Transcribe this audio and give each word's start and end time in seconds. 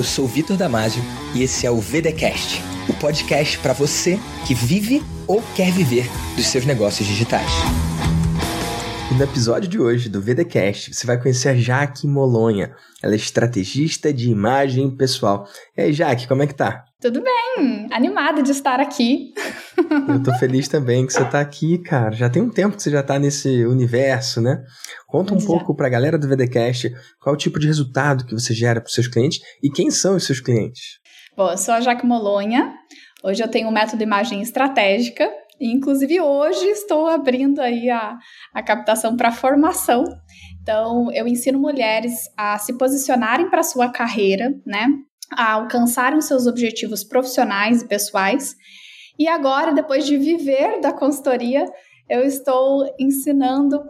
eu 0.00 0.04
sou 0.04 0.26
Vitor 0.26 0.56
Damasio 0.56 1.02
e 1.34 1.42
esse 1.42 1.66
é 1.66 1.70
o 1.70 1.78
VDcast, 1.78 2.62
o 2.88 2.94
podcast 2.94 3.58
para 3.58 3.74
você 3.74 4.18
que 4.46 4.54
vive 4.54 5.02
ou 5.26 5.42
quer 5.54 5.70
viver 5.70 6.08
dos 6.36 6.46
seus 6.46 6.64
negócios 6.64 7.06
digitais. 7.06 7.50
E 9.10 9.14
no 9.14 9.22
episódio 9.22 9.68
de 9.68 9.78
hoje 9.78 10.08
do 10.08 10.18
VDcast, 10.18 10.94
você 10.94 11.06
vai 11.06 11.20
conhecer 11.20 11.50
a 11.50 11.54
Jaque 11.54 12.06
Molonha. 12.06 12.74
Ela 13.02 13.12
é 13.12 13.16
estrategista 13.16 14.10
de 14.10 14.30
imagem 14.30 14.90
pessoal. 14.90 15.46
E 15.76 15.82
aí, 15.82 15.92
Jaque, 15.92 16.26
como 16.26 16.42
é 16.42 16.46
que 16.46 16.54
tá? 16.54 16.86
Tudo 17.00 17.22
bem, 17.22 17.86
animada 17.90 18.42
de 18.42 18.50
estar 18.50 18.78
aqui. 18.78 19.32
Eu 20.08 20.22
tô 20.22 20.34
feliz 20.34 20.68
também 20.68 21.06
que 21.06 21.12
você 21.12 21.24
tá 21.24 21.40
aqui, 21.40 21.78
cara. 21.78 22.12
Já 22.12 22.28
tem 22.28 22.42
um 22.42 22.50
tempo 22.50 22.76
que 22.76 22.82
você 22.82 22.90
já 22.90 23.02
tá 23.02 23.18
nesse 23.18 23.64
universo, 23.64 24.40
né? 24.40 24.62
Conta 25.06 25.34
um 25.34 25.40
já. 25.40 25.46
pouco 25.46 25.74
pra 25.74 25.88
galera 25.88 26.18
do 26.18 26.28
VDcast 26.28 26.92
qual 27.18 27.34
o 27.34 27.38
tipo 27.38 27.58
de 27.58 27.66
resultado 27.66 28.26
que 28.26 28.34
você 28.34 28.52
gera 28.52 28.80
para 28.80 28.90
seus 28.90 29.08
clientes 29.08 29.40
e 29.62 29.70
quem 29.70 29.90
são 29.90 30.16
os 30.16 30.24
seus 30.24 30.40
clientes. 30.40 30.98
Bom, 31.36 31.50
eu 31.50 31.56
sou 31.56 31.72
a 31.72 31.80
Jaque 31.80 32.04
Molonha. 32.04 32.74
Hoje 33.24 33.42
eu 33.42 33.48
tenho 33.48 33.68
um 33.68 33.72
método 33.72 34.02
imagem 34.02 34.42
estratégica 34.42 35.26
Inclusive, 35.60 36.22
hoje 36.22 36.64
estou 36.68 37.06
abrindo 37.06 37.60
aí 37.60 37.90
a, 37.90 38.16
a 38.54 38.62
captação 38.62 39.14
para 39.14 39.30
formação. 39.30 40.04
Então, 40.62 41.12
eu 41.12 41.28
ensino 41.28 41.58
mulheres 41.58 42.12
a 42.34 42.56
se 42.58 42.78
posicionarem 42.78 43.50
para 43.50 43.60
a 43.60 43.64
sua 43.64 43.90
carreira, 43.90 44.54
né? 44.64 44.86
A 45.32 45.52
alcançarem 45.52 46.20
seus 46.20 46.46
objetivos 46.46 47.04
profissionais 47.04 47.82
e 47.82 47.88
pessoais. 47.88 48.54
E 49.18 49.28
agora, 49.28 49.72
depois 49.72 50.06
de 50.06 50.16
viver 50.16 50.80
da 50.80 50.92
consultoria, 50.92 51.66
eu 52.08 52.22
estou 52.22 52.84
ensinando 52.98 53.84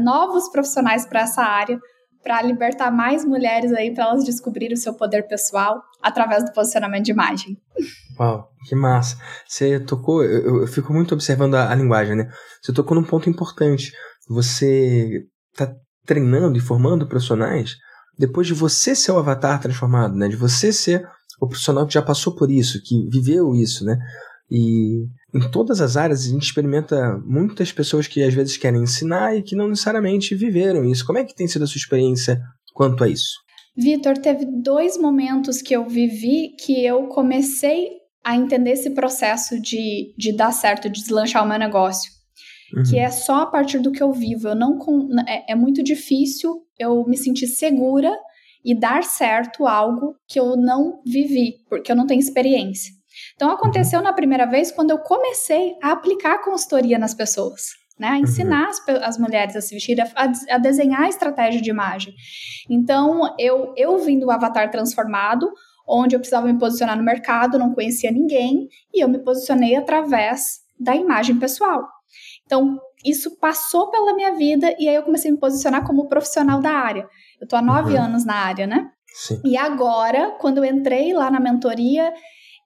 novos 0.00 0.48
profissionais 0.50 1.06
para 1.06 1.20
essa 1.20 1.42
área, 1.42 1.78
para 2.22 2.42
libertar 2.42 2.90
mais 2.90 3.24
mulheres 3.24 3.72
aí, 3.72 3.94
para 3.94 4.04
elas 4.04 4.24
descobrirem 4.24 4.74
o 4.74 4.80
seu 4.80 4.94
poder 4.94 5.28
pessoal 5.28 5.82
através 6.02 6.44
do 6.44 6.52
posicionamento 6.52 7.04
de 7.04 7.12
imagem. 7.12 7.56
Uau, 8.18 8.48
que 8.68 8.74
massa. 8.74 9.16
Você 9.46 9.78
tocou, 9.78 10.24
eu, 10.24 10.62
eu 10.62 10.66
fico 10.66 10.92
muito 10.92 11.14
observando 11.14 11.54
a, 11.54 11.70
a, 11.70 11.74
linguagem, 11.74 12.16
né? 12.16 12.28
Você 12.62 12.72
tocou 12.72 12.96
num 12.96 13.04
ponto 13.04 13.28
importante. 13.28 13.92
Você 14.28 15.26
tá 15.54 15.72
treinando 16.06 16.56
e 16.56 16.60
formando 16.60 17.06
profissionais 17.06 17.76
depois 18.18 18.46
de 18.46 18.54
você 18.54 18.94
ser 18.94 19.12
o 19.12 19.18
avatar 19.18 19.60
transformado, 19.60 20.14
né? 20.14 20.28
De 20.28 20.36
você 20.36 20.72
ser 20.72 21.06
o 21.40 21.46
profissional 21.46 21.86
que 21.86 21.94
já 21.94 22.02
passou 22.02 22.34
por 22.34 22.50
isso, 22.50 22.82
que 22.82 23.08
viveu 23.08 23.54
isso, 23.54 23.84
né? 23.84 23.98
E 24.50 25.06
em 25.34 25.50
todas 25.50 25.80
as 25.80 25.96
áreas 25.96 26.24
a 26.24 26.28
gente 26.28 26.44
experimenta 26.44 27.18
muitas 27.24 27.72
pessoas 27.72 28.06
que 28.06 28.22
às 28.22 28.32
vezes 28.34 28.56
querem 28.56 28.82
ensinar 28.82 29.36
e 29.36 29.42
que 29.42 29.56
não 29.56 29.68
necessariamente 29.68 30.34
viveram 30.34 30.84
isso. 30.84 31.04
Como 31.04 31.18
é 31.18 31.24
que 31.24 31.34
tem 31.34 31.48
sido 31.48 31.64
a 31.64 31.66
sua 31.66 31.78
experiência 31.78 32.40
quanto 32.72 33.02
a 33.02 33.08
isso? 33.08 33.42
Vitor, 33.76 34.16
teve 34.18 34.44
dois 34.62 34.96
momentos 34.96 35.60
que 35.60 35.74
eu 35.74 35.88
vivi 35.88 36.54
que 36.56 36.84
eu 36.84 37.08
comecei 37.08 37.88
a 38.22 38.36
entender 38.36 38.70
esse 38.70 38.90
processo 38.90 39.60
de, 39.60 40.14
de 40.16 40.32
dar 40.32 40.52
certo, 40.52 40.88
de 40.88 41.02
deslanchar 41.02 41.44
o 41.44 41.48
meu 41.48 41.58
negócio. 41.58 42.10
Uhum. 42.74 42.82
Que 42.82 42.98
é 42.98 43.10
só 43.10 43.42
a 43.42 43.46
partir 43.46 43.78
do 43.78 43.92
que 43.92 44.02
eu 44.02 44.12
vivo. 44.12 44.48
Eu 44.48 44.54
não 44.54 44.78
é, 45.28 45.52
é 45.52 45.54
muito 45.54 45.82
difícil 45.82 46.62
eu 46.78 47.04
me 47.06 47.16
sentir 47.16 47.46
segura 47.46 48.12
e 48.64 48.74
dar 48.74 49.04
certo 49.04 49.66
algo 49.66 50.16
que 50.26 50.40
eu 50.40 50.56
não 50.56 51.00
vivi, 51.06 51.56
porque 51.68 51.92
eu 51.92 51.96
não 51.96 52.06
tenho 52.06 52.20
experiência. 52.20 52.92
Então 53.36 53.50
aconteceu 53.50 53.98
uhum. 54.00 54.04
na 54.04 54.12
primeira 54.12 54.46
vez 54.46 54.72
quando 54.72 54.90
eu 54.90 54.98
comecei 54.98 55.74
a 55.82 55.92
aplicar 55.92 56.34
a 56.34 56.42
consultoria 56.42 56.98
nas 56.98 57.14
pessoas. 57.14 57.62
Né, 57.96 58.08
a 58.08 58.18
ensinar 58.18 58.64
uhum. 58.64 58.96
as, 58.96 59.02
as, 59.04 59.18
mulheres 59.18 59.54
a 59.54 59.60
se 59.60 59.72
vestir, 59.72 60.00
a, 60.00 60.32
a, 60.50 60.58
desenhar 60.58 61.02
a 61.02 61.08
estratégia 61.08 61.62
de 61.62 61.70
imagem. 61.70 62.12
Então, 62.68 63.36
eu, 63.38 63.72
eu 63.76 63.98
vim 63.98 64.18
do 64.18 64.32
avatar 64.32 64.68
transformado, 64.68 65.48
onde 65.86 66.16
eu 66.16 66.18
precisava 66.18 66.48
me 66.48 66.58
posicionar 66.58 66.96
no 66.96 67.04
mercado, 67.04 67.56
não 67.56 67.72
conhecia 67.72 68.10
ninguém, 68.10 68.66
e 68.92 69.00
eu 69.00 69.08
me 69.08 69.20
posicionei 69.20 69.76
através 69.76 70.64
da 70.76 70.96
imagem 70.96 71.38
pessoal. 71.38 71.86
Então, 72.46 72.78
isso 73.04 73.38
passou 73.38 73.90
pela 73.90 74.14
minha 74.14 74.34
vida 74.34 74.74
e 74.78 74.88
aí 74.88 74.94
eu 74.94 75.02
comecei 75.02 75.30
a 75.30 75.34
me 75.34 75.40
posicionar 75.40 75.86
como 75.86 76.08
profissional 76.08 76.60
da 76.60 76.70
área. 76.70 77.08
Eu 77.40 77.46
tô 77.46 77.56
há 77.56 77.62
nove 77.62 77.94
uhum. 77.94 78.02
anos 78.02 78.24
na 78.24 78.34
área, 78.34 78.66
né? 78.66 78.90
Sim. 79.14 79.40
E 79.44 79.56
agora, 79.56 80.32
quando 80.40 80.58
eu 80.58 80.64
entrei 80.64 81.12
lá 81.12 81.30
na 81.30 81.38
mentoria, 81.40 82.12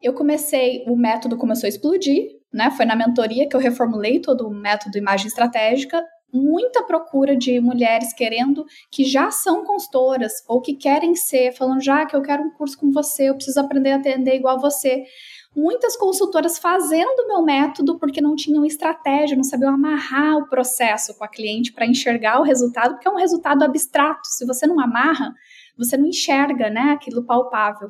eu 0.02 0.14
comecei, 0.14 0.84
o 0.88 0.96
método 0.96 1.36
começou 1.36 1.66
a 1.66 1.68
explodir, 1.68 2.24
né? 2.52 2.70
Foi 2.70 2.86
na 2.86 2.96
mentoria 2.96 3.48
que 3.48 3.54
eu 3.54 3.60
reformulei 3.60 4.20
todo 4.20 4.46
o 4.46 4.54
método 4.54 4.98
imagem 4.98 5.26
estratégica 5.26 6.02
muita 6.32 6.82
procura 6.82 7.36
de 7.36 7.60
mulheres 7.60 8.12
querendo 8.12 8.64
que 8.90 9.04
já 9.04 9.30
são 9.30 9.64
consultoras 9.64 10.32
ou 10.46 10.60
que 10.60 10.74
querem 10.74 11.14
ser, 11.14 11.52
falando 11.52 11.82
já 11.82 12.04
que 12.06 12.14
eu 12.14 12.22
quero 12.22 12.42
um 12.42 12.50
curso 12.50 12.78
com 12.78 12.90
você, 12.90 13.28
eu 13.28 13.34
preciso 13.34 13.60
aprender 13.60 13.92
a 13.92 13.96
atender 13.96 14.36
igual 14.36 14.60
você. 14.60 15.04
Muitas 15.56 15.96
consultoras 15.96 16.58
fazendo 16.58 17.22
o 17.22 17.26
meu 17.26 17.42
método 17.42 17.98
porque 17.98 18.20
não 18.20 18.36
tinham 18.36 18.64
estratégia, 18.64 19.36
não 19.36 19.42
sabiam 19.42 19.74
amarrar 19.74 20.36
o 20.36 20.48
processo 20.48 21.16
com 21.16 21.24
a 21.24 21.28
cliente 21.28 21.72
para 21.72 21.86
enxergar 21.86 22.40
o 22.40 22.44
resultado, 22.44 22.94
porque 22.94 23.08
é 23.08 23.10
um 23.10 23.16
resultado 23.16 23.62
abstrato. 23.64 24.28
Se 24.28 24.46
você 24.46 24.66
não 24.66 24.78
amarra, 24.78 25.34
você 25.76 25.96
não 25.96 26.06
enxerga, 26.06 26.68
né, 26.68 26.92
aquilo 26.92 27.24
palpável. 27.24 27.88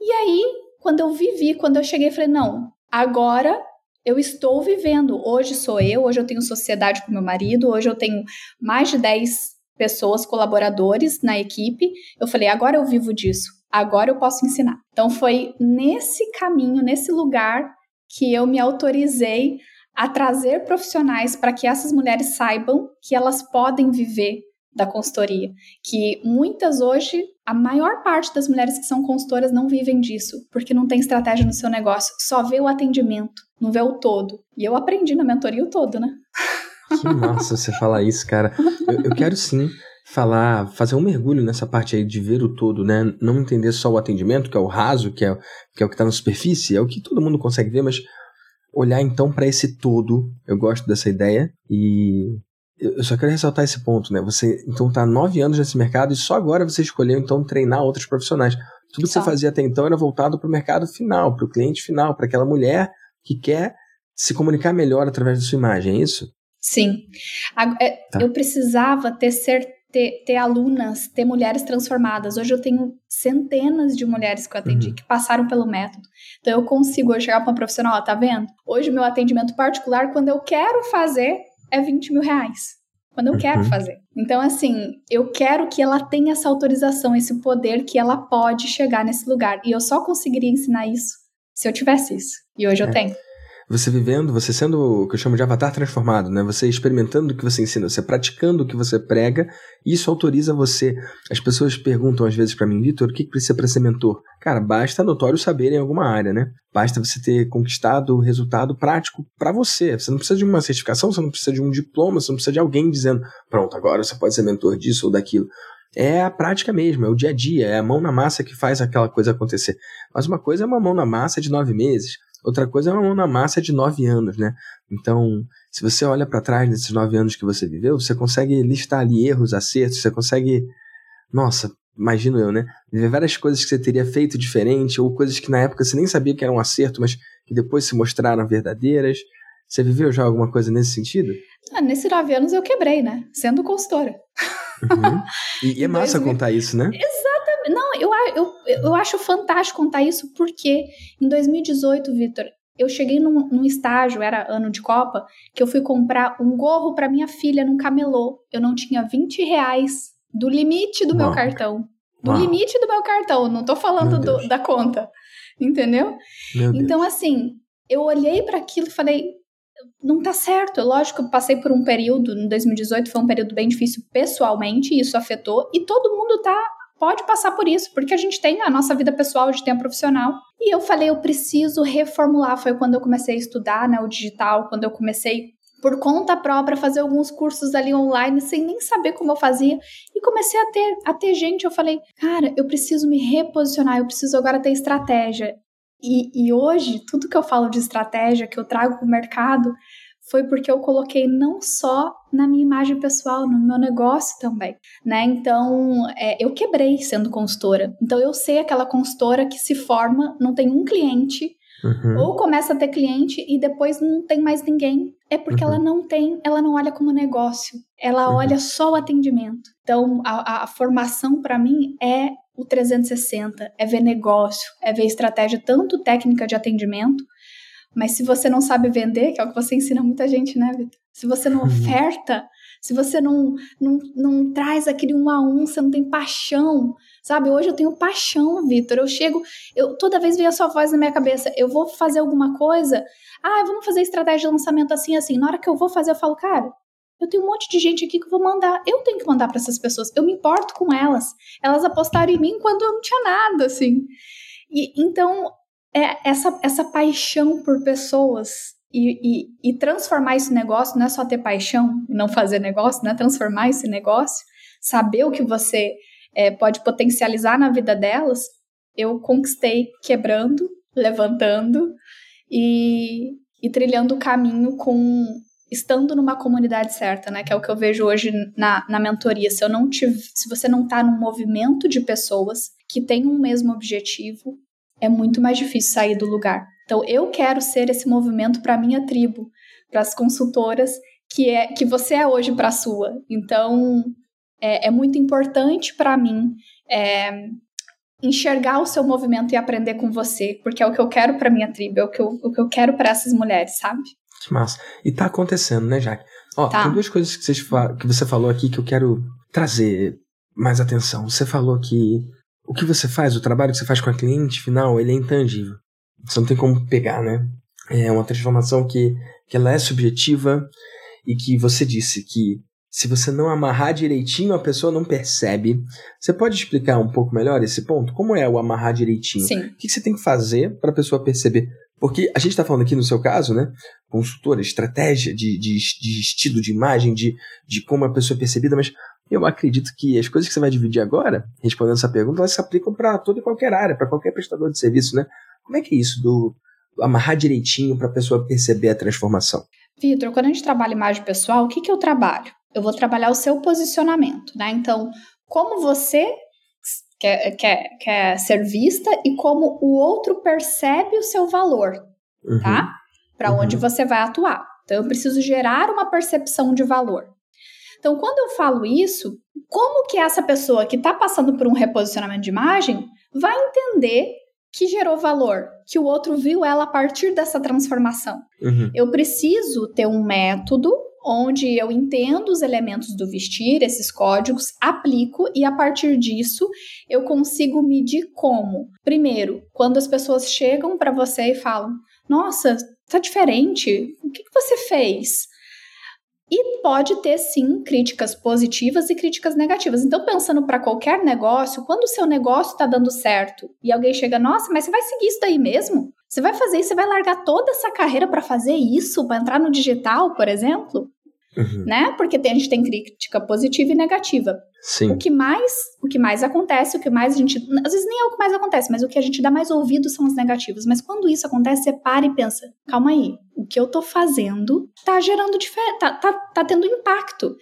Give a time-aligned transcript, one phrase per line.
[0.00, 0.42] E aí,
[0.78, 3.60] quando eu vivi, quando eu cheguei, falei: não, agora
[4.08, 5.20] eu estou vivendo.
[5.22, 8.24] Hoje sou eu, hoje eu tenho sociedade com meu marido, hoje eu tenho
[8.58, 9.28] mais de 10
[9.76, 11.92] pessoas, colaboradores na equipe.
[12.18, 14.76] Eu falei, agora eu vivo disso, agora eu posso ensinar.
[14.92, 17.70] Então foi nesse caminho, nesse lugar
[18.08, 19.58] que eu me autorizei
[19.94, 24.40] a trazer profissionais para que essas mulheres saibam que elas podem viver
[24.78, 25.50] da consultoria,
[25.84, 30.72] que muitas hoje, a maior parte das mulheres que são consultoras não vivem disso, porque
[30.72, 34.38] não tem estratégia no seu negócio, só vê o atendimento, não vê o todo.
[34.56, 36.08] E eu aprendi na mentoria o todo, né?
[36.88, 38.54] Que massa você falar isso, cara.
[38.88, 39.68] Eu, eu quero sim
[40.06, 43.12] falar, fazer um mergulho nessa parte aí de ver o todo, né?
[43.20, 45.36] Não entender só o atendimento, que é o raso, que é,
[45.74, 48.00] que é o que está na superfície, é o que todo mundo consegue ver, mas
[48.72, 50.30] olhar então para esse todo.
[50.46, 52.38] Eu gosto dessa ideia e
[52.80, 54.20] eu só quero ressaltar esse ponto, né?
[54.20, 58.06] Você então está nove anos nesse mercado e só agora você escolheu então treinar outros
[58.06, 58.56] profissionais.
[58.92, 61.82] Tudo que você fazia até então era voltado para o mercado final, para o cliente
[61.82, 62.90] final, para aquela mulher
[63.24, 63.74] que quer
[64.14, 66.32] se comunicar melhor através da sua imagem, é isso?
[66.60, 67.04] Sim.
[67.80, 68.20] É, tá.
[68.20, 72.36] Eu precisava ter, ser, ter, ter, alunas, ter mulheres transformadas.
[72.36, 74.94] Hoje eu tenho centenas de mulheres que eu atendi uhum.
[74.94, 76.02] que passaram pelo método.
[76.40, 78.46] Então eu consigo hoje chegar para uma profissional, ó, tá vendo?
[78.66, 81.38] Hoje meu atendimento particular, quando eu quero fazer,
[81.70, 82.76] é 20 mil reais.
[83.12, 83.38] Quando eu uhum.
[83.38, 83.96] quero fazer.
[84.16, 89.04] Então, assim, eu quero que ela tenha essa autorização, esse poder que ela pode chegar
[89.04, 89.60] nesse lugar.
[89.64, 91.16] E eu só conseguiria ensinar isso
[91.52, 92.36] se eu tivesse isso.
[92.56, 92.86] E hoje é.
[92.86, 93.14] eu tenho
[93.68, 96.42] você vivendo, você sendo o que eu chamo de avatar transformado, né?
[96.42, 99.46] Você experimentando o que você ensina, você praticando o que você prega,
[99.84, 100.96] isso autoriza você.
[101.30, 104.22] As pessoas perguntam às vezes para mim, Vitor, o que precisa para ser mentor?
[104.40, 106.50] Cara, basta notório saber em alguma área, né?
[106.72, 109.98] Basta você ter conquistado o resultado prático para você.
[109.98, 112.52] Você não precisa de uma certificação, você não precisa de um diploma, você não precisa
[112.52, 115.46] de alguém dizendo, pronto, agora você pode ser mentor disso ou daquilo
[115.96, 118.54] é a prática mesmo, é o dia a dia, é a mão na massa que
[118.54, 119.76] faz aquela coisa acontecer.
[120.14, 123.02] Mas uma coisa é uma mão na massa de nove meses, Outra coisa é uma
[123.02, 124.54] mão na massa de nove anos, né?
[124.90, 129.00] Então, se você olha para trás desses nove anos que você viveu, você consegue listar
[129.00, 130.66] ali erros, acertos, você consegue,
[131.32, 132.64] nossa, imagino eu, né?
[132.92, 136.06] Ver várias coisas que você teria feito diferente, ou coisas que na época você nem
[136.06, 139.18] sabia que eram um acerto, mas que depois se mostraram verdadeiras.
[139.68, 141.32] Você viveu já alguma coisa nesse sentido?
[141.74, 143.24] Ah, nesses nove anos eu quebrei, né?
[143.32, 144.14] Sendo consultora.
[144.82, 145.22] Uhum.
[145.60, 146.32] E, e, é massa 2000...
[146.32, 146.84] contar isso, né?
[146.84, 147.27] Exatamente.
[148.00, 148.54] Eu, eu,
[148.84, 150.86] eu acho fantástico contar isso porque
[151.20, 152.46] em 2018, Vitor,
[152.78, 156.94] eu cheguei num, num, estágio, era ano de Copa, que eu fui comprar um gorro
[156.94, 158.40] para minha filha no camelô.
[158.52, 161.26] Eu não tinha 20 reais do limite do Uau.
[161.26, 161.88] meu cartão.
[162.22, 162.40] Do Uau.
[162.40, 165.10] limite do meu cartão, não tô falando do, da conta.
[165.60, 166.16] Entendeu?
[166.74, 167.54] então, assim,
[167.88, 169.24] eu olhei para aquilo e falei,
[170.02, 170.80] não tá certo.
[170.80, 175.00] Lógico, eu passei por um período, em 2018 foi um período bem difícil pessoalmente, e
[175.00, 176.56] isso afetou, e todo mundo tá
[176.98, 179.74] pode passar por isso, porque a gente tem a nossa vida pessoal, a gente tem
[179.74, 180.34] a profissional.
[180.60, 182.58] E eu falei, eu preciso reformular.
[182.58, 186.76] Foi quando eu comecei a estudar né, o digital, quando eu comecei por conta própria
[186.76, 189.78] fazer alguns cursos ali online sem nem saber como eu fazia
[190.14, 194.04] e comecei a ter a ter gente eu falei cara eu preciso me reposicionar eu
[194.04, 195.54] preciso agora ter estratégia
[196.02, 199.72] e, e hoje tudo que eu falo de estratégia que eu trago para o mercado
[200.30, 205.24] foi porque eu coloquei não só na minha imagem pessoal, no meu negócio também, né?
[205.24, 207.94] Então, é, eu quebrei sendo consultora.
[208.02, 212.18] Então, eu sei aquela consultora que se forma, não tem um cliente, uhum.
[212.18, 215.14] ou começa a ter cliente e depois não tem mais ninguém.
[215.30, 215.74] É porque uhum.
[215.74, 218.36] ela não tem, ela não olha como negócio, ela uhum.
[218.36, 219.70] olha só o atendimento.
[219.82, 225.62] Então, a, a formação para mim é o 360, é ver negócio, é ver estratégia
[225.64, 227.22] tanto técnica de atendimento,
[227.94, 230.72] mas se você não sabe vender, que é o que você ensina muita gente, né,
[230.76, 230.98] Vitor?
[231.12, 231.66] Se você não uhum.
[231.66, 232.48] oferta,
[232.80, 237.50] se você não, não, não traz aquele um a um, você não tem paixão, sabe?
[237.50, 238.98] Hoje eu tenho paixão, Vitor.
[238.98, 239.42] Eu chego,
[239.74, 241.52] eu toda vez vem a sua voz na minha cabeça.
[241.56, 243.04] Eu vou fazer alguma coisa.
[243.42, 245.38] Ah, vamos fazer estratégia de lançamento assim, assim.
[245.38, 246.72] Na hora que eu vou fazer, eu falo, cara,
[247.20, 248.80] eu tenho um monte de gente aqui que eu vou mandar.
[248.86, 250.12] Eu tenho que mandar para essas pessoas.
[250.14, 251.34] Eu me importo com elas.
[251.62, 254.06] Elas apostaram em mim quando eu não tinha nada, assim.
[254.70, 255.50] E então
[255.94, 261.24] é essa, essa paixão por pessoas e, e, e, transformar esse negócio não é só
[261.24, 263.14] ter paixão e não fazer negócio, né?
[263.14, 264.44] Transformar esse negócio,
[264.80, 265.94] saber o que você
[266.34, 268.40] é, pode potencializar na vida delas,
[268.96, 271.94] eu conquistei quebrando, levantando
[272.50, 273.32] e,
[273.62, 275.26] e trilhando o caminho com
[275.70, 277.44] estando numa comunidade certa, né?
[277.44, 279.50] Que é o que eu vejo hoje na, na mentoria.
[279.50, 283.38] Se eu não tive, se você não está num movimento de pessoas que têm um
[283.38, 284.58] mesmo objetivo,
[285.00, 286.66] é muito mais difícil sair do lugar.
[286.84, 289.50] Então, eu quero ser esse movimento para minha tribo,
[289.90, 290.92] para as consultoras
[291.30, 293.12] que é que você é hoje para a sua.
[293.28, 294.02] Então,
[294.60, 296.54] é, é muito importante para mim
[296.90, 297.48] é,
[298.22, 301.50] enxergar o seu movimento e aprender com você, porque é o que eu quero para
[301.50, 304.02] minha tribo, é o que eu, o que eu quero para essas mulheres, sabe?
[304.44, 304.80] Que massa.
[305.04, 306.24] E tá acontecendo, né, Jaque?
[306.56, 306.84] Ó, tá.
[306.84, 310.16] tem duas coisas que, vocês, que você falou aqui que eu quero trazer
[310.56, 311.28] mais atenção.
[311.28, 312.26] Você falou que
[312.68, 315.14] o que você faz, o trabalho que você faz com a cliente final, ele é
[315.14, 315.74] intangível.
[316.24, 317.48] Você não tem como pegar, né?
[317.90, 319.14] É uma transformação que,
[319.48, 320.68] que ela é subjetiva
[321.26, 325.80] e que você disse que se você não amarrar direitinho, a pessoa não percebe.
[326.20, 328.12] Você pode explicar um pouco melhor esse ponto?
[328.12, 329.46] Como é o amarrar direitinho?
[329.46, 329.60] Sim.
[329.60, 331.68] O que você tem que fazer para a pessoa perceber?
[331.98, 333.70] Porque a gente está falando aqui no seu caso, né?
[334.08, 337.34] Consultora, estratégia de, de, de estilo de imagem, de,
[337.66, 338.92] de como a pessoa é percebida, mas
[339.30, 342.60] eu acredito que as coisas que você vai dividir agora, respondendo essa pergunta, elas se
[342.60, 345.26] aplicam para toda e qualquer área, para qualquer prestador de serviço, né?
[345.62, 346.54] Como é que é isso do
[347.00, 349.64] amarrar direitinho para a pessoa perceber a transformação?
[350.00, 352.50] Vitor, quando a gente trabalha imagem pessoal, o que, que eu trabalho?
[352.74, 354.70] Eu vou trabalhar o seu posicionamento, né?
[354.70, 355.10] Então,
[355.46, 356.26] como você
[357.18, 361.94] quer, quer, quer ser vista e como o outro percebe o seu valor,
[362.44, 362.60] uhum.
[362.60, 362.94] tá?
[363.36, 363.60] Para uhum.
[363.60, 364.66] onde você vai atuar.
[364.84, 367.37] Então, eu preciso gerar uma percepção de valor.
[367.98, 369.36] Então, quando eu falo isso,
[369.68, 374.32] como que essa pessoa que está passando por um reposicionamento de imagem vai entender
[374.72, 378.38] que gerou valor, que o outro viu ela a partir dessa transformação?
[378.62, 378.90] Uhum.
[378.94, 380.92] Eu preciso ter um método
[381.24, 386.68] onde eu entendo os elementos do vestir, esses códigos, aplico e a partir disso
[387.08, 388.88] eu consigo medir como.
[389.04, 391.92] Primeiro, quando as pessoas chegam para você e falam:
[392.28, 392.76] "Nossa,
[393.10, 394.16] tá diferente.
[394.22, 395.47] O que, que você fez?"
[396.50, 400.04] E pode ter sim críticas positivas e críticas negativas.
[400.04, 404.38] Então, pensando para qualquer negócio, quando o seu negócio está dando certo e alguém chega,
[404.38, 406.12] nossa, mas você vai seguir isso daí mesmo?
[406.28, 406.90] Você vai fazer isso?
[406.90, 411.10] Você vai largar toda essa carreira para fazer isso, para entrar no digital, por exemplo?
[411.58, 411.84] Uhum.
[411.84, 412.14] Né?
[412.16, 414.56] Porque tem, a gente tem crítica positiva e negativa.
[414.80, 415.10] Sim.
[415.10, 418.20] O que mais, o que mais acontece, o que mais a gente, às vezes nem
[418.20, 420.36] é o que mais acontece, mas o que a gente dá mais ouvido são os
[420.36, 420.86] negativos.
[420.86, 424.88] Mas quando isso acontece, você para e pensa, calma aí, o que eu tô fazendo
[425.04, 427.56] tá gerando diferença, tá, tá, tá tendo impacto.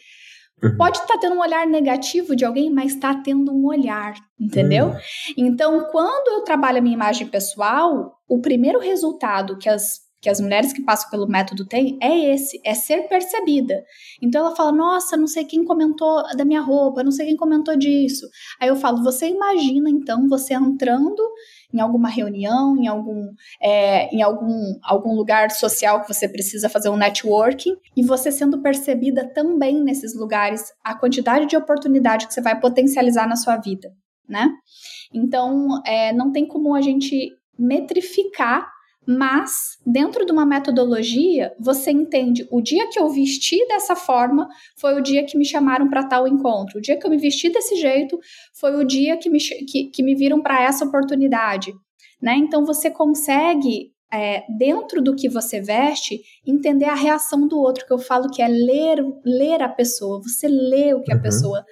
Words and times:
Uhum. 0.63 0.77
Pode 0.77 0.99
estar 0.99 1.15
tá 1.15 1.21
tendo 1.21 1.37
um 1.37 1.41
olhar 1.41 1.67
negativo 1.67 2.37
de 2.37 2.45
alguém, 2.45 2.71
mas 2.71 2.95
está 2.95 3.15
tendo 3.15 3.53
um 3.53 3.67
olhar, 3.67 4.15
entendeu? 4.39 4.89
Uhum. 4.89 4.99
Então, 5.39 5.89
quando 5.91 6.39
eu 6.39 6.45
trabalho 6.45 6.79
a 6.79 6.81
minha 6.83 6.95
imagem 6.95 7.27
pessoal, 7.27 8.19
o 8.29 8.41
primeiro 8.41 8.79
resultado 8.79 9.59
que 9.59 9.69
as 9.69 10.06
que 10.27 10.31
as 10.31 10.41
mulheres 10.41 10.73
que 10.73 10.83
passam 10.83 11.09
pelo 11.09 11.29
método 11.29 11.65
têm 11.65 11.97
é 12.03 12.35
esse, 12.35 12.61
é 12.65 12.75
ser 12.75 13.03
percebida. 13.09 13.85
Então 14.21 14.45
ela 14.45 14.57
fala: 14.57 14.73
"Nossa, 14.73 15.17
não 15.17 15.29
sei 15.29 15.45
quem 15.45 15.65
comentou 15.65 16.21
da 16.37 16.45
minha 16.45 16.61
roupa, 16.61 17.05
não 17.05 17.13
sei 17.13 17.27
quem 17.27 17.37
comentou 17.37 17.77
disso". 17.77 18.29
Aí 18.61 18.69
eu 18.69 18.75
falo: 18.75 19.05
"Você 19.05 19.29
imagina 19.29 19.89
então 19.89 20.29
você 20.29 20.55
entrando 20.55 21.23
em 21.73 21.79
alguma 21.79 22.09
reunião, 22.09 22.77
em 22.77 22.89
algum, 22.89 23.31
é, 23.63 24.13
em 24.13 24.21
algum, 24.21 24.77
algum 24.83 25.15
lugar 25.15 25.53
social 25.53 26.03
que 26.03 26.13
você 26.13 26.29
precisa 26.29 26.69
fazer 26.69 26.89
um 26.89 26.97
networking 26.97 27.77
e 27.97 28.03
você 28.03 28.33
sendo 28.33 28.61
percebida 28.61 29.33
também 29.33 29.81
nesses 29.81 30.13
lugares, 30.13 30.73
a 30.83 30.93
quantidade 30.97 31.47
de 31.47 31.57
oportunidade 31.57 32.27
que 32.27 32.35
você 32.35 32.41
vai 32.41 32.59
potencializar 32.59 33.29
na 33.29 33.37
sua 33.37 33.59
vida, 33.59 33.93
né? 34.29 34.51
Então, 35.15 35.81
é, 35.87 36.13
não 36.13 36.33
tem 36.33 36.49
como 36.49 36.75
a 36.75 36.81
gente 36.81 37.31
metrificar 37.57 38.76
mas 39.07 39.79
dentro 39.87 40.27
de 40.27 40.33
uma 40.33 40.45
metodologia, 40.45 41.55
você 41.61 41.93
entende 41.93 42.47
o 42.51 42.61
dia 42.61 42.89
que 42.89 42.99
eu 42.99 43.09
vesti 43.09 43.65
dessa 43.69 43.95
forma 43.95 44.49
foi 44.77 44.99
o 44.99 45.03
dia 45.03 45.25
que 45.25 45.39
me 45.39 45.45
chamaram 45.45 45.89
para 45.89 46.05
tal 46.05 46.27
encontro, 46.27 46.79
o 46.79 46.81
dia 46.83 46.99
que 46.99 47.07
eu 47.07 47.11
me 47.11 47.17
vesti 47.17 47.49
desse 47.49 47.77
jeito 47.77 48.19
foi 48.59 48.75
o 48.75 48.85
dia 48.85 49.17
que 49.17 49.31
me, 49.31 49.39
que, 49.39 49.85
que 49.91 50.03
me 50.03 50.15
viram 50.15 50.43
para 50.43 50.63
essa 50.63 50.85
oportunidade. 50.85 51.73
Né? 52.21 52.35
Então 52.37 52.65
você 52.65 52.91
consegue, 52.91 53.93
é, 54.13 54.43
dentro 54.59 55.01
do 55.03 55.15
que 55.15 55.29
você 55.29 55.61
veste, 55.61 56.21
entender 56.45 56.87
a 56.87 56.95
reação 56.95 57.47
do 57.47 57.59
outro, 57.59 57.87
que 57.87 57.93
eu 57.93 57.99
falo 57.99 58.31
que 58.31 58.43
é 58.43 58.49
ler, 58.49 59.05
ler 59.25 59.63
a 59.63 59.69
pessoa, 59.69 60.21
você 60.21 60.49
lê 60.49 60.95
o 60.95 61.03
que 61.03 61.13
uhum. 61.13 61.19
a 61.19 61.23
pessoa 61.23 61.65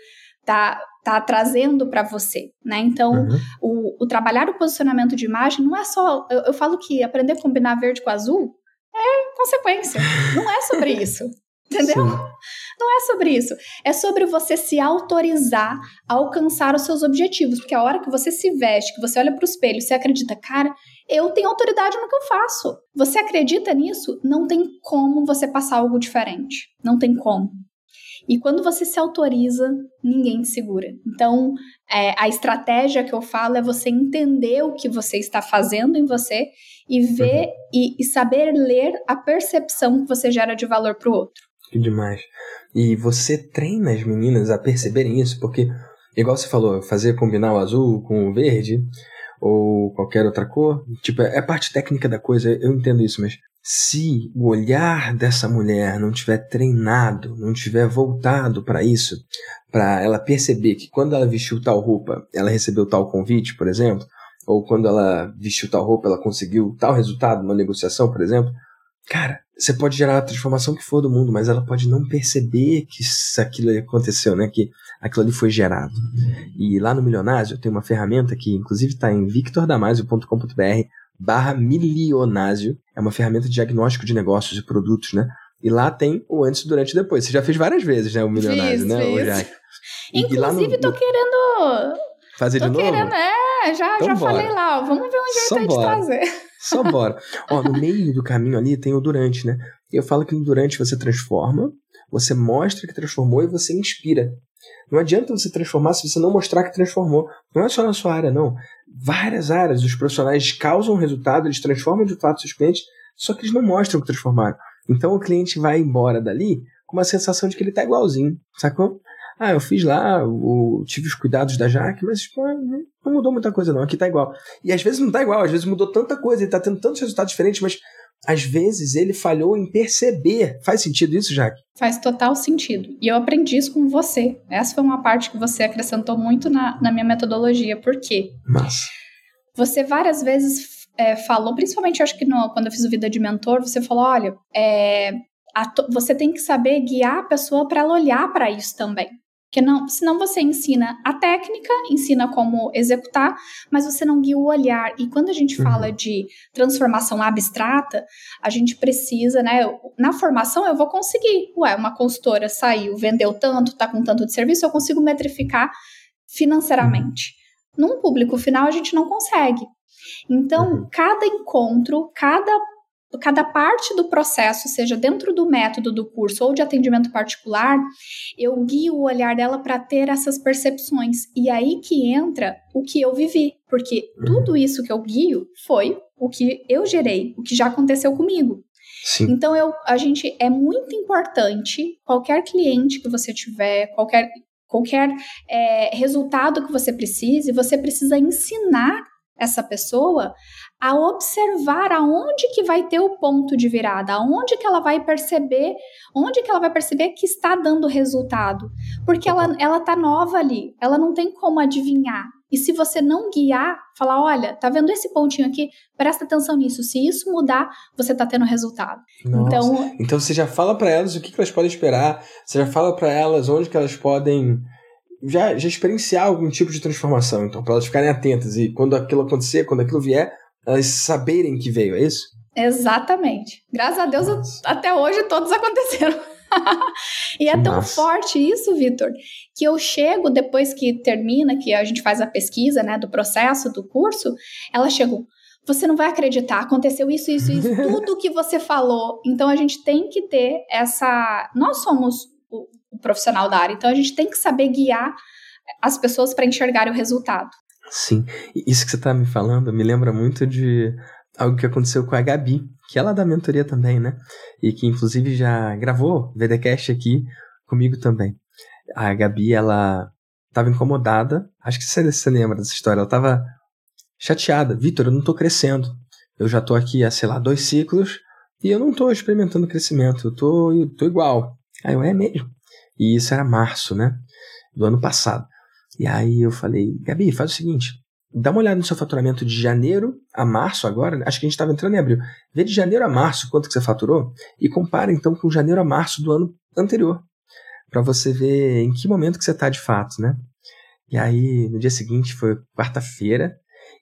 tá, 0.45 0.81
tá 1.05 1.21
trazendo 1.21 1.89
para 1.89 2.03
você, 2.03 2.51
né? 2.65 2.79
Então, 2.79 3.13
uhum. 3.13 3.39
o, 3.61 4.05
o, 4.05 4.07
trabalhar 4.09 4.49
o 4.49 4.59
posicionamento 4.59 5.15
de 5.15 5.27
imagem 5.27 5.65
não 5.65 5.77
é 5.77 5.85
só. 5.85 6.27
Eu, 6.31 6.45
eu, 6.47 6.53
falo 6.55 6.79
que 6.79 7.03
aprender 7.03 7.35
a 7.35 7.41
combinar 7.41 7.79
verde 7.79 8.03
com 8.03 8.11
azul 8.11 8.55
é 8.95 9.37
consequência. 9.37 10.01
Não 10.35 10.51
é 10.51 10.63
sobre 10.63 10.93
isso. 11.03 11.25
Entendeu? 11.71 11.95
Sim. 11.95 12.19
Não 12.79 12.97
é 12.97 13.01
sobre 13.01 13.31
isso. 13.31 13.55
É 13.85 13.93
sobre 13.93 14.27
você 14.27 14.57
se 14.57 14.79
autorizar 14.79 15.79
a 16.09 16.15
alcançar 16.15 16.75
os 16.75 16.83
seus 16.83 17.03
objetivos. 17.03 17.59
Porque 17.59 17.75
a 17.75 17.83
hora 17.83 18.01
que 18.01 18.11
você 18.11 18.31
se 18.31 18.51
veste, 18.53 18.95
que 18.95 19.01
você 19.01 19.19
olha 19.19 19.35
para 19.35 19.43
o 19.43 19.49
espelho, 19.49 19.81
você 19.81 19.95
acredita, 19.95 20.37
cara, 20.37 20.75
eu 21.09 21.31
tenho 21.31 21.49
autoridade 21.49 21.97
no 21.97 22.09
que 22.09 22.17
eu 22.17 22.23
faço. 22.23 22.77
Você 22.95 23.19
acredita 23.19 23.75
nisso? 23.75 24.21
Não 24.23 24.47
tem 24.47 24.65
como 24.83 25.25
você 25.25 25.49
passar 25.49 25.79
algo 25.79 25.99
diferente. 25.99 26.69
Não 26.83 26.99
tem 26.99 27.15
como. 27.17 27.51
E 28.29 28.39
quando 28.39 28.63
você 28.63 28.85
se 28.85 28.99
autoriza, 28.99 29.71
ninguém 30.03 30.43
te 30.43 30.49
segura. 30.49 30.87
Então, 31.07 31.53
é, 31.91 32.15
a 32.19 32.29
estratégia 32.29 33.05
que 33.05 33.13
eu 33.13 33.21
falo 33.21 33.57
é 33.57 33.63
você 33.63 33.91
entender 33.91 34.63
o 34.63 34.75
que 34.75 34.89
você 34.89 35.19
está 35.19 35.43
fazendo 35.43 35.97
em 35.97 36.07
você 36.07 36.47
e 36.89 37.01
ver 37.01 37.47
uhum. 37.47 37.53
e, 37.73 37.97
e, 38.03 38.05
saber 38.05 38.53
ler 38.53 38.93
a 39.07 39.17
percepção 39.17 40.03
que 40.03 40.09
você 40.09 40.31
gera 40.31 40.55
de 40.55 40.67
valor 40.67 40.97
para 40.97 41.11
o 41.11 41.15
outro. 41.15 41.43
Que 41.71 41.79
demais. 41.79 42.21
E 42.75 42.97
você 42.97 43.39
treina 43.39 43.93
as 43.93 44.03
meninas 44.05 44.51
a 44.51 44.59
perceberem 44.59 45.21
isso, 45.21 45.39
porque, 45.41 45.69
igual 46.17 46.37
você 46.37 46.49
falou, 46.49 46.83
fazer 46.83 47.15
combinar 47.15 47.55
o 47.55 47.59
azul 47.59 48.03
com 48.03 48.29
o 48.29 48.35
verde 48.35 48.81
ou 49.41 49.93
qualquer 49.95 50.25
outra 50.25 50.47
cor, 50.47 50.85
tipo, 51.03 51.21
é 51.21 51.43
parte 51.43 51.73
técnica 51.73 52.09
da 52.09 52.19
coisa, 52.19 52.51
eu 52.51 52.73
entendo 52.73 53.03
isso, 53.03 53.21
mas 53.21 53.37
se 53.67 54.31
o 54.35 54.47
olhar 54.47 55.17
dessa 55.17 55.49
mulher 55.49 55.99
não 55.99 56.13
tiver 56.13 56.37
treinado, 56.37 57.35
não 57.39 57.55
tiver 57.55 57.89
voltado 57.89 58.63
para 58.63 58.83
isso, 58.83 59.17
para 59.73 60.03
ela 60.03 60.19
perceber 60.19 60.75
que 60.75 60.91
quando 60.91 61.15
ela 61.15 61.27
vestiu 61.27 61.63
tal 61.63 61.81
roupa, 61.81 62.29
ela 62.35 62.51
recebeu 62.51 62.85
tal 62.85 63.11
convite, 63.11 63.57
por 63.57 63.67
exemplo, 63.67 64.07
ou 64.47 64.63
quando 64.67 64.87
ela 64.87 65.33
vestiu 65.39 65.71
tal 65.71 65.83
roupa, 65.83 66.09
ela 66.09 66.23
conseguiu 66.23 66.77
tal 66.79 66.93
resultado 66.93 67.43
numa 67.43 67.55
negociação, 67.55 68.13
por 68.13 68.21
exemplo, 68.21 68.53
cara, 69.09 69.41
você 69.57 69.73
pode 69.73 69.97
gerar 69.97 70.19
a 70.19 70.23
transformação 70.23 70.75
que 70.75 70.85
for 70.85 71.01
do 71.01 71.09
mundo, 71.09 71.33
mas 71.33 71.49
ela 71.49 71.65
pode 71.65 71.89
não 71.89 72.07
perceber 72.07 72.85
que 72.87 73.03
isso, 73.03 73.41
aquilo 73.41 73.71
aconteceu, 73.79 74.37
né? 74.37 74.47
Que 74.49 74.69
aquilo 75.01 75.23
ali 75.23 75.33
foi 75.33 75.49
gerado. 75.49 75.95
E 76.59 76.79
lá 76.79 76.93
no 76.93 77.03
Milionário 77.03 77.59
tem 77.59 77.71
uma 77.71 77.83
ferramenta 77.83 78.37
que, 78.37 78.55
inclusive, 78.55 78.93
está 78.93 79.11
em 79.11 79.27
victordamasio.com.br 79.27 80.89
barra 81.19 81.55
milionásio. 81.55 82.77
É 82.97 83.01
uma 83.01 83.13
ferramenta 83.13 83.49
de 83.49 83.55
diagnóstico 83.55 84.05
de 84.05 84.15
negócios 84.15 84.59
e 84.59 84.65
produtos, 84.65 85.13
né? 85.13 85.27
E 85.63 85.71
lá 85.71 85.91
tem 85.91 86.25
o 86.29 86.45
antes, 86.45 86.67
durante 86.67 86.91
e 86.91 86.95
depois. 86.95 87.25
Você 87.25 87.33
já 87.33 87.43
fez 87.43 87.57
várias 87.57 87.83
vezes, 87.83 88.15
né? 88.15 88.23
O 88.23 88.31
milionário, 88.31 88.79
fiz, 88.79 88.85
né? 88.85 89.01
Fiz. 89.35 89.51
E, 90.13 90.21
Inclusive, 90.21 90.75
e 90.75 90.77
no, 90.77 90.81
tô 90.81 90.93
querendo. 90.93 91.99
Fazer 92.37 92.59
tô 92.59 92.67
de 92.67 92.71
novo? 92.73 92.85
Querendo, 92.85 93.15
é, 93.15 93.75
já, 93.75 93.97
então 93.97 94.09
já 94.09 94.17
falei 94.17 94.49
lá, 94.49 94.81
ó, 94.81 94.85
vamos 94.85 95.11
ver 95.11 95.19
um 95.19 95.33
jeito 95.33 95.49
Só 95.49 95.59
de 95.59 95.67
bora. 95.67 95.87
trazer. 95.87 96.21
Só 96.61 96.83
bora. 96.91 97.19
ó, 97.51 97.63
no 97.63 97.73
meio 97.73 98.13
do 98.13 98.23
caminho 98.23 98.59
ali 98.59 98.77
tem 98.77 98.93
o 98.93 99.01
durante, 99.01 99.47
né? 99.47 99.57
Eu 99.93 100.03
falo 100.03 100.27
que 100.27 100.35
no 100.35 100.45
durante 100.45 100.79
você 100.79 100.99
transforma, 100.99 101.71
você 102.11 102.35
mostra 102.35 102.87
que 102.87 102.95
transformou 102.95 103.43
e 103.43 103.47
você 103.47 103.73
inspira. 103.73 104.31
Não 104.91 104.99
adianta 104.99 105.37
você 105.37 105.51
transformar 105.51 105.95
se 105.95 106.09
você 106.09 106.19
não 106.19 106.33
mostrar 106.33 106.65
que 106.65 106.73
transformou. 106.73 107.27
Não 107.55 107.65
é 107.65 107.69
só 107.69 107.83
na 107.83 107.93
sua 107.93 108.15
área, 108.15 108.31
não. 108.31 108.55
Várias 108.97 109.51
áreas, 109.51 109.83
os 109.83 109.95
profissionais 109.95 110.53
causam 110.53 110.95
resultado, 110.95 111.47
eles 111.47 111.61
transformam 111.61 112.05
de 112.05 112.15
fato 112.17 112.41
seus 112.41 112.53
clientes, 112.53 112.83
só 113.17 113.35
que 113.35 113.43
eles 113.43 113.53
não 113.53 113.63
mostram 113.63 114.01
que 114.01 114.07
transformaram. 114.07 114.57
Então 114.89 115.15
o 115.15 115.21
cliente 115.21 115.59
vai 115.59 115.79
embora 115.79 116.21
dali 116.21 116.63
com 116.87 116.97
uma 116.97 117.05
sensação 117.05 117.49
de 117.49 117.57
que 117.57 117.63
ele 117.63 117.71
está 117.71 117.83
igualzinho, 117.83 118.37
sacou? 118.57 119.01
Ah, 119.39 119.53
eu 119.53 119.59
fiz 119.59 119.83
lá, 119.83 120.25
o, 120.25 120.85
tive 120.87 121.09
os 121.09 121.15
cuidados 121.15 121.57
da 121.57 121.67
Jaque, 121.67 122.05
mas 122.05 122.29
pô, 122.29 122.43
não 123.05 123.13
mudou 123.13 123.33
muita 123.33 123.51
coisa 123.51 123.73
não, 123.73 123.83
aqui 123.83 123.97
tá 123.97 124.07
igual. 124.07 124.33
E 124.63 124.73
às 124.73 124.81
vezes 124.83 125.01
não 125.01 125.11
tá 125.11 125.23
igual, 125.23 125.43
às 125.43 125.51
vezes 125.51 125.67
mudou 125.67 125.91
tanta 125.91 126.17
coisa, 126.17 126.43
ele 126.43 126.51
tá 126.51 126.61
tendo 126.61 126.81
tantos 126.81 127.01
resultados 127.01 127.33
diferentes, 127.33 127.61
mas 127.61 127.79
às 128.27 128.43
vezes 128.43 128.95
ele 128.95 129.13
falhou 129.13 129.57
em 129.57 129.71
perceber. 129.71 130.59
Faz 130.65 130.83
sentido 130.83 131.17
isso, 131.17 131.35
Jaque? 131.35 131.61
Faz 131.79 131.99
total 131.99 132.35
sentido. 132.35 132.89
E 133.01 133.09
eu 133.09 133.17
aprendi 133.17 133.57
isso 133.57 133.73
com 133.73 133.89
você. 133.89 134.39
Essa 134.51 134.75
foi 134.75 134.85
uma 134.85 135.03
parte 135.03 135.31
que 135.31 135.39
você 135.39 135.63
acrescentou 135.63 136.17
muito 136.17 136.49
na, 136.49 136.81
na 136.81 136.93
minha 136.93 137.05
metodologia. 137.05 137.81
Por 137.81 138.01
quê? 138.01 138.31
Massa. 138.47 138.87
Você 139.57 139.85
várias 139.85 140.23
vezes 140.23 140.67
é, 140.99 141.17
falou, 141.17 141.55
principalmente 141.55 142.03
acho 142.03 142.19
que 142.19 142.25
no, 142.25 142.51
quando 142.53 142.67
eu 142.67 142.73
fiz 142.73 142.85
o 142.85 142.91
Vida 142.91 143.11
de 143.11 143.19
Mentor, 143.21 143.61
você 143.61 143.81
falou: 143.83 144.05
olha, 144.05 144.35
é, 144.55 145.13
você 145.91 146.15
tem 146.15 146.33
que 146.33 146.41
saber 146.41 146.81
guiar 146.81 147.19
a 147.19 147.25
pessoa 147.25 147.67
para 147.69 147.81
ela 147.81 147.95
olhar 147.95 148.33
para 148.33 148.51
isso 148.51 148.77
também. 148.77 149.09
Porque 149.55 149.65
não, 149.65 149.87
senão 149.87 150.19
você 150.19 150.41
ensina 150.41 150.99
a 151.05 151.15
técnica, 151.15 151.73
ensina 151.89 152.27
como 152.27 152.73
executar, 152.75 153.37
mas 153.71 153.85
você 153.85 154.05
não 154.05 154.21
guia 154.21 154.37
o 154.37 154.47
olhar. 154.47 154.93
E 154.99 155.07
quando 155.07 155.29
a 155.29 155.33
gente 155.33 155.57
uhum. 155.57 155.71
fala 155.71 155.93
de 155.93 156.27
transformação 156.53 157.23
abstrata, 157.23 158.05
a 158.43 158.51
gente 158.51 158.75
precisa, 158.75 159.45
né? 159.45 159.61
Na 159.97 160.13
formação 160.13 160.67
eu 160.67 160.75
vou 160.75 160.89
conseguir. 160.89 161.53
Ué, 161.57 161.77
uma 161.77 161.95
consultora 161.95 162.49
saiu, 162.49 162.97
vendeu 162.97 163.33
tanto, 163.33 163.77
tá 163.77 163.87
com 163.87 164.03
tanto 164.03 164.27
de 164.27 164.33
serviço, 164.33 164.67
eu 164.67 164.71
consigo 164.71 165.01
metrificar 165.01 165.71
financeiramente. 166.27 167.37
Uhum. 167.79 167.87
Num 167.87 168.01
público 168.01 168.37
final 168.37 168.67
a 168.67 168.73
gente 168.73 168.93
não 168.93 169.09
consegue. 169.09 169.65
Então, 170.29 170.73
uhum. 170.73 170.89
cada 170.91 171.25
encontro, 171.27 172.11
cada 172.13 172.61
cada 173.19 173.45
parte 173.45 173.95
do 173.95 174.09
processo, 174.09 174.69
seja 174.69 174.97
dentro 174.97 175.33
do 175.35 175.47
método 175.47 175.93
do 175.93 176.05
curso 176.05 176.45
ou 176.45 176.55
de 176.55 176.63
atendimento 176.63 177.11
particular, 177.11 177.79
eu 178.39 178.57
guio 178.65 178.95
o 178.95 179.05
olhar 179.05 179.35
dela 179.35 179.59
para 179.59 179.79
ter 179.79 180.09
essas 180.09 180.39
percepções. 180.39 181.27
E 181.37 181.51
aí 181.51 181.81
que 181.81 182.13
entra 182.13 182.57
o 182.75 182.83
que 182.83 183.01
eu 183.01 183.15
vivi, 183.15 183.55
porque 183.69 184.13
uhum. 184.19 184.25
tudo 184.25 184.57
isso 184.57 184.83
que 184.83 184.93
eu 184.93 185.01
guio 185.01 185.47
foi 185.67 185.99
o 186.17 186.29
que 186.29 186.65
eu 186.69 186.87
gerei, 186.87 187.35
o 187.37 187.43
que 187.43 187.55
já 187.55 187.67
aconteceu 187.67 188.17
comigo. 188.17 188.65
Sim. 189.05 189.33
Então 189.33 189.55
eu, 189.55 189.73
a 189.87 189.97
gente 189.97 190.35
é 190.41 190.49
muito 190.49 190.95
importante 190.95 191.99
qualquer 192.05 192.43
cliente 192.43 193.01
que 193.01 193.09
você 193.09 193.35
tiver, 193.35 193.89
qualquer 193.89 194.31
qualquer 194.67 195.09
é, 195.49 195.95
resultado 195.95 196.67
que 196.67 196.73
você 196.73 196.93
precise, 196.93 197.53
você 197.53 197.79
precisa 197.79 198.19
ensinar 198.19 199.05
essa 199.39 199.63
pessoa 199.63 200.35
a 200.81 200.95
observar 200.95 201.93
aonde 201.93 202.49
que 202.55 202.63
vai 202.63 202.87
ter 202.87 203.01
o 203.01 203.19
ponto 203.19 203.57
de 203.57 203.69
virada, 203.69 204.13
aonde 204.13 204.57
que 204.57 204.67
ela 204.67 204.81
vai 204.81 205.03
perceber, 205.03 205.75
onde 206.15 206.43
que 206.43 206.51
ela 206.51 206.61
vai 206.61 206.71
perceber 206.71 207.11
que 207.11 207.27
está 207.27 207.57
dando 207.57 207.87
resultado, 207.87 208.71
porque 209.07 209.29
ela 209.29 209.57
ela 209.59 209.81
tá 209.81 209.97
nova 209.97 210.39
ali, 210.39 210.75
ela 210.81 210.99
não 210.99 211.15
tem 211.15 211.33
como 211.33 211.61
adivinhar. 211.61 212.27
E 212.53 212.57
se 212.57 212.71
você 212.71 213.03
não 213.03 213.31
guiar, 213.31 213.77
falar, 213.99 214.23
olha, 214.23 214.55
tá 214.55 214.71
vendo 214.71 214.89
esse 214.91 215.13
pontinho 215.13 215.49
aqui? 215.49 215.71
Presta 215.97 216.25
atenção 216.25 216.57
nisso. 216.57 216.85
Se 216.85 217.05
isso 217.05 217.29
mudar, 217.33 217.69
você 217.97 218.15
tá 218.15 218.25
tendo 218.25 218.45
resultado. 218.45 219.01
Nossa. 219.25 219.47
Então, 219.49 219.97
então 219.99 220.21
você 220.21 220.33
já 220.33 220.47
fala 220.47 220.79
para 220.79 220.89
elas 220.89 221.17
o 221.17 221.21
que, 221.21 221.33
que 221.33 221.41
elas 221.41 221.51
podem 221.51 221.69
esperar. 221.69 222.25
Você 222.47 222.59
já 222.59 222.67
fala 222.67 222.95
para 222.95 223.11
elas 223.11 223.49
onde 223.49 223.69
que 223.69 223.77
elas 223.77 223.97
podem 223.97 224.63
já, 225.25 225.57
já 225.57 225.67
experienciar 225.67 226.27
algum 226.27 226.49
tipo 226.49 226.71
de 226.71 226.81
transformação, 226.81 227.47
então, 227.47 227.63
para 227.63 227.75
elas 227.75 227.87
ficarem 227.87 228.09
atentas 228.09 228.57
e 228.57 228.71
quando 228.73 228.95
aquilo 228.95 229.23
acontecer, 229.23 229.65
quando 229.65 229.81
aquilo 229.81 230.01
vier, 230.01 230.33
elas 230.67 230.87
saberem 230.87 231.59
que 231.59 231.71
veio, 231.71 231.95
é 231.95 232.03
isso? 232.03 232.29
Exatamente. 232.57 233.65
Graças 233.73 233.99
a 233.99 234.07
Deus, 234.07 234.29
Nossa. 234.29 234.63
até 234.65 234.95
hoje 234.95 235.25
todos 235.25 235.51
aconteceram. 235.51 236.19
e 237.41 237.49
é 237.49 237.61
tão 237.61 237.83
forte 237.83 238.39
isso, 238.39 238.75
Vitor, 238.75 239.11
que 239.57 239.65
eu 239.65 239.79
chego 239.79 240.31
depois 240.31 240.73
que 240.73 241.03
termina, 241.03 241.59
que 241.59 241.75
a 241.75 241.85
gente 241.85 242.01
faz 242.01 242.21
a 242.21 242.27
pesquisa, 242.27 242.83
né, 242.83 242.97
do 242.97 243.11
processo 243.11 243.73
do 243.73 243.87
curso, 243.87 244.35
ela 244.73 244.89
chegou. 244.89 245.27
Você 245.67 245.87
não 245.87 245.97
vai 245.97 246.09
acreditar, 246.09 246.61
aconteceu 246.61 247.11
isso, 247.11 247.31
isso, 247.31 247.51
isso, 247.51 247.69
tudo 247.83 248.19
que 248.19 248.31
você 248.31 248.61
falou. 248.61 249.21
Então 249.27 249.49
a 249.49 249.57
gente 249.57 249.83
tem 249.83 250.09
que 250.09 250.29
ter 250.29 250.65
essa. 250.71 251.51
Nós 251.55 251.79
somos 251.83 252.27
o, 252.51 252.69
o 252.93 252.99
profissional 252.99 253.49
da 253.49 253.59
área, 253.59 253.75
então 253.75 253.91
a 253.91 253.95
gente 253.95 254.15
tem 254.15 254.29
que 254.29 254.37
saber 254.37 254.69
guiar 254.69 255.15
as 255.81 255.97
pessoas 255.97 256.35
para 256.35 256.45
enxergarem 256.45 256.93
o 256.93 256.97
resultado. 256.97 257.51
Sim, 257.91 258.25
isso 258.67 258.85
que 258.85 258.91
você 258.91 258.97
está 258.97 259.15
me 259.15 259.27
falando 259.27 259.73
me 259.73 259.85
lembra 259.85 260.13
muito 260.13 260.47
de 260.47 260.95
algo 261.39 261.57
que 261.57 261.67
aconteceu 261.67 262.07
com 262.07 262.15
a 262.15 262.23
Gabi, 262.23 262.65
que 262.89 262.99
ela 262.99 263.11
é 263.11 263.15
da 263.15 263.25
mentoria 263.25 263.65
também, 263.65 264.01
né? 264.01 264.17
E 264.63 264.73
que 264.73 264.87
inclusive 264.87 265.35
já 265.35 265.75
gravou 265.77 266.33
VDcast 266.37 266.93
aqui 266.93 267.25
comigo 267.67 267.99
também. 267.99 268.37
A 268.95 269.13
Gabi, 269.15 269.53
ela 269.53 270.11
estava 270.49 270.71
incomodada, 270.71 271.49
acho 271.63 271.79
que 271.79 271.85
você, 271.85 272.03
você 272.11 272.31
lembra 272.31 272.57
dessa 272.57 272.73
história, 272.73 273.01
ela 273.01 273.07
estava 273.07 273.45
chateada. 274.19 274.77
Vitor, 274.77 275.07
eu 275.07 275.13
não 275.13 275.21
estou 275.21 275.35
crescendo. 275.35 275.89
Eu 276.39 276.49
já 276.49 276.59
estou 276.59 276.77
aqui 276.77 277.05
há, 277.05 277.11
sei 277.11 277.29
lá, 277.29 277.39
dois 277.39 277.63
ciclos 277.63 278.21
e 278.63 278.71
eu 278.71 278.79
não 278.79 278.91
estou 278.91 279.13
experimentando 279.13 279.69
crescimento, 279.69 280.29
eu 280.29 280.35
tô, 280.35 280.73
eu 280.73 280.89
tô 280.95 281.05
igual. 281.05 281.57
Aí 281.85 281.95
eu, 281.95 282.03
é 282.03 282.15
mesmo. 282.15 282.49
E 282.99 283.17
isso 283.17 283.35
era 283.35 283.45
março, 283.45 283.95
né? 283.95 284.17
Do 284.75 284.85
ano 284.85 285.01
passado. 285.01 285.47
E 285.99 286.07
aí 286.07 286.43
eu 286.43 286.51
falei, 286.51 286.99
Gabi, 287.01 287.31
faz 287.33 287.53
o 287.53 287.55
seguinte, 287.55 287.93
dá 288.33 288.51
uma 288.51 288.61
olhada 288.61 288.77
no 288.77 288.83
seu 288.83 288.97
faturamento 288.97 289.45
de 289.45 289.61
janeiro 289.61 290.15
a 290.35 290.45
março 290.45 290.87
agora, 290.87 291.17
né? 291.17 291.25
acho 291.27 291.39
que 291.39 291.47
a 291.47 291.49
gente 291.49 291.55
estava 291.55 291.73
entrando 291.73 291.95
em 291.95 291.99
abril. 291.99 292.19
Vê 292.53 292.65
de 292.65 292.73
janeiro 292.73 293.05
a 293.05 293.09
março 293.09 293.49
quanto 293.51 293.69
que 293.69 293.73
você 293.73 293.81
faturou 293.81 294.33
e 294.61 294.69
compara 294.69 295.13
então 295.13 295.35
com 295.35 295.51
janeiro 295.51 295.81
a 295.81 295.85
março 295.85 296.23
do 296.23 296.33
ano 296.33 296.55
anterior, 296.77 297.23
para 297.91 298.03
você 298.03 298.33
ver 298.33 298.83
em 298.83 298.93
que 298.93 299.07
momento 299.07 299.39
que 299.39 299.45
você 299.45 299.53
está 299.53 299.69
de 299.69 299.81
fato, 299.81 300.21
né? 300.21 300.37
E 301.09 301.17
aí 301.17 301.69
no 301.69 301.79
dia 301.79 301.91
seguinte 301.91 302.35
foi 302.35 302.57
quarta-feira 302.77 303.55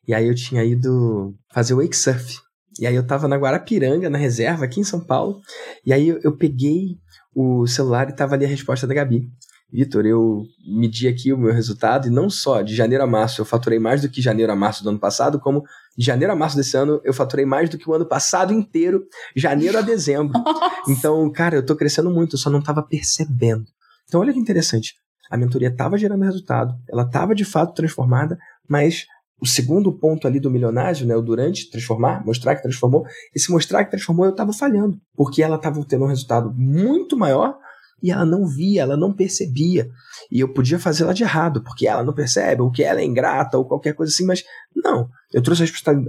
e 0.07 0.15
aí 0.15 0.27
eu 0.27 0.35
tinha 0.35 0.65
ido 0.65 1.35
fazer 1.53 1.75
wake 1.75 1.97
surf. 1.97 2.37
E 2.81 2.87
aí 2.87 2.95
eu 2.95 3.03
estava 3.03 3.29
na 3.29 3.37
Guarapiranga, 3.37 4.09
na 4.09 4.17
reserva, 4.17 4.65
aqui 4.65 4.81
em 4.81 4.85
São 4.85 5.05
Paulo. 5.05 5.41
E 5.85 5.93
aí 5.93 6.09
eu, 6.09 6.37
peguei 6.37 6.97
o 7.35 7.67
celular 7.67 8.09
e 8.09 8.17
tava 8.17 8.35
ali 8.35 8.45
a 8.45 8.49
resposta 8.49 8.87
da 8.87 8.95
Gabi. 8.95 9.29
Vitor, 9.73 10.05
eu 10.05 10.45
medi 10.67 11.09
aqui 11.09 11.33
o 11.33 11.39
meu 11.39 11.53
resultado 11.53 12.07
e 12.07 12.11
não 12.11 12.29
só 12.29 12.61
de 12.61 12.75
janeiro 12.75 13.03
a 13.03 13.07
março 13.07 13.41
eu 13.41 13.45
faturei 13.47 13.79
mais 13.79 14.03
do 14.03 14.09
que 14.09 14.21
janeiro 14.21 14.53
a 14.53 14.57
março 14.57 14.85
do 14.85 14.91
ano 14.91 14.99
passado, 14.99 15.41
como 15.41 15.65
de 15.97 16.05
janeiro 16.05 16.31
a 16.31 16.37
março 16.37 16.57
desse 16.57 16.77
ano 16.77 17.01
eu 17.03 17.15
faturei 17.15 17.47
mais 17.47 17.71
do 17.71 17.79
que 17.79 17.89
o 17.89 17.95
ano 17.95 18.05
passado 18.05 18.53
inteiro, 18.53 19.03
janeiro 19.35 19.79
a 19.79 19.81
dezembro. 19.81 20.33
Então, 20.89 21.31
cara, 21.31 21.55
eu 21.55 21.65
tô 21.65 21.77
crescendo 21.77 22.11
muito, 22.11 22.35
eu 22.35 22.39
só 22.41 22.51
não 22.51 22.61
tava 22.61 22.83
percebendo. 22.83 23.65
Então, 24.09 24.21
olha 24.21 24.33
que 24.33 24.39
interessante. 24.39 24.95
A 25.31 25.37
mentoria 25.37 25.69
estava 25.69 25.97
gerando 25.97 26.25
resultado, 26.25 26.75
ela 26.91 27.05
estava 27.05 27.37
de 27.37 27.45
fato 27.45 27.73
transformada, 27.73 28.37
mas 28.69 29.07
o 29.41 29.47
segundo 29.47 29.93
ponto 29.97 30.27
ali 30.27 30.41
do 30.41 30.51
milionário, 30.51 31.07
né, 31.07 31.15
o 31.15 31.23
durante 31.23 31.71
transformar, 31.71 32.25
mostrar 32.27 32.57
que 32.57 32.63
transformou, 32.63 33.05
esse 33.33 33.51
mostrar 33.51 33.85
que 33.85 33.93
transformou 33.93 34.27
eu 34.27 34.33
estava 34.33 34.53
falhando, 34.53 34.99
porque 35.15 35.41
ela 35.41 35.55
estava 35.55 35.85
tendo 35.85 36.05
um 36.05 36.09
resultado 36.09 36.53
muito 36.53 37.17
maior 37.17 37.57
e 38.03 38.11
ela 38.11 38.27
não 38.27 38.47
via, 38.47 38.83
ela 38.83 38.97
não 38.97 39.13
percebia. 39.13 39.89
E 40.31 40.41
eu 40.41 40.53
podia 40.53 40.79
fazer 40.79 41.05
ela 41.05 41.15
de 41.15 41.23
errado, 41.23 41.63
porque 41.63 41.87
ela 41.87 42.03
não 42.03 42.13
percebe, 42.13 42.63
ou 42.63 42.71
que 42.71 42.83
ela 42.83 43.01
é 43.01 43.05
ingrata, 43.05 43.57
ou 43.57 43.65
qualquer 43.65 43.95
coisa 43.95 44.13
assim, 44.13 44.27
mas 44.27 44.43
não, 44.75 45.09
eu 45.33 45.43
trouxe 45.43 45.65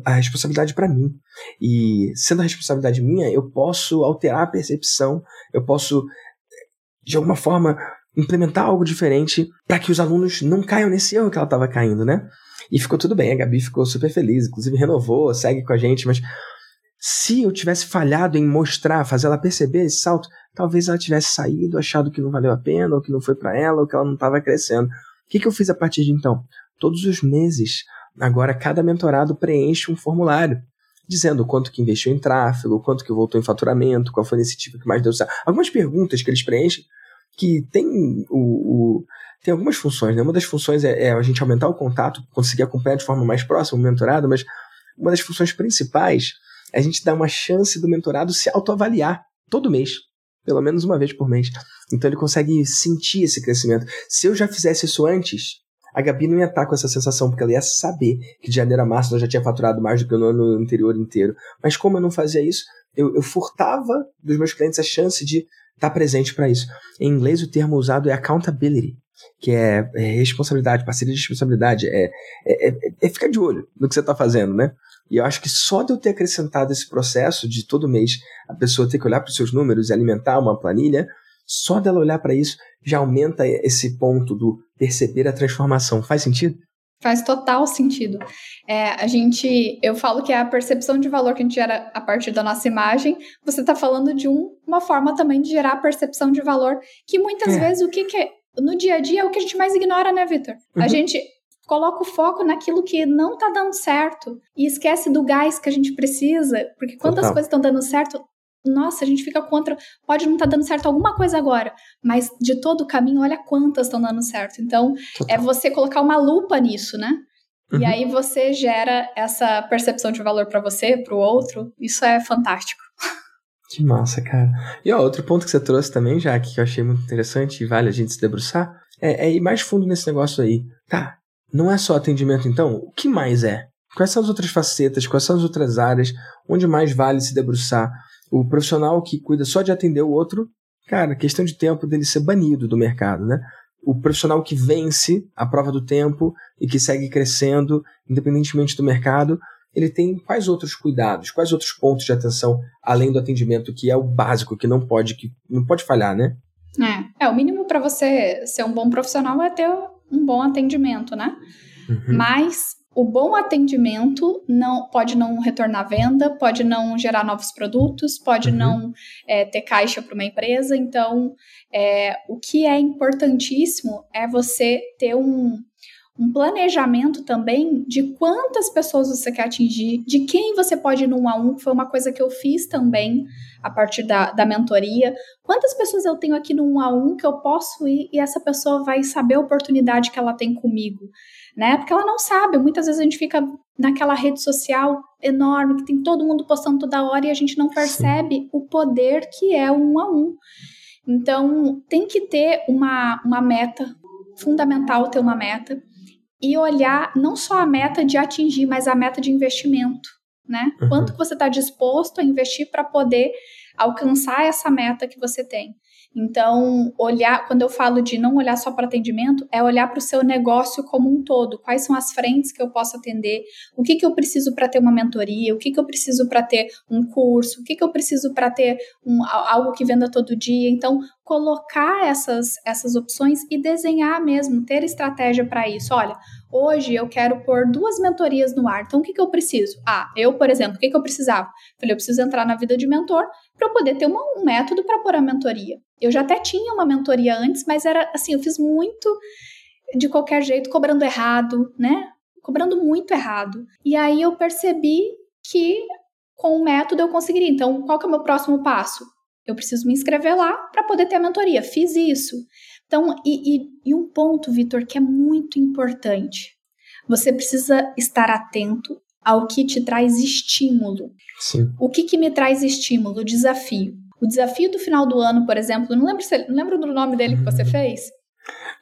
a 0.06 0.14
responsabilidade 0.14 0.74
para 0.74 0.90
mim. 0.90 1.12
E 1.62 2.12
sendo 2.16 2.40
a 2.40 2.44
responsabilidade 2.44 3.02
minha, 3.02 3.30
eu 3.30 3.50
posso 3.52 4.04
alterar 4.04 4.44
a 4.44 4.48
percepção, 4.48 5.22
eu 5.54 5.64
posso, 5.64 6.04
de 7.04 7.16
alguma 7.16 7.36
forma, 7.36 7.78
implementar 8.18 8.66
algo 8.66 8.84
diferente 8.84 9.48
para 9.68 9.80
que 9.80 9.92
os 9.92 10.00
alunos 10.00 10.42
não 10.42 10.64
caiam 10.64 10.90
nesse 10.90 11.16
erro 11.16 11.30
que 11.30 11.38
ela 11.38 11.46
estava 11.46 11.68
caindo, 11.68 12.06
né? 12.06 12.28
E 12.72 12.80
ficou 12.80 12.98
tudo 12.98 13.16
bem, 13.16 13.32
a 13.32 13.36
Gabi 13.36 13.60
ficou 13.60 13.86
super 13.86 14.10
feliz, 14.10 14.48
inclusive 14.48 14.78
renovou, 14.78 15.34
segue 15.34 15.64
com 15.64 15.74
a 15.74 15.78
gente, 15.78 16.08
mas 16.08 16.22
se 17.06 17.44
eu 17.44 17.52
tivesse 17.52 17.86
falhado 17.86 18.38
em 18.38 18.48
mostrar, 18.48 19.04
fazer 19.04 19.28
ela 19.28 19.38
perceber 19.38 19.84
esse 19.84 19.98
salto, 19.98 20.30
talvez 20.56 20.88
ela 20.88 20.98
tivesse 20.98 21.36
saído, 21.36 21.78
achado 21.78 22.10
que 22.10 22.22
não 22.22 22.32
valeu 22.32 22.50
a 22.50 22.56
pena, 22.56 22.96
ou 22.96 23.02
que 23.02 23.12
não 23.12 23.20
foi 23.20 23.36
para 23.36 23.60
ela, 23.60 23.82
ou 23.82 23.86
que 23.86 23.94
ela 23.94 24.06
não 24.06 24.14
estava 24.14 24.40
crescendo. 24.40 24.88
O 24.88 24.90
que, 25.28 25.38
que 25.38 25.46
eu 25.46 25.52
fiz 25.52 25.70
a 25.70 25.76
partir 25.76 26.06
de 26.06 26.14
então? 26.14 26.46
Todos 26.80 27.04
os 27.04 27.22
meses, 27.22 27.84
agora 28.18 28.54
cada 28.54 28.82
mentorado 28.82 29.36
preenche 29.36 29.92
um 29.92 29.98
formulário 29.98 30.62
dizendo 31.06 31.46
quanto 31.46 31.74
que 31.74 31.82
investiu 31.82 32.14
em 32.14 32.18
tráfego, 32.18 32.82
quanto 32.82 33.04
que 33.04 33.12
voltou 33.12 33.38
em 33.38 33.44
faturamento, 33.44 34.10
qual 34.10 34.24
foi 34.24 34.40
esse 34.40 34.56
tipo 34.56 34.80
que 34.80 34.88
mais 34.88 35.02
deu 35.02 35.12
certo. 35.12 35.30
Algumas 35.46 35.70
perguntas 35.70 36.22
que 36.22 36.30
eles 36.30 36.42
preenchem 36.42 36.86
que 37.38 37.68
tem 37.70 38.26
o, 38.30 39.02
o 39.02 39.06
tem 39.44 39.52
algumas 39.52 39.76
funções, 39.76 40.16
né? 40.16 40.22
Uma 40.22 40.32
das 40.32 40.46
funções 40.46 40.86
é, 40.86 41.08
é, 41.08 41.12
a 41.12 41.22
gente 41.22 41.42
aumentar 41.42 41.68
o 41.68 41.74
contato, 41.74 42.24
conseguir 42.32 42.64
acompanhar 42.64 42.96
de 42.96 43.04
forma 43.04 43.26
mais 43.26 43.44
próxima 43.44 43.78
o 43.78 43.84
mentorado, 43.84 44.30
mas 44.30 44.46
uma 44.98 45.12
das 45.12 45.20
funções 45.20 45.52
principais 45.52 46.42
a 46.74 46.82
gente 46.82 47.04
dar 47.04 47.14
uma 47.14 47.28
chance 47.28 47.80
do 47.80 47.88
mentorado 47.88 48.34
se 48.34 48.50
autoavaliar 48.50 49.24
todo 49.50 49.72
mês 49.72 49.92
pelo 50.46 50.62
menos 50.62 50.84
uma 50.84 51.00
vez 51.00 51.14
por 51.14 51.30
mês. 51.30 51.50
Então 51.92 52.10
ele 52.10 52.18
consegue 52.18 52.66
sentir 52.66 53.24
esse 53.24 53.42
crescimento. 53.42 53.86
Se 54.10 54.28
eu 54.28 54.36
já 54.36 54.48
fizesse 54.48 54.86
isso 54.86 55.06
antes, 55.06 55.62
a 55.94 56.02
Gabi 56.02 56.28
não 56.28 56.40
ia 56.40 56.46
estar 56.46 56.66
com 56.66 56.74
essa 56.74 56.88
sensação, 56.88 57.30
porque 57.30 57.44
ela 57.44 57.52
ia 57.52 57.62
saber 57.62 58.18
que 58.42 58.50
de 58.50 58.56
janeiro 58.56 58.82
a 58.82 58.86
março 58.86 59.14
ela 59.14 59.20
já 59.20 59.28
tinha 59.28 59.44
faturado 59.44 59.82
mais 59.82 60.02
do 60.02 60.08
que 60.08 60.18
no 60.18 60.26
ano 60.26 60.62
anterior 60.62 60.96
inteiro. 60.96 61.36
Mas 61.64 61.78
como 61.78 61.98
eu 61.98 62.02
não 62.02 62.12
fazia 62.12 62.42
isso, 62.42 62.64
eu, 62.96 63.16
eu 63.16 63.22
furtava 63.22 64.06
dos 64.22 64.38
meus 64.38 64.54
clientes 64.54 64.80
a 64.80 64.84
chance 64.84 65.24
de 65.24 65.46
estar 65.76 65.90
presente 65.92 66.34
para 66.34 66.50
isso. 66.50 66.68
Em 67.00 67.10
inglês, 67.10 67.42
o 67.42 67.50
termo 67.50 67.76
usado 67.76 68.10
é 68.10 68.14
accountability, 68.14 68.98
que 69.40 69.52
é, 69.52 69.90
é 69.96 70.12
responsabilidade, 70.14 70.86
parceria 70.86 71.14
de 71.14 71.20
responsabilidade, 71.20 71.88
é, 71.88 72.10
é, 72.46 72.70
é, 72.70 72.78
é 73.02 73.10
ficar 73.10 73.30
de 73.30 73.40
olho 73.40 73.68
no 73.80 73.88
que 73.88 73.94
você 73.94 74.00
está 74.00 74.16
fazendo, 74.16 74.54
né? 74.54 74.72
E 75.14 75.18
eu 75.18 75.26
acho 75.26 75.40
que 75.40 75.48
só 75.48 75.84
de 75.84 75.94
eu 75.94 75.98
ter 75.98 76.10
acrescentado 76.10 76.72
esse 76.72 76.90
processo 76.90 77.48
de 77.48 77.68
todo 77.68 77.88
mês 77.88 78.14
a 78.50 78.56
pessoa 78.56 78.90
ter 78.90 78.98
que 78.98 79.06
olhar 79.06 79.20
para 79.20 79.30
os 79.30 79.36
seus 79.36 79.54
números 79.54 79.90
e 79.90 79.94
alimentar 79.94 80.40
uma 80.40 80.60
planilha, 80.60 81.06
só 81.46 81.80
dela 81.80 82.00
olhar 82.00 82.18
para 82.18 82.34
isso 82.34 82.58
já 82.84 82.98
aumenta 82.98 83.48
esse 83.48 84.00
ponto 84.00 84.34
do 84.34 84.58
perceber 84.76 85.28
a 85.28 85.32
transformação. 85.32 86.02
Faz 86.02 86.24
sentido? 86.24 86.58
Faz 87.00 87.22
total 87.22 87.68
sentido. 87.68 88.18
É, 88.68 89.04
a 89.04 89.06
gente, 89.06 89.80
eu 89.84 89.94
falo 89.94 90.24
que 90.24 90.34
é 90.34 90.38
a 90.38 90.46
percepção 90.46 90.98
de 90.98 91.10
valor 91.10 91.36
que 91.36 91.44
a 91.44 91.46
gente 91.46 91.56
gera 91.56 91.92
a 91.94 92.02
partir 92.02 92.32
da 92.32 92.42
nossa 92.42 92.68
imagem. 92.68 93.16
Você 93.46 93.62
está 93.62 93.76
falando 93.76 94.16
de 94.16 94.28
um, 94.28 94.50
uma 94.66 94.82
forma 94.82 95.16
também 95.16 95.44
de 95.44 95.50
gerar 95.50 95.76
percepção 95.76 96.32
de 96.32 96.42
valor, 96.42 96.80
que 97.06 97.20
muitas 97.20 97.54
é. 97.54 97.60
vezes 97.60 97.86
o 97.86 97.90
que, 97.90 98.06
que 98.06 98.18
é, 98.18 98.30
no 98.58 98.76
dia 98.76 98.96
a 98.96 99.00
dia 99.00 99.22
é 99.22 99.24
o 99.24 99.30
que 99.30 99.38
a 99.38 99.42
gente 99.44 99.58
mais 99.58 99.76
ignora, 99.76 100.12
né, 100.12 100.26
Vitor? 100.26 100.56
Uhum. 100.76 100.82
A 100.82 100.88
gente 100.88 101.22
coloca 101.66 102.02
o 102.02 102.06
foco 102.06 102.44
naquilo 102.44 102.84
que 102.84 103.06
não 103.06 103.38
tá 103.38 103.50
dando 103.50 103.74
certo 103.74 104.40
e 104.56 104.68
esquece 104.68 105.10
do 105.10 105.24
gás 105.24 105.60
que 105.60 105.70
a 105.70 105.72
gente 105.72 105.94
precisa, 105.94 106.66
porque 106.78 106.98
quando 106.98 107.16
Total. 107.16 107.30
as 107.30 107.34
coisas 107.34 107.48
estão 107.48 107.62
dando 107.62 107.82
certo, 107.82 108.24
nossa, 108.66 109.04
a 109.04 109.08
gente 109.08 109.24
fica 109.24 109.42
contra, 109.42 109.78
pode 110.06 110.26
não 110.26 110.34
estar 110.34 110.46
tá 110.46 110.52
dando 110.52 110.66
certo 110.66 110.86
alguma 110.86 111.16
coisa 111.16 111.38
agora, 111.38 111.74
mas 112.04 112.30
de 112.40 112.60
todo 112.62 112.82
o 112.82 112.88
caminho, 112.88 113.22
olha 113.22 113.38
quantas 113.38 113.88
estão 113.88 114.02
dando 114.02 114.24
certo. 114.24 114.62
Então, 114.62 114.94
Total. 115.18 115.36
é 115.36 115.40
você 115.40 115.70
colocar 115.70 116.02
uma 116.02 116.18
lupa 116.18 116.58
nisso, 116.60 116.98
né? 116.98 117.14
Uhum. 117.72 117.80
E 117.80 117.86
aí 117.86 118.06
você 118.06 118.54
gera 118.54 119.10
essa 119.16 119.62
percepção 119.64 120.12
de 120.12 120.22
valor 120.24 120.46
para 120.48 120.62
você, 120.62 120.98
para 120.98 121.14
o 121.14 121.18
outro. 121.18 121.74
Isso 121.80 122.06
é 122.06 122.20
fantástico. 122.20 122.82
Que 123.70 123.84
massa, 123.84 124.22
cara. 124.22 124.52
E 124.86 124.94
ó, 124.94 125.02
outro 125.02 125.24
ponto 125.24 125.46
que 125.46 125.52
você 125.52 125.60
trouxe 125.60 125.92
também, 125.92 126.20
já 126.20 126.40
que 126.40 126.60
eu 126.60 126.64
achei 126.64 126.84
muito 126.84 127.02
interessante 127.02 127.64
e 127.64 127.68
vale 127.68 127.90
a 127.90 127.92
gente 127.92 128.14
se 128.14 128.22
debruçar, 128.22 128.72
é, 129.02 129.26
é 129.26 129.32
ir 129.32 129.42
mais 129.42 129.62
fundo 129.62 129.88
nesse 129.88 130.06
negócio 130.06 130.44
aí. 130.44 130.62
Tá, 130.88 131.18
não 131.54 131.72
é 131.72 131.78
só 131.78 131.96
atendimento, 131.96 132.48
então? 132.48 132.76
O 132.76 132.92
que 132.92 133.08
mais 133.08 133.44
é? 133.44 133.68
Quais 133.96 134.10
são 134.10 134.24
as 134.24 134.30
outras 134.30 134.50
facetas? 134.50 135.06
Quais 135.06 135.24
são 135.24 135.36
as 135.36 135.44
outras 135.44 135.78
áreas? 135.78 136.12
Onde 136.50 136.66
mais 136.66 136.92
vale 136.92 137.22
se 137.22 137.34
debruçar? 137.34 137.92
O 138.32 138.48
profissional 138.48 139.02
que 139.04 139.22
cuida 139.22 139.46
só 139.46 139.62
de 139.62 139.72
atender 139.72 140.02
o 140.02 140.10
outro, 140.10 140.48
cara, 140.88 141.16
questão 141.16 141.46
de 141.46 141.56
tempo 141.56 141.86
dele 141.86 142.04
ser 142.04 142.22
banido 142.22 142.68
do 142.68 142.76
mercado, 142.76 143.24
né? 143.24 143.40
O 143.86 144.00
profissional 144.00 144.42
que 144.42 144.56
vence 144.56 145.24
a 145.36 145.46
prova 145.46 145.72
do 145.72 145.86
tempo 145.86 146.34
e 146.60 146.66
que 146.66 146.80
segue 146.80 147.10
crescendo, 147.10 147.84
independentemente 148.10 148.76
do 148.76 148.82
mercado, 148.82 149.38
ele 149.76 149.90
tem 149.90 150.18
quais 150.18 150.48
outros 150.48 150.74
cuidados, 150.74 151.30
quais 151.30 151.52
outros 151.52 151.72
pontos 151.74 152.06
de 152.06 152.12
atenção 152.12 152.60
além 152.82 153.12
do 153.12 153.20
atendimento 153.20 153.74
que 153.74 153.92
é 153.92 153.96
o 153.96 154.04
básico, 154.04 154.58
que 154.58 154.68
não 154.68 154.80
pode, 154.80 155.16
que 155.16 155.30
não 155.48 155.64
pode 155.64 155.84
falhar, 155.84 156.16
né? 156.16 156.36
É, 157.20 157.26
é 157.26 157.30
o 157.30 157.36
mínimo 157.36 157.68
para 157.68 157.80
você 157.80 158.44
ser 158.48 158.64
um 158.64 158.74
bom 158.74 158.90
profissional 158.90 159.40
é 159.42 159.52
ter 159.52 159.70
um 160.14 160.26
bom 160.26 160.42
atendimento, 160.42 161.16
né? 161.16 161.36
Uhum. 161.90 162.16
Mas 162.16 162.76
o 162.96 163.04
bom 163.04 163.36
atendimento 163.36 164.44
não 164.48 164.88
pode 164.90 165.18
não 165.18 165.40
retornar 165.40 165.90
venda, 165.90 166.30
pode 166.30 166.64
não 166.64 166.98
gerar 166.98 167.26
novos 167.26 167.52
produtos, 167.52 168.20
pode 168.20 168.50
uhum. 168.50 168.56
não 168.56 168.94
é, 169.28 169.46
ter 169.46 169.62
caixa 169.62 170.02
para 170.02 170.14
uma 170.14 170.24
empresa. 170.24 170.78
Então, 170.78 171.34
é, 171.74 172.18
o 172.30 172.38
que 172.38 172.66
é 172.66 172.80
importantíssimo 172.80 174.06
é 174.14 174.28
você 174.28 174.80
ter 175.00 175.16
um, 175.16 175.58
um 176.18 176.32
planejamento 176.32 177.24
também 177.24 177.84
de 177.88 178.14
quantas 178.14 178.70
pessoas 178.70 179.10
você 179.10 179.32
quer 179.32 179.46
atingir, 179.46 180.04
de 180.06 180.26
quem 180.26 180.54
você 180.54 180.78
pode 180.78 181.06
ir 181.06 181.08
no 181.08 181.20
um 181.20 181.28
a 181.28 181.36
um, 181.36 181.56
que 181.56 181.64
foi 181.64 181.74
uma 181.74 181.90
coisa 181.90 182.12
que 182.12 182.22
eu 182.22 182.30
fiz 182.30 182.68
também 182.68 183.26
a 183.64 183.70
partir 183.70 184.04
da, 184.04 184.32
da 184.32 184.46
mentoria. 184.46 185.16
Quantas 185.42 185.74
pessoas 185.74 186.06
eu 186.06 186.16
tenho 186.16 186.36
aqui 186.36 186.54
no 186.54 186.64
um 186.64 186.80
a 186.80 186.90
um 186.90 187.16
que 187.16 187.26
eu 187.26 187.40
posso 187.40 187.88
ir 187.88 188.10
e 188.14 188.20
essa 188.20 188.40
pessoa 188.40 188.84
vai 188.84 189.04
saber 189.04 189.36
a 189.36 189.40
oportunidade 189.40 190.12
que 190.12 190.20
ela 190.20 190.34
tem 190.34 190.54
comigo, 190.54 191.10
né? 191.58 191.78
Porque 191.78 191.92
ela 191.92 192.06
não 192.06 192.20
sabe. 192.20 192.60
Muitas 192.60 192.86
vezes 192.86 193.00
a 193.00 193.04
gente 193.04 193.18
fica 193.18 193.44
naquela 193.78 194.14
rede 194.14 194.40
social 194.40 195.02
enorme 195.20 195.78
que 195.78 195.86
tem 195.86 196.04
todo 196.04 196.26
mundo 196.26 196.46
postando 196.46 196.78
toda 196.78 197.04
hora 197.04 197.26
e 197.26 197.32
a 197.32 197.36
gente 197.36 197.58
não 197.58 197.70
percebe 197.70 198.36
Sim. 198.36 198.50
o 198.54 198.62
poder 198.68 199.28
que 199.32 199.56
é 199.56 199.72
o 199.72 199.76
um 199.76 200.00
a 200.00 200.12
um. 200.12 200.36
Então, 201.08 201.82
tem 201.90 202.08
que 202.08 202.22
ter 202.28 202.64
uma, 202.70 203.20
uma 203.26 203.42
meta, 203.42 203.96
fundamental 204.38 205.10
ter 205.10 205.20
uma 205.20 205.36
meta 205.36 205.82
e 206.44 206.58
olhar 206.58 207.14
não 207.16 207.38
só 207.38 207.60
a 207.60 207.66
meta 207.66 208.04
de 208.04 208.18
atingir, 208.18 208.66
mas 208.66 208.86
a 208.86 208.94
meta 208.94 209.22
de 209.22 209.32
investimento, 209.32 210.10
né? 210.46 210.74
Uhum. 210.82 210.90
Quanto 210.90 211.16
você 211.16 211.34
está 211.34 211.48
disposto 211.48 212.20
a 212.20 212.24
investir 212.24 212.70
para 212.70 212.84
poder 212.84 213.32
alcançar 213.78 214.44
essa 214.46 214.70
meta 214.70 215.08
que 215.08 215.18
você 215.18 215.48
tem. 215.48 215.74
Então, 216.16 216.94
olhar, 216.98 217.48
quando 217.48 217.64
eu 217.64 217.70
falo 217.70 218.02
de 218.02 218.18
não 218.18 218.36
olhar 218.36 218.56
só 218.56 218.72
para 218.72 218.86
atendimento, 218.86 219.48
é 219.52 219.64
olhar 219.64 219.88
para 219.88 219.98
o 219.98 220.02
seu 220.02 220.24
negócio 220.24 220.84
como 220.84 221.10
um 221.10 221.24
todo. 221.24 221.60
Quais 221.60 221.84
são 221.84 221.96
as 221.96 222.12
frentes 222.12 222.52
que 222.52 222.62
eu 222.62 222.70
posso 222.70 222.98
atender? 222.98 223.44
O 223.76 223.82
que, 223.82 223.96
que 223.96 224.06
eu 224.06 224.14
preciso 224.14 224.54
para 224.54 224.68
ter 224.68 224.80
uma 224.80 224.92
mentoria? 224.92 225.56
O 225.56 225.58
que, 225.58 225.72
que 225.72 225.80
eu 225.80 225.86
preciso 225.86 226.30
para 226.30 226.44
ter 226.44 226.68
um 226.90 227.04
curso? 227.04 227.62
O 227.62 227.64
que, 227.64 227.76
que 227.76 227.84
eu 227.84 227.92
preciso 227.92 228.34
para 228.34 228.52
ter 228.52 228.78
um, 229.06 229.24
algo 229.26 229.72
que 229.72 229.84
venda 229.84 230.10
todo 230.10 230.36
dia? 230.36 230.70
Então, 230.70 231.00
colocar 231.24 232.06
essas, 232.06 232.56
essas 232.66 232.96
opções 232.96 233.40
e 233.50 233.62
desenhar 233.62 234.24
mesmo, 234.24 234.66
ter 234.66 234.84
estratégia 234.84 235.46
para 235.46 235.68
isso. 235.70 235.94
Olha, 235.94 236.16
hoje 236.52 236.94
eu 236.94 237.08
quero 237.08 237.42
pôr 237.44 237.66
duas 237.72 237.98
mentorias 238.00 238.54
no 238.54 238.68
ar, 238.68 238.84
então 238.84 239.00
o 239.00 239.04
que, 239.04 239.14
que 239.14 239.22
eu 239.22 239.30
preciso? 239.30 239.82
Ah, 239.88 240.12
eu, 240.16 240.34
por 240.34 240.50
exemplo, 240.50 240.76
o 240.76 240.80
que, 240.80 240.90
que 240.90 240.96
eu 240.96 241.02
precisava? 241.02 241.50
Falei, 241.80 241.94
eu 241.94 241.98
preciso 241.98 242.22
entrar 242.22 242.46
na 242.46 242.56
vida 242.56 242.76
de 242.76 242.86
mentor 242.86 243.26
para 243.58 243.70
poder 243.70 243.96
ter 243.98 244.06
uma, 244.06 244.22
um 244.38 244.44
método 244.44 244.84
para 244.84 245.00
pôr 245.00 245.16
a 245.16 245.22
mentoria. 245.22 245.78
Eu 246.00 246.12
já 246.12 246.22
até 246.22 246.40
tinha 246.40 246.74
uma 246.74 246.86
mentoria 246.86 247.38
antes, 247.38 247.64
mas 247.66 247.86
era 247.86 248.10
assim, 248.14 248.34
eu 248.34 248.40
fiz 248.40 248.58
muito 248.58 249.20
de 249.96 250.10
qualquer 250.10 250.42
jeito, 250.42 250.70
cobrando 250.70 251.04
errado, 251.04 251.74
né? 251.78 252.10
Cobrando 252.42 252.84
muito 252.84 253.14
errado. 253.14 253.66
E 253.86 253.96
aí 253.96 254.22
eu 254.22 254.36
percebi 254.36 255.02
que 255.44 255.86
com 256.36 256.58
o 256.58 256.64
método 256.64 257.02
eu 257.02 257.10
conseguiria. 257.10 257.50
Então, 257.50 257.84
qual 257.84 258.00
que 258.00 258.06
é 258.06 258.08
o 258.08 258.12
meu 258.12 258.24
próximo 258.24 258.64
passo? 258.64 259.06
Eu 259.46 259.56
preciso 259.56 259.88
me 259.88 259.94
inscrever 259.94 260.36
lá 260.36 260.54
para 260.72 260.84
poder 260.84 261.06
ter 261.06 261.16
a 261.16 261.20
mentoria. 261.20 261.62
Fiz 261.62 261.96
isso. 261.96 262.36
Então, 262.88 263.16
e, 263.26 263.56
e, 263.56 263.70
e 263.86 263.96
um 263.96 264.08
ponto, 264.10 264.52
Vitor, 264.52 264.86
que 264.86 264.98
é 264.98 265.02
muito 265.02 265.60
importante. 265.60 266.54
Você 267.08 267.34
precisa 267.34 267.94
estar 267.98 268.30
atento 268.30 269.02
ao 269.24 269.48
que 269.48 269.66
te 269.66 269.82
traz 269.82 270.18
estímulo. 270.18 271.12
Sim. 271.40 271.72
O 271.80 271.90
que, 271.90 272.04
que 272.04 272.18
me 272.18 272.32
traz 272.32 272.64
estímulo? 272.64 273.24
Desafio. 273.24 273.94
O 274.22 274.28
desafio 274.28 274.72
do 274.72 274.80
final 274.80 275.06
do 275.06 275.20
ano, 275.20 275.46
por 275.46 275.58
exemplo, 275.58 275.96
não 275.96 276.06
lembro, 276.06 276.24
se, 276.24 276.48
não 276.48 276.56
lembro 276.56 276.80
do 276.80 276.88
nome 276.88 277.18
dele 277.18 277.36
que 277.36 277.44
você 277.44 277.66
fez? 277.66 278.02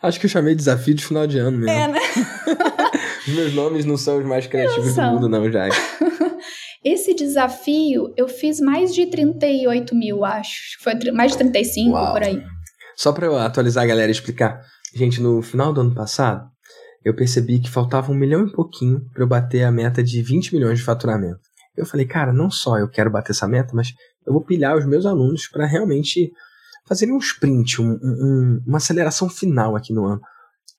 Acho 0.02 0.20
que 0.20 0.26
eu 0.26 0.30
chamei 0.30 0.56
desafio 0.56 0.94
de 0.94 1.06
final 1.06 1.26
de 1.26 1.38
ano 1.38 1.58
mesmo. 1.58 1.72
É, 1.72 1.88
né? 1.88 2.00
os 3.28 3.34
meus 3.34 3.54
nomes 3.54 3.86
não 3.86 3.98
são 3.98 4.20
os 4.20 4.26
mais 4.26 4.48
criativos 4.48 4.96
do 4.96 5.02
mundo, 5.02 5.30
não, 5.30 5.52
já. 5.52 5.68
Esse 6.84 7.14
desafio 7.14 8.12
eu 8.18 8.28
fiz 8.28 8.60
mais 8.60 8.94
de 8.94 9.06
38 9.06 9.96
mil, 9.96 10.26
acho. 10.26 10.78
Foi 10.82 10.94
mais 11.12 11.32
de 11.32 11.38
35 11.38 11.92
Uau. 11.92 12.14
por 12.14 12.24
aí. 12.24 12.42
Só 12.96 13.12
para 13.12 13.28
eu 13.28 13.38
atualizar 13.38 13.84
a 13.84 13.88
galera 13.88 14.10
e 14.10 14.12
explicar. 14.12 14.62
Gente, 14.94 15.22
no 15.22 15.42
final 15.42 15.72
do 15.72 15.82
ano 15.82 15.96
passado, 15.96 16.51
eu 17.04 17.16
percebi 17.16 17.60
que 17.60 17.70
faltava 17.70 18.12
um 18.12 18.16
milhão 18.16 18.46
e 18.46 18.52
pouquinho 18.52 19.02
para 19.14 19.24
eu 19.24 19.28
bater 19.28 19.64
a 19.64 19.72
meta 19.72 20.04
de 20.04 20.22
20 20.22 20.54
milhões 20.54 20.80
de 20.80 20.86
faturamento. 20.86 21.40
Eu 21.76 21.86
falei, 21.86 22.06
cara, 22.06 22.34
não 22.34 22.52
só 22.52 22.78
eu 22.78 22.88
quero 22.88 23.10
bater 23.10 23.32
essa 23.32 23.48
meta, 23.48 23.72
mas 23.74 23.94
eu 24.26 24.34
vou 24.34 24.44
pilhar 24.44 24.78
os 24.78 24.86
meus 24.86 25.06
alunos 25.06 25.48
para 25.48 25.66
realmente 25.66 26.32
fazer 26.88 27.12
um 27.12 27.18
sprint, 27.18 27.82
um, 27.82 27.98
um, 28.02 28.62
uma 28.68 28.78
aceleração 28.78 29.30
final 29.30 29.76
aqui 29.76 29.94
no 29.94 30.06
ano. 30.06 30.22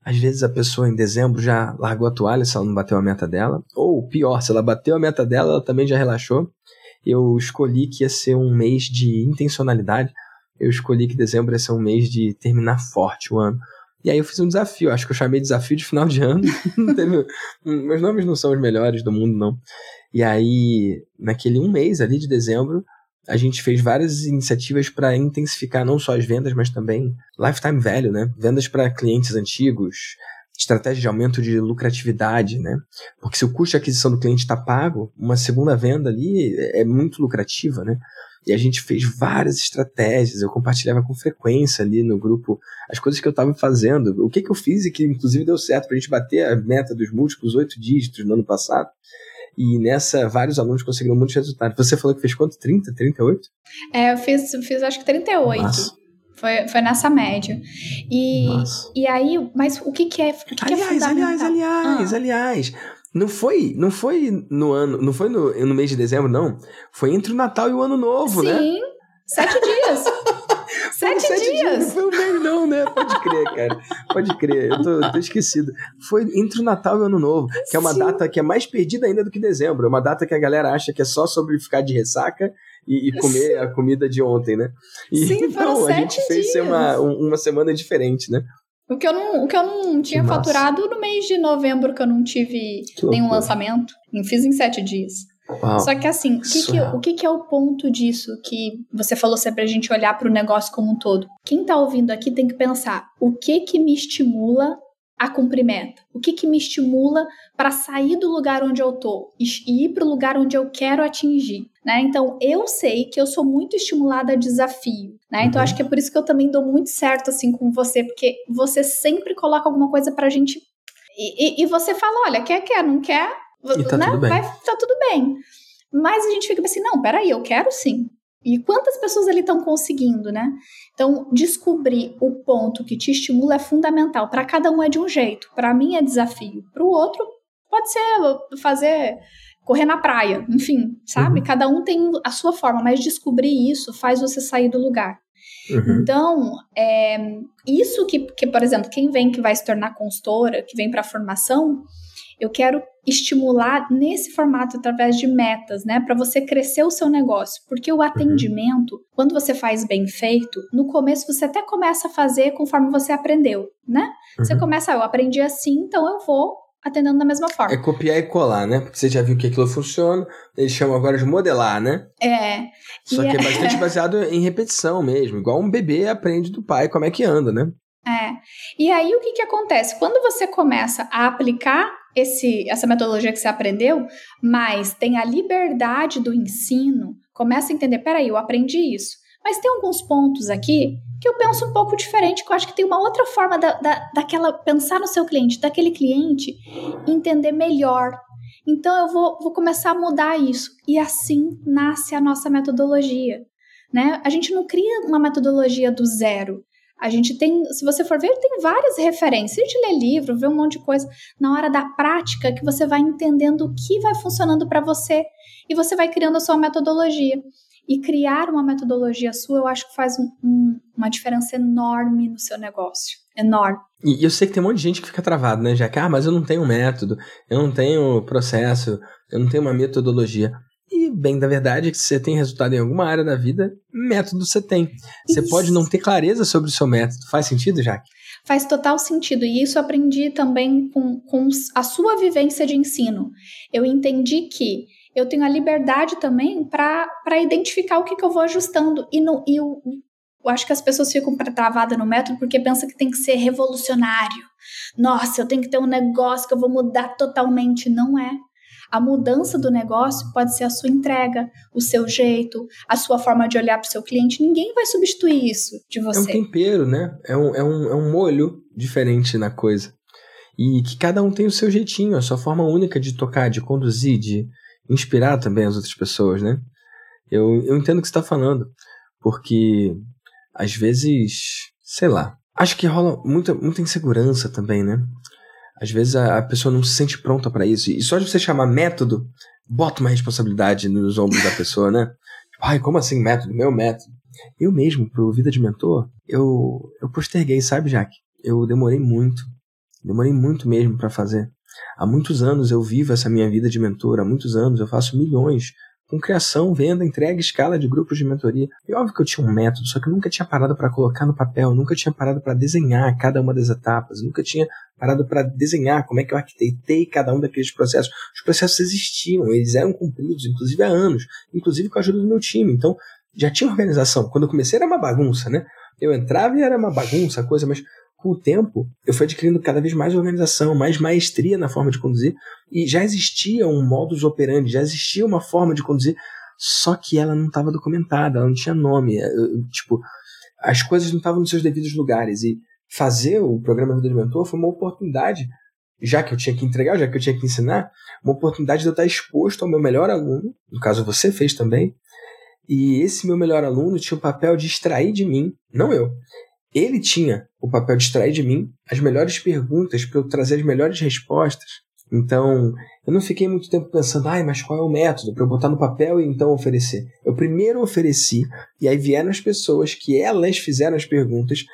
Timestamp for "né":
28.11-28.31, 32.59-32.77, 37.85-37.97, 68.47-68.59, 72.67-72.85, 84.57-84.71, 88.31-88.43, 111.85-112.01, 115.31-115.45, 123.97-124.07, 130.33-130.53, 155.85-156.01, 163.87-164.03, 168.67-168.81, 171.81-172.09, 177.53-177.71, 203.93-204.21, 225.61-225.75, 266.87-267.19, 276.43-276.61, 284.85-285.03, 291.91-292.07, 325.49-325.65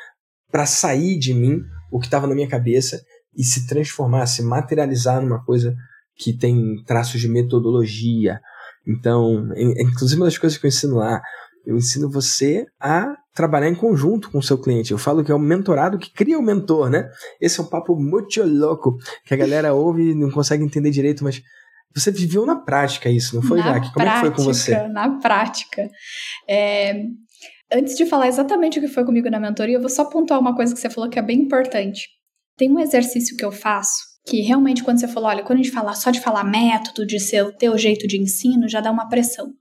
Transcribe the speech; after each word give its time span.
para 0.50 0.64
sair 0.64 1.18
de 1.18 1.34
mim 1.34 1.60
o 1.90 1.98
que 1.98 2.06
estava 2.06 2.26
na 2.26 2.36
minha 2.36 2.48
cabeça 2.48 3.02
e 3.36 3.42
se 3.42 3.66
transformar, 3.66 4.26
se 4.26 4.42
materializar 4.42 5.20
numa 5.20 5.44
coisa 5.44 5.74
que 6.16 6.32
tem 6.32 6.82
traços 6.86 7.20
de 7.20 7.28
metodologia. 7.28 8.40
Então, 8.86 9.48
inclusive 9.56 10.20
uma 10.20 10.26
das 10.26 10.38
coisas 10.38 10.56
que 10.56 10.66
eu 10.66 10.68
ensino 10.68 10.96
lá, 10.96 11.20
eu 11.68 11.76
ensino 11.76 12.10
você 12.10 12.66
a 12.80 13.14
trabalhar 13.34 13.68
em 13.68 13.74
conjunto 13.74 14.30
com 14.30 14.38
o 14.38 14.42
seu 14.42 14.56
cliente. 14.56 14.90
Eu 14.90 14.96
falo 14.96 15.22
que 15.22 15.30
é 15.30 15.34
o 15.34 15.38
mentorado 15.38 15.98
que 15.98 16.10
cria 16.10 16.38
o 16.38 16.42
mentor, 16.42 16.88
né? 16.88 17.10
Esse 17.38 17.60
é 17.60 17.62
um 17.62 17.66
papo 17.66 17.94
muito 17.94 18.42
louco 18.42 18.96
que 19.26 19.34
a 19.34 19.36
galera 19.36 19.74
ouve 19.74 20.12
e 20.12 20.14
não 20.14 20.30
consegue 20.30 20.64
entender 20.64 20.90
direito, 20.90 21.22
mas 21.22 21.42
você 21.94 22.10
viveu 22.10 22.46
na 22.46 22.56
prática 22.56 23.10
isso, 23.10 23.36
não 23.36 23.42
foi, 23.42 23.58
Jaque? 23.58 23.92
Como 23.92 24.02
prática, 24.02 24.08
é 24.08 24.14
que 24.14 24.20
foi 24.20 24.30
com 24.30 24.42
você? 24.42 24.88
Na 24.88 25.18
prática. 25.18 25.90
É... 26.48 27.04
Antes 27.70 27.96
de 27.96 28.06
falar 28.06 28.28
exatamente 28.28 28.78
o 28.78 28.82
que 28.82 28.88
foi 28.88 29.04
comigo 29.04 29.28
na 29.28 29.38
mentoria, 29.38 29.76
eu 29.76 29.80
vou 29.80 29.90
só 29.90 30.06
pontuar 30.06 30.40
uma 30.40 30.56
coisa 30.56 30.72
que 30.72 30.80
você 30.80 30.88
falou 30.88 31.10
que 31.10 31.18
é 31.18 31.22
bem 31.22 31.42
importante. 31.42 32.08
Tem 32.56 32.72
um 32.72 32.80
exercício 32.80 33.36
que 33.36 33.44
eu 33.44 33.52
faço 33.52 34.08
que 34.26 34.40
realmente 34.40 34.82
quando 34.82 35.00
você 35.00 35.08
falou, 35.08 35.28
olha, 35.28 35.42
quando 35.42 35.60
a 35.60 35.62
gente 35.62 35.74
fala 35.74 35.94
só 35.94 36.10
de 36.10 36.20
falar 36.20 36.44
método, 36.44 37.06
de 37.06 37.20
ser 37.20 37.42
o 37.42 37.52
teu 37.52 37.76
jeito 37.76 38.06
de 38.06 38.18
ensino, 38.18 38.68
já 38.68 38.80
dá 38.80 38.90
uma 38.90 39.08
pressão. 39.08 39.52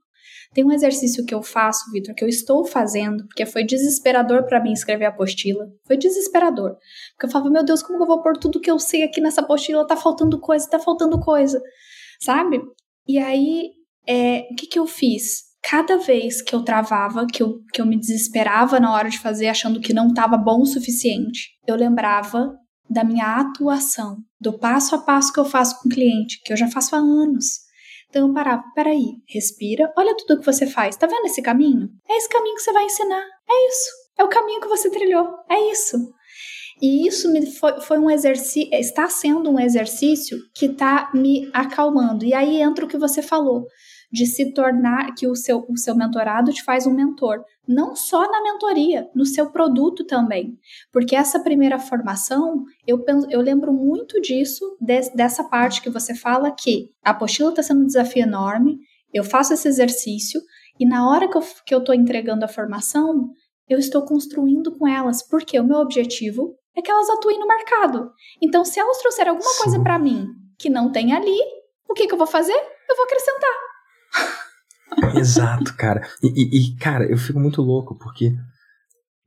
Tem 0.54 0.64
um 0.64 0.72
exercício 0.72 1.24
que 1.26 1.34
eu 1.34 1.42
faço, 1.42 1.90
Vitor, 1.92 2.14
que 2.14 2.24
eu 2.24 2.28
estou 2.28 2.64
fazendo, 2.64 3.26
porque 3.26 3.44
foi 3.44 3.64
desesperador 3.64 4.44
para 4.44 4.62
mim 4.62 4.72
escrever 4.72 5.04
a 5.04 5.08
apostila. 5.10 5.66
Foi 5.86 5.96
desesperador. 5.96 6.76
Porque 7.12 7.26
eu 7.26 7.30
falava, 7.30 7.50
meu 7.50 7.64
Deus, 7.64 7.82
como 7.82 8.02
eu 8.02 8.06
vou 8.06 8.22
pôr 8.22 8.36
tudo 8.38 8.60
que 8.60 8.70
eu 8.70 8.78
sei 8.78 9.02
aqui 9.02 9.20
nessa 9.20 9.42
apostila? 9.42 9.86
Tá 9.86 9.96
faltando 9.96 10.40
coisa, 10.40 10.68
tá 10.68 10.78
faltando 10.78 11.20
coisa. 11.20 11.60
Sabe? 12.20 12.60
E 13.06 13.18
aí, 13.18 13.70
é, 14.06 14.48
o 14.50 14.54
que, 14.54 14.66
que 14.66 14.78
eu 14.78 14.86
fiz? 14.86 15.48
Cada 15.62 15.98
vez 15.98 16.40
que 16.40 16.54
eu 16.54 16.62
travava, 16.62 17.26
que 17.26 17.42
eu, 17.42 17.60
que 17.72 17.80
eu 17.80 17.86
me 17.86 17.98
desesperava 17.98 18.80
na 18.80 18.92
hora 18.92 19.10
de 19.10 19.18
fazer, 19.18 19.48
achando 19.48 19.80
que 19.80 19.92
não 19.92 20.08
estava 20.08 20.36
bom 20.36 20.62
o 20.62 20.66
suficiente, 20.66 21.50
eu 21.66 21.76
lembrava 21.76 22.54
da 22.88 23.04
minha 23.04 23.36
atuação, 23.36 24.16
do 24.40 24.58
passo 24.58 24.94
a 24.94 24.98
passo 24.98 25.32
que 25.32 25.38
eu 25.38 25.44
faço 25.44 25.78
com 25.80 25.88
o 25.88 25.92
cliente, 25.92 26.40
que 26.42 26.52
eu 26.52 26.56
já 26.56 26.68
faço 26.68 26.96
há 26.96 26.98
anos. 26.98 27.67
Então 28.08 28.28
eu 28.28 28.34
parava, 28.34 28.62
peraí, 28.74 29.16
respira, 29.26 29.92
olha 29.96 30.16
tudo 30.16 30.40
que 30.40 30.46
você 30.46 30.66
faz. 30.66 30.96
Tá 30.96 31.06
vendo 31.06 31.26
esse 31.26 31.42
caminho? 31.42 31.88
É 32.08 32.16
esse 32.16 32.28
caminho 32.28 32.54
que 32.54 32.62
você 32.62 32.72
vai 32.72 32.84
ensinar. 32.84 33.22
É 33.48 33.68
isso. 33.68 33.90
É 34.18 34.24
o 34.24 34.28
caminho 34.28 34.60
que 34.60 34.68
você 34.68 34.90
trilhou. 34.90 35.28
É 35.48 35.70
isso. 35.70 35.96
E 36.80 37.06
isso 37.06 37.30
me 37.32 37.44
foi, 37.46 37.80
foi 37.80 37.98
um 37.98 38.10
exercício, 38.10 38.68
está 38.72 39.08
sendo 39.08 39.50
um 39.50 39.58
exercício 39.58 40.38
que 40.54 40.66
está 40.66 41.10
me 41.12 41.50
acalmando. 41.52 42.24
E 42.24 42.32
aí 42.32 42.62
entra 42.62 42.84
o 42.84 42.88
que 42.88 42.96
você 42.96 43.20
falou, 43.20 43.66
de 44.10 44.26
se 44.26 44.52
tornar 44.52 45.14
que 45.14 45.26
o 45.26 45.34
seu, 45.34 45.66
o 45.68 45.76
seu 45.76 45.94
mentorado 45.94 46.52
te 46.52 46.62
faz 46.64 46.86
um 46.86 46.94
mentor. 46.94 47.44
Não 47.66 47.94
só 47.94 48.30
na 48.30 48.42
mentoria, 48.42 49.08
no 49.14 49.26
seu 49.26 49.50
produto 49.50 50.04
também. 50.04 50.58
Porque 50.92 51.14
essa 51.14 51.40
primeira 51.40 51.78
formação, 51.78 52.64
eu, 52.86 53.04
eu 53.30 53.40
lembro 53.40 53.72
muito 53.72 54.20
disso, 54.20 54.76
de, 54.80 55.10
dessa 55.14 55.44
parte 55.44 55.82
que 55.82 55.90
você 55.90 56.14
fala 56.14 56.50
que 56.50 56.90
a 57.04 57.10
apostila 57.10 57.50
está 57.50 57.62
sendo 57.62 57.82
um 57.82 57.86
desafio 57.86 58.22
enorme, 58.22 58.78
eu 59.12 59.24
faço 59.24 59.54
esse 59.54 59.68
exercício, 59.68 60.40
e 60.78 60.86
na 60.86 61.08
hora 61.10 61.28
que 61.28 61.36
eu, 61.36 61.42
que 61.66 61.74
eu 61.74 61.94
entregando 61.94 62.44
a 62.44 62.48
formação, 62.48 63.30
eu 63.68 63.78
estou 63.78 64.02
construindo 64.02 64.76
com 64.78 64.86
elas, 64.86 65.22
porque 65.22 65.58
o 65.58 65.64
meu 65.64 65.78
objetivo 65.78 66.54
é 66.76 66.80
que 66.80 66.90
elas 66.90 67.10
atuem 67.10 67.38
no 67.38 67.46
mercado. 67.46 68.10
Então, 68.40 68.64
se 68.64 68.78
elas 68.78 68.98
trouxerem 68.98 69.30
alguma 69.30 69.50
Sim. 69.50 69.62
coisa 69.62 69.82
para 69.82 69.98
mim 69.98 70.26
que 70.58 70.70
não 70.70 70.90
tem 70.90 71.12
ali, 71.12 71.38
o 71.88 71.94
que, 71.94 72.06
que 72.06 72.14
eu 72.14 72.18
vou 72.18 72.26
fazer? 72.26 72.52
Eu 72.88 72.96
vou 72.96 73.04
acrescentar. 73.04 73.68
Exato, 75.16 75.74
cara. 75.76 76.06
E, 76.22 76.72
e, 76.72 76.76
cara, 76.76 77.04
eu 77.04 77.16
fico 77.16 77.38
muito 77.38 77.62
louco 77.62 77.96
porque 77.98 78.34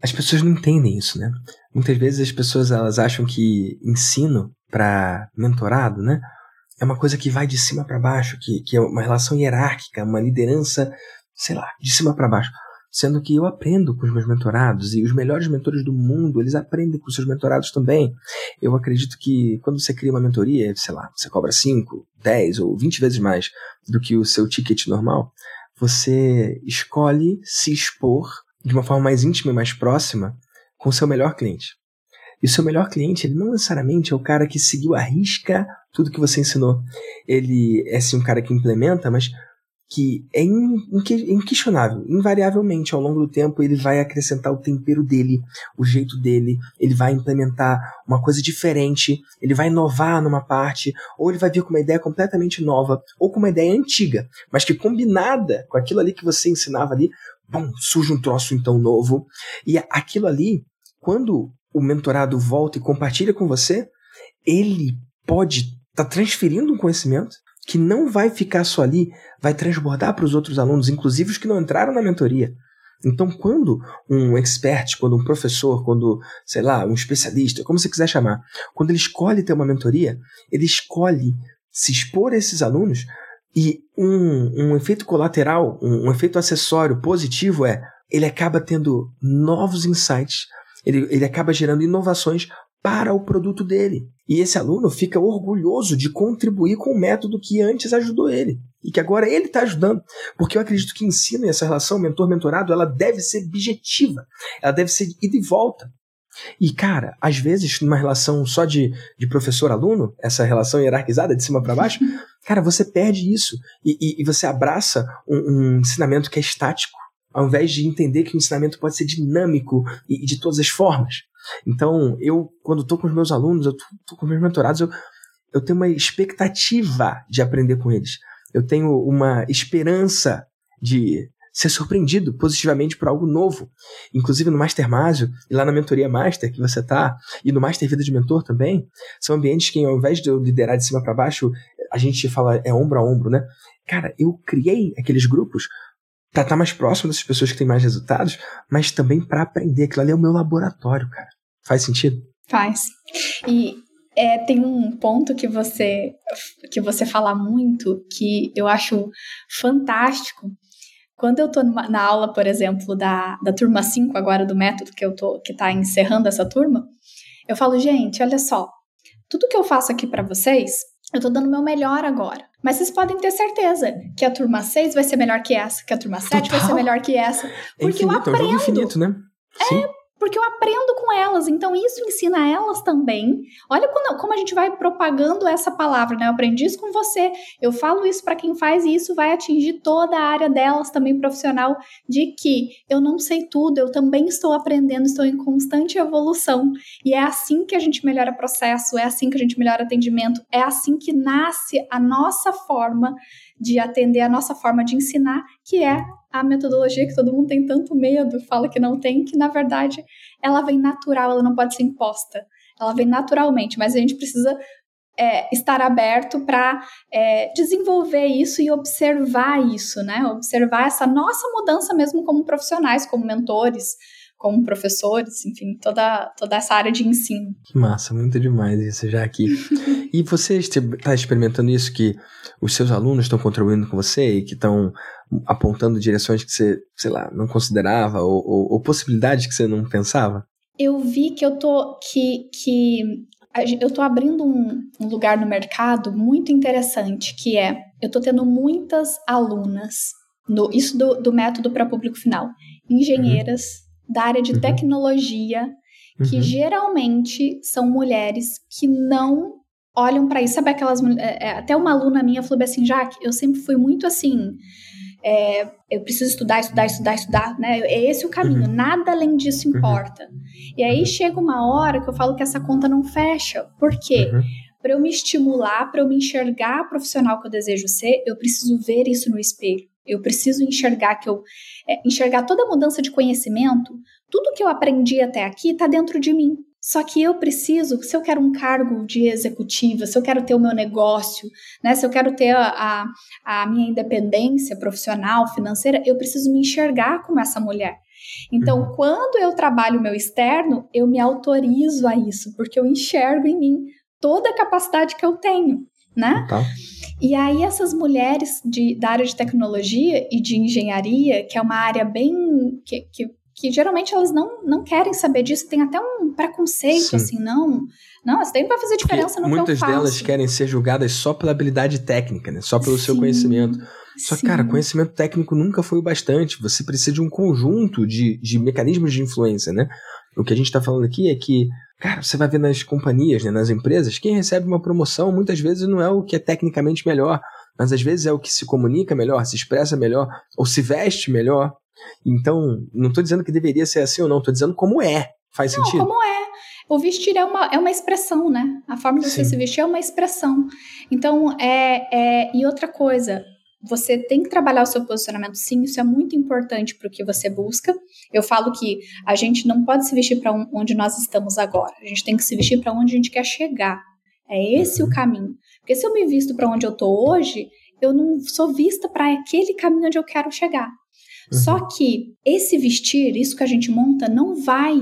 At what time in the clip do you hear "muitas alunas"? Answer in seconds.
248.44-250.14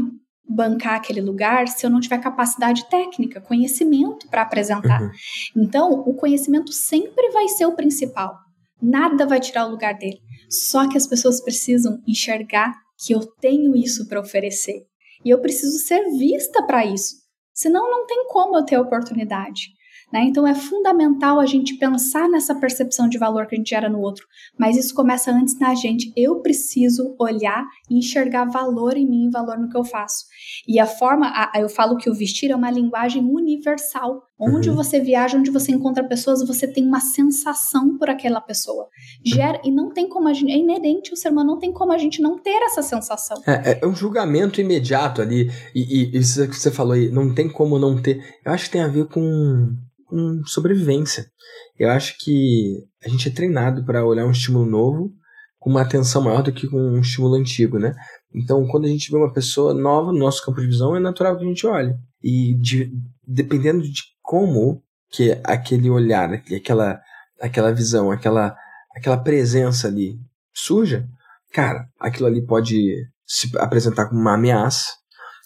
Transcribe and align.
bancar 0.48 0.96
aquele 0.96 1.22
lugar 1.22 1.68
se 1.68 1.86
eu 1.86 1.90
não 1.90 2.00
tiver 2.00 2.18
capacidade 2.18 2.90
técnica, 2.90 3.40
conhecimento 3.40 4.28
para 4.30 4.42
apresentar. 4.42 5.02
Uhum. 5.02 5.12
Então, 5.58 5.92
o 5.92 6.14
conhecimento 6.14 6.72
sempre 6.74 7.30
vai 7.30 7.48
ser 7.50 7.66
o 7.66 7.76
principal. 7.76 8.36
Nada 8.82 9.26
vai 9.26 9.40
tirar 9.40 9.66
o 9.66 9.72
lugar 9.72 9.98
dele. 9.98 10.20
Só 10.50 10.88
que 10.90 10.98
as 10.98 11.06
pessoas 11.06 11.42
precisam 11.42 12.02
enxergar 12.08 12.74
que 12.98 13.14
eu 13.14 13.20
tenho 13.40 13.76
isso 13.76 14.08
para 14.08 14.20
oferecer. 14.20 14.86
E 15.24 15.30
eu 15.30 15.40
preciso 15.42 15.78
ser 15.80 16.04
vista 16.18 16.64
para 16.66 16.86
isso. 16.86 17.16
Senão, 17.54 17.90
não 17.90 18.06
tem 18.06 18.26
como 18.28 18.58
eu 18.58 18.66
ter 18.66 18.78
oportunidade. 18.78 19.70
Né? 20.12 20.24
Então 20.24 20.46
é 20.46 20.56
fundamental 20.56 21.40
a 21.40 21.46
gente 21.46 21.78
pensar 21.78 22.28
nessa 22.28 22.56
percepção 22.56 23.08
de 23.08 23.18
valor 23.18 23.46
que 23.46 23.56
a 23.56 23.58
gente 23.58 23.70
gera 23.70 23.88
no 23.88 24.00
outro, 24.00 24.26
mas 24.58 24.76
isso 24.76 24.94
começa 24.96 25.32
antes 25.32 25.58
na 25.60 25.76
gente. 25.76 26.12
Eu 26.16 26.42
preciso 26.42 27.16
olhar 27.20 27.66
e 27.90 27.98
enxergar 27.98 28.46
valor 28.46 28.98
em 28.98 29.08
mim, 29.08 29.30
valor 29.30 29.60
no 29.60 29.70
que 29.70 29.78
eu 29.78 29.84
faço. 29.84 30.26
E 30.68 30.80
a 30.80 30.86
forma, 30.86 31.28
a, 31.28 31.52
eu 31.60 31.70
falo 31.70 31.98
que 31.98 32.10
o 32.10 32.14
vestir 32.14 32.50
é 32.50 32.56
uma 32.56 32.72
linguagem 32.72 33.24
universal. 33.24 34.24
Onde 34.40 34.70
uhum. 34.70 34.76
você 34.76 35.02
viaja, 35.02 35.38
onde 35.38 35.52
você 35.52 35.72
encontra 35.72 36.08
pessoas, 36.08 36.46
você 36.48 36.66
tem 36.66 36.86
uma 36.86 37.02
sensação 37.02 37.98
por 37.98 38.10
aquela 38.10 38.40
pessoa. 38.40 38.88
Gera, 39.26 39.60
e 39.66 39.72
não 39.72 39.92
tem 39.92 40.08
como 40.08 40.30
a 40.30 40.34
gente, 40.34 40.52
é 40.52 40.58
inerente 40.58 41.12
ao 41.12 41.18
ser 41.18 41.30
humano, 41.30 41.52
não 41.52 41.60
tem 41.60 41.74
como 41.74 41.92
a 41.92 41.98
gente 41.98 42.22
não 42.22 42.40
ter 42.40 42.62
essa 42.64 42.82
sensação. 42.82 43.42
É, 43.46 43.80
é 43.82 43.88
um 43.88 43.94
julgamento 43.94 44.62
imediato 44.62 45.22
ali, 45.22 45.52
e, 45.76 46.14
e 46.14 46.18
isso 46.18 46.48
que 46.48 46.56
você 46.56 46.72
falou 46.72 46.94
aí, 46.94 47.12
não 47.12 47.36
tem 47.36 47.52
como 47.52 47.78
não 47.78 48.02
ter. 48.02 48.24
Eu 48.46 48.54
acho 48.54 48.66
que 48.66 48.72
tem 48.72 48.82
a 48.82 48.88
ver 48.88 49.08
com 49.08 49.76
com 50.10 50.42
sobrevivência. 50.46 51.28
Eu 51.78 51.90
acho 51.92 52.18
que 52.20 52.84
a 53.06 53.08
gente 53.08 53.30
é 53.30 53.32
treinado 53.32 53.86
para 53.86 54.06
olhar 54.06 54.26
um 54.26 54.32
estímulo 54.32 54.66
novo 54.66 55.12
com 55.60 55.70
uma 55.70 55.82
atenção 55.82 56.24
maior 56.24 56.42
do 56.42 56.52
que 56.52 56.68
com 56.68 56.78
um 56.78 57.00
estímulo 57.00 57.36
antigo, 57.36 57.78
né? 57.78 57.94
Então, 58.34 58.66
quando 58.68 58.86
a 58.86 58.88
gente 58.88 59.12
vê 59.12 59.18
uma 59.18 59.32
pessoa 59.32 59.74
nova 59.74 60.12
no 60.12 60.20
nosso 60.20 60.44
campo 60.44 60.60
de 60.60 60.68
visão, 60.68 60.96
é 60.96 61.00
natural 61.00 61.38
que 61.38 61.44
a 61.44 61.48
gente 61.48 61.66
olhe. 61.68 61.94
E 62.24 62.56
de, 62.60 62.92
dependendo 63.26 63.82
de 63.84 64.02
como 64.30 64.80
que 65.10 65.42
aquele 65.44 65.90
olhar, 65.90 66.32
aquela, 66.32 67.02
aquela 67.42 67.74
visão, 67.74 68.12
aquela, 68.12 68.56
aquela 68.96 69.18
presença 69.18 69.88
ali 69.88 70.20
surja, 70.54 71.04
cara, 71.52 71.88
aquilo 72.00 72.28
ali 72.28 72.46
pode 72.46 73.08
se 73.26 73.50
apresentar 73.58 74.08
como 74.08 74.22
uma 74.22 74.36
ameaça, 74.36 74.92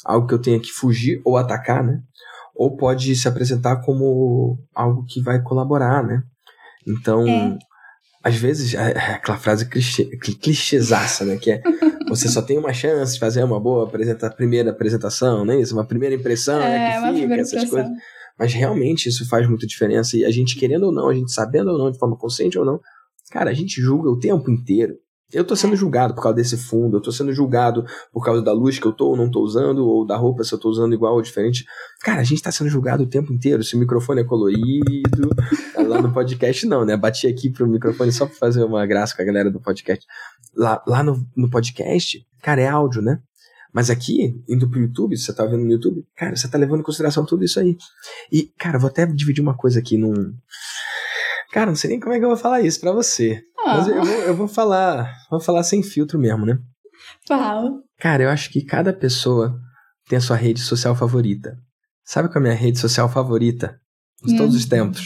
algo 0.03 0.27
que 0.27 0.33
eu 0.33 0.41
tenha 0.41 0.59
que 0.59 0.69
fugir 0.69 1.21
ou 1.23 1.37
atacar, 1.37 1.81
né? 1.81 2.01
ou 2.53 2.75
pode 2.75 3.15
se 3.15 3.25
apresentar 3.25 3.77
como 3.77 4.59
algo 4.75 5.05
que 5.07 5.21
vai 5.21 5.41
colaborar, 5.41 6.03
né? 6.03 6.21
Então, 6.85 7.25
é. 7.25 7.57
às 8.21 8.35
vezes, 8.35 8.73
é, 8.73 8.91
é 8.91 9.13
aquela 9.13 9.37
frase 9.37 9.65
clichê, 9.69 10.05
clichêzaça, 10.17 11.23
né? 11.23 11.37
Que 11.37 11.51
é 11.51 11.61
você 12.09 12.27
só 12.27 12.41
tem 12.41 12.57
uma 12.57 12.73
chance 12.73 13.13
de 13.13 13.19
fazer 13.19 13.45
uma 13.45 13.61
boa 13.61 13.85
apresenta 13.85 14.29
primeira 14.29 14.71
apresentação, 14.71 15.45
né? 15.45 15.57
Isso, 15.57 15.73
uma 15.73 15.87
primeira 15.87 16.13
impressão, 16.13 16.61
é, 16.61 16.69
né? 16.69 17.13
Que 17.13 17.21
fica, 17.21 17.35
essas 17.35 17.53
impressão. 17.53 17.69
coisas. 17.69 18.03
Mas 18.37 18.53
realmente 18.53 19.07
isso 19.07 19.27
faz 19.27 19.47
muita 19.47 19.67
diferença. 19.67 20.17
E 20.17 20.25
a 20.25 20.31
gente 20.31 20.57
querendo 20.57 20.83
ou 20.83 20.91
não, 20.91 21.09
a 21.09 21.13
gente 21.13 21.31
sabendo 21.31 21.71
ou 21.71 21.77
não, 21.77 21.91
de 21.91 21.97
forma 21.97 22.17
consciente 22.17 22.57
ou 22.57 22.65
não, 22.65 22.79
cara, 23.31 23.51
a 23.51 23.53
gente 23.53 23.81
julga 23.81 24.09
o 24.09 24.19
tempo 24.19 24.49
inteiro. 24.49 24.95
Eu 25.33 25.43
tô 25.43 25.55
sendo 25.55 25.75
julgado 25.75 26.13
por 26.13 26.21
causa 26.21 26.35
desse 26.35 26.55
fundo, 26.55 26.97
eu 26.97 27.01
tô 27.01 27.11
sendo 27.11 27.33
julgado 27.33 27.83
por 28.11 28.23
causa 28.23 28.39
da 28.39 28.53
luz 28.53 28.77
que 28.77 28.85
eu 28.85 28.93
tô 28.93 29.07
ou 29.07 29.17
não 29.17 29.31
tô 29.31 29.41
usando, 29.41 29.79
ou 29.79 30.05
da 30.05 30.15
roupa 30.15 30.43
se 30.43 30.53
eu 30.53 30.59
tô 30.59 30.69
usando 30.69 30.93
igual 30.93 31.15
ou 31.15 31.21
diferente. 31.23 31.65
Cara, 32.01 32.21
a 32.21 32.23
gente 32.23 32.41
tá 32.41 32.51
sendo 32.51 32.69
julgado 32.69 33.03
o 33.03 33.07
tempo 33.07 33.33
inteiro. 33.33 33.63
Se 33.63 33.75
o 33.75 33.79
microfone 33.79 34.21
é 34.21 34.23
colorido, 34.23 35.29
lá 35.87 35.99
no 35.99 36.13
podcast 36.13 36.67
não, 36.67 36.85
né? 36.85 36.95
Bati 36.95 37.25
aqui 37.25 37.49
pro 37.49 37.67
microfone 37.67 38.11
só 38.11 38.27
pra 38.27 38.35
fazer 38.35 38.63
uma 38.63 38.85
graça 38.85 39.15
com 39.15 39.23
a 39.23 39.25
galera 39.25 39.49
do 39.49 39.59
podcast. 39.59 40.05
Lá, 40.55 40.83
lá 40.85 41.01
no, 41.01 41.25
no 41.35 41.49
podcast, 41.49 42.23
cara, 42.39 42.61
é 42.61 42.67
áudio, 42.67 43.01
né? 43.01 43.19
Mas 43.73 43.89
aqui, 43.89 44.39
indo 44.47 44.69
pro 44.69 44.79
YouTube, 44.79 45.17
você 45.17 45.33
tá 45.33 45.43
vendo 45.45 45.63
no 45.63 45.71
YouTube, 45.71 46.05
cara, 46.15 46.35
você 46.35 46.47
tá 46.47 46.57
levando 46.57 46.81
em 46.81 46.83
consideração 46.83 47.25
tudo 47.25 47.43
isso 47.43 47.59
aí. 47.59 47.75
E, 48.31 48.43
cara, 48.59 48.77
vou 48.77 48.89
até 48.89 49.05
dividir 49.05 49.41
uma 49.41 49.57
coisa 49.57 49.79
aqui 49.79 49.97
num. 49.97 50.13
Cara, 51.51 51.67
não 51.67 51.75
sei 51.75 51.89
nem 51.89 51.99
como 51.99 52.13
é 52.13 52.19
que 52.19 52.25
eu 52.25 52.29
vou 52.29 52.37
falar 52.37 52.61
isso 52.61 52.79
para 52.79 52.91
você. 52.91 53.41
Mas 53.65 53.87
eu 53.87 54.03
vou, 54.03 54.15
eu 54.15 54.35
vou 54.35 54.47
falar. 54.47 55.11
Vou 55.29 55.39
falar 55.39 55.63
sem 55.63 55.81
filtro 55.81 56.19
mesmo, 56.19 56.45
né? 56.45 56.59
Fala. 57.27 57.71
Cara, 57.99 58.23
eu 58.23 58.29
acho 58.29 58.51
que 58.51 58.63
cada 58.63 58.93
pessoa 58.93 59.59
tem 60.07 60.17
a 60.17 60.21
sua 60.21 60.35
rede 60.35 60.59
social 60.59 60.95
favorita. 60.95 61.57
Sabe 62.05 62.27
qual 62.27 62.35
é 62.35 62.39
a 62.39 62.41
minha 62.41 62.55
rede 62.55 62.77
social 62.77 63.09
favorita? 63.09 63.79
De 64.23 64.33
hum. 64.33 64.37
todos 64.37 64.55
os 64.55 64.65
tempos? 64.65 65.05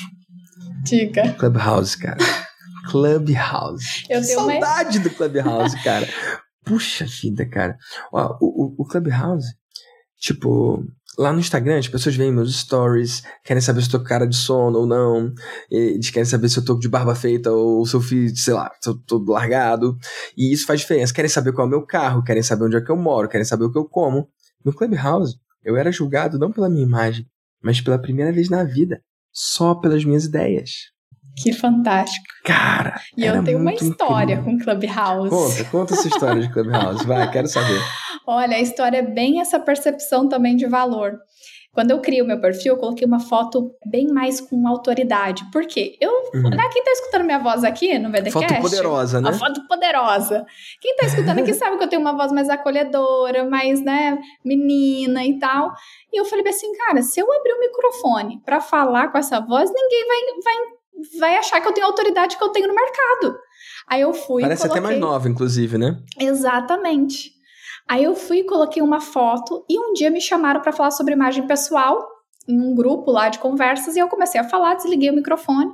Diga. 0.84 1.34
Clubhouse, 1.34 1.98
cara. 1.98 2.18
Clubhouse. 2.90 4.06
Eu 4.10 4.22
tenho 4.22 4.40
saudade 4.40 4.98
uma... 4.98 5.04
do 5.04 5.10
Clubhouse, 5.12 5.84
cara. 5.84 6.08
Puxa 6.68 7.06
vida, 7.06 7.46
cara. 7.48 7.78
Ó, 8.12 8.38
o, 8.42 8.82
o, 8.82 8.86
Clubhouse, 8.86 9.48
tipo, 10.20 10.84
Lá 11.18 11.34
no 11.34 11.40
Instagram, 11.40 11.80
as 11.80 11.88
pessoas 11.88 12.16
veem 12.16 12.32
meus 12.32 12.56
stories, 12.56 13.24
querem 13.44 13.60
saber 13.60 13.82
se 13.82 13.88
eu 13.88 13.94
tô 13.94 14.00
com 14.00 14.06
cara 14.06 14.28
de 14.28 14.36
sono 14.36 14.78
ou 14.78 14.86
não, 14.86 15.34
querem 16.14 16.26
saber 16.26 16.48
se 16.48 16.60
eu 16.60 16.64
tô 16.64 16.78
de 16.78 16.88
barba 16.88 17.16
feita 17.16 17.52
ou 17.52 17.84
se 17.88 17.96
eu 17.96 18.02
fiz, 18.02 18.44
sei 18.44 18.54
lá, 18.54 18.72
se 18.80 18.88
eu 18.88 18.96
tô 18.96 19.18
largado. 19.28 19.98
E 20.38 20.54
isso 20.54 20.68
faz 20.68 20.82
diferença. 20.82 21.12
Querem 21.12 21.28
saber 21.28 21.54
qual 21.54 21.66
é 21.66 21.68
o 21.68 21.72
meu 21.72 21.84
carro, 21.84 22.24
querem 22.24 22.44
saber 22.44 22.66
onde 22.66 22.76
é 22.78 22.82
que 22.82 22.92
eu 22.92 22.96
moro, 22.96 23.28
querem 23.28 23.46
saber 23.46 23.66
o 23.66 23.72
que 23.72 23.80
eu 23.80 23.86
como. 23.86 24.30
No 24.64 24.72
Clubhouse, 24.72 25.40
eu 25.64 25.76
era 25.76 25.92
julgado 25.92 26.38
não 26.38 26.52
pela 26.52 26.70
minha 26.70 26.84
imagem, 26.84 27.26
mas 27.64 27.82
pela 27.82 27.98
primeira 27.98 28.32
vez 28.32 28.48
na 28.48 28.64
vida, 28.64 29.02
só 29.34 29.74
pelas 29.74 30.06
minhas 30.06 30.26
ideias. 30.26 30.92
Que 31.42 31.54
fantástico. 31.54 32.26
Cara. 32.44 33.00
E 33.16 33.24
eu 33.26 33.44
tenho 33.44 33.60
uma 33.60 33.74
história 33.74 34.36
incrível. 34.36 34.58
com 34.58 34.64
Clubhouse. 34.64 35.30
Conta, 35.30 35.64
conta 35.72 35.94
essa 35.94 36.08
história 36.08 36.42
de 36.42 36.52
Clubhouse. 36.52 37.06
Vai, 37.06 37.30
quero 37.32 37.48
saber. 37.48 37.80
Olha, 38.26 38.58
a 38.58 38.60
história 38.60 38.98
é 38.98 39.02
bem 39.02 39.40
essa 39.40 39.60
percepção 39.60 40.28
também 40.28 40.56
de 40.56 40.66
valor. 40.66 41.14
Quando 41.74 41.92
eu 41.92 42.00
criei 42.02 42.24
o 42.24 42.26
meu 42.26 42.42
perfil, 42.42 42.74
eu 42.74 42.80
coloquei 42.80 43.06
uma 43.06 43.20
foto 43.20 43.70
bem 43.86 44.08
mais 44.08 44.42
com 44.42 44.68
autoridade. 44.68 45.44
Por 45.52 45.68
quê? 45.68 45.96
Eu, 46.02 46.12
Uhum. 46.34 46.50
né, 46.50 46.68
quem 46.74 46.84
tá 46.84 46.92
escutando 46.92 47.24
minha 47.24 47.38
voz 47.38 47.64
aqui 47.64 48.00
no 48.00 48.10
VDcast? 48.10 48.34
Foto 48.48 48.62
poderosa, 48.62 49.22
né? 49.22 49.30
A 49.30 49.34
foto 49.34 49.66
poderosa. 49.68 50.44
Quem 50.82 50.96
tá 50.96 51.06
escutando 51.06 51.40
aqui 51.40 51.54
sabe 51.54 51.78
que 51.78 51.84
eu 51.84 51.88
tenho 51.88 52.02
uma 52.02 52.18
voz 52.18 52.32
mais 52.32 52.50
acolhedora, 52.50 53.48
mais, 53.48 53.80
né, 53.84 54.18
menina 54.44 55.24
e 55.24 55.38
tal. 55.38 55.72
E 56.12 56.20
eu 56.20 56.26
falei 56.26 56.48
assim, 56.48 56.74
cara, 56.78 57.02
se 57.04 57.20
eu 57.20 57.32
abrir 57.32 57.54
o 57.54 57.60
microfone 57.60 58.42
pra 58.44 58.60
falar 58.60 59.10
com 59.12 59.18
essa 59.20 59.40
voz, 59.40 59.70
ninguém 59.72 60.06
vai, 60.08 60.20
vai, 60.44 60.64
vai 61.20 61.36
achar 61.38 61.62
que 61.62 61.68
eu 61.68 61.74
tenho 61.74 61.86
a 61.86 61.90
autoridade 61.90 62.38
que 62.38 62.44
eu 62.44 62.50
tenho 62.50 62.68
no 62.68 62.74
mercado. 62.76 63.38
Aí 63.88 64.02
eu 64.02 64.14
fui 64.14 64.42
Parece 64.42 64.66
até 64.66 64.80
mais 64.80 64.96
coloquei- 64.96 65.00
nova, 65.00 65.30
inclusive, 65.30 65.78
né? 65.78 65.98
Exatamente. 66.20 67.32
Aí 67.88 68.04
eu 68.04 68.16
fui 68.16 68.40
e 68.40 68.44
coloquei 68.44 68.82
uma 68.82 69.00
foto 69.00 69.66
e 69.70 69.80
um 69.80 69.94
dia 69.94 70.10
me 70.10 70.20
chamaram 70.20 70.62
para 70.62 70.74
falar 70.74 70.92
sobre 70.92 71.14
imagem 71.14 71.48
pessoal 71.48 72.06
em 72.48 72.60
um 72.60 72.76
grupo 72.76 73.12
lá 73.12 73.30
de 73.30 73.40
conversas 73.40 73.96
e 73.96 74.00
eu 74.00 74.08
comecei 74.10 74.40
a 74.40 74.44
falar, 74.50 74.76
desliguei 74.76 75.10
o 75.10 75.16
microfone. 75.16 75.72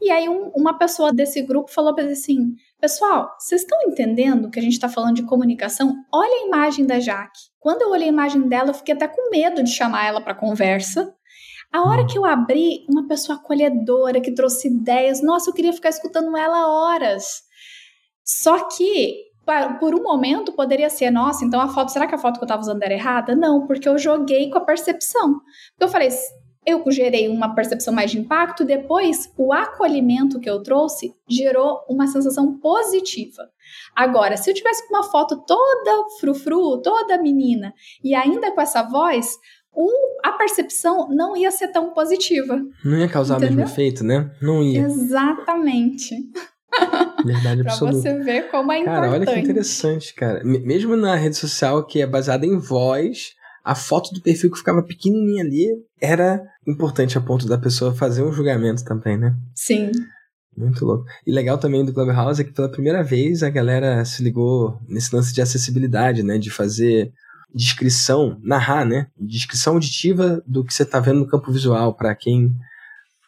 E 0.00 0.10
aí 0.10 0.28
um- 0.28 0.50
uma 0.56 0.78
pessoa 0.78 1.12
desse 1.12 1.42
grupo 1.42 1.70
falou 1.70 1.94
para 1.94 2.04
assim: 2.04 2.54
"Pessoal, 2.80 3.30
vocês 3.38 3.62
estão 3.62 3.78
entendendo 3.82 4.48
que 4.50 4.58
a 4.58 4.62
gente 4.62 4.72
está 4.72 4.88
falando 4.88 5.16
de 5.16 5.24
comunicação? 5.24 5.92
Olha 6.12 6.42
a 6.44 6.46
imagem 6.46 6.86
da 6.86 6.98
Jaque. 7.00 7.38
Quando 7.58 7.82
eu 7.82 7.90
olhei 7.90 8.06
a 8.08 8.12
imagem 8.12 8.42
dela, 8.48 8.70
eu 8.70 8.74
fiquei 8.74 8.94
até 8.94 9.06
com 9.08 9.30
medo 9.30 9.62
de 9.62 9.70
chamar 9.70 10.06
ela 10.06 10.20
para 10.20 10.34
conversa. 10.34 11.12
A 11.72 11.88
hora 11.88 12.04
que 12.04 12.18
eu 12.18 12.24
abri, 12.24 12.84
uma 12.88 13.06
pessoa 13.06 13.38
acolhedora 13.38 14.20
que 14.20 14.34
trouxe 14.34 14.66
ideias, 14.66 15.22
nossa, 15.22 15.50
eu 15.50 15.54
queria 15.54 15.72
ficar 15.72 15.90
escutando 15.90 16.36
ela 16.36 16.66
horas. 16.66 17.44
Só 18.24 18.68
que, 18.68 19.24
por 19.78 19.94
um 19.94 20.02
momento, 20.02 20.52
poderia 20.52 20.90
ser, 20.90 21.10
nossa, 21.10 21.44
então 21.44 21.60
a 21.60 21.68
foto, 21.68 21.92
será 21.92 22.08
que 22.08 22.14
a 22.14 22.18
foto 22.18 22.38
que 22.38 22.44
eu 22.44 22.48
tava 22.48 22.62
usando 22.62 22.82
era 22.82 22.94
errada? 22.94 23.36
Não, 23.36 23.66
porque 23.66 23.88
eu 23.88 23.96
joguei 23.98 24.50
com 24.50 24.58
a 24.58 24.64
percepção. 24.64 25.34
Porque 25.34 25.84
eu 25.84 25.88
falei, 25.88 26.08
eu 26.66 26.82
gerei 26.90 27.28
uma 27.28 27.54
percepção 27.54 27.94
mais 27.94 28.10
de 28.10 28.18
impacto, 28.18 28.64
depois 28.64 29.32
o 29.36 29.52
acolhimento 29.52 30.40
que 30.40 30.50
eu 30.50 30.62
trouxe 30.62 31.14
gerou 31.28 31.84
uma 31.88 32.06
sensação 32.06 32.58
positiva. 32.58 33.48
Agora, 33.94 34.36
se 34.36 34.50
eu 34.50 34.54
tivesse 34.54 34.86
com 34.86 34.94
uma 34.94 35.04
foto 35.04 35.44
toda 35.46 36.08
frufru, 36.18 36.82
toda 36.82 37.20
menina, 37.20 37.72
e 38.02 38.14
ainda 38.14 38.52
com 38.52 38.60
essa 38.60 38.82
voz, 38.82 39.38
o- 39.72 40.20
a 40.24 40.32
percepção 40.32 41.08
não 41.10 41.36
ia 41.36 41.50
ser 41.50 41.68
tão 41.68 41.92
positiva. 41.94 42.60
Não 42.84 42.98
ia 42.98 43.08
causar 43.08 43.36
o 43.38 43.40
mesmo 43.40 43.54
Entendeu? 43.56 43.72
efeito, 43.72 44.04
né? 44.04 44.30
Não 44.40 44.62
ia. 44.62 44.82
Exatamente. 44.82 46.14
Verdade 47.24 47.62
Pra 47.64 47.72
absoluta. 47.72 47.98
você 47.98 48.18
ver 48.20 48.50
como 48.50 48.72
é 48.72 48.84
Cara, 48.84 49.08
olha 49.08 49.18
que 49.18 49.22
importante. 49.24 49.44
interessante, 49.44 50.14
cara. 50.14 50.42
Mesmo 50.44 50.96
na 50.96 51.14
rede 51.16 51.36
social 51.36 51.84
que 51.86 52.00
é 52.00 52.06
baseada 52.06 52.46
em 52.46 52.58
voz, 52.58 53.32
a 53.64 53.74
foto 53.74 54.12
do 54.14 54.22
perfil 54.22 54.50
que 54.50 54.58
ficava 54.58 54.82
pequenininha 54.82 55.42
ali 55.42 55.66
era 56.00 56.42
importante 56.66 57.18
a 57.18 57.20
ponto 57.20 57.46
da 57.46 57.58
pessoa 57.58 57.94
fazer 57.94 58.22
um 58.22 58.32
julgamento 58.32 58.84
também, 58.84 59.16
né? 59.18 59.34
Sim. 59.54 59.90
Muito 60.56 60.84
louco. 60.84 61.04
E 61.26 61.32
legal 61.32 61.58
também 61.58 61.84
do 61.84 61.92
Clubhouse 61.92 62.40
é 62.40 62.44
que 62.44 62.52
pela 62.52 62.70
primeira 62.70 63.02
vez 63.02 63.42
a 63.42 63.48
galera 63.50 64.04
se 64.04 64.22
ligou 64.22 64.78
nesse 64.88 65.14
lance 65.14 65.32
de 65.32 65.40
acessibilidade, 65.40 66.22
né? 66.22 66.38
De 66.38 66.50
fazer 66.50 67.12
descrição, 67.54 68.38
narrar, 68.42 68.84
né? 68.84 69.06
Descrição 69.16 69.74
auditiva 69.74 70.42
do 70.46 70.64
que 70.64 70.72
você 70.72 70.84
tá 70.84 71.00
vendo 71.00 71.20
no 71.20 71.28
campo 71.28 71.50
visual 71.52 71.94
para 71.94 72.14
quem, 72.14 72.50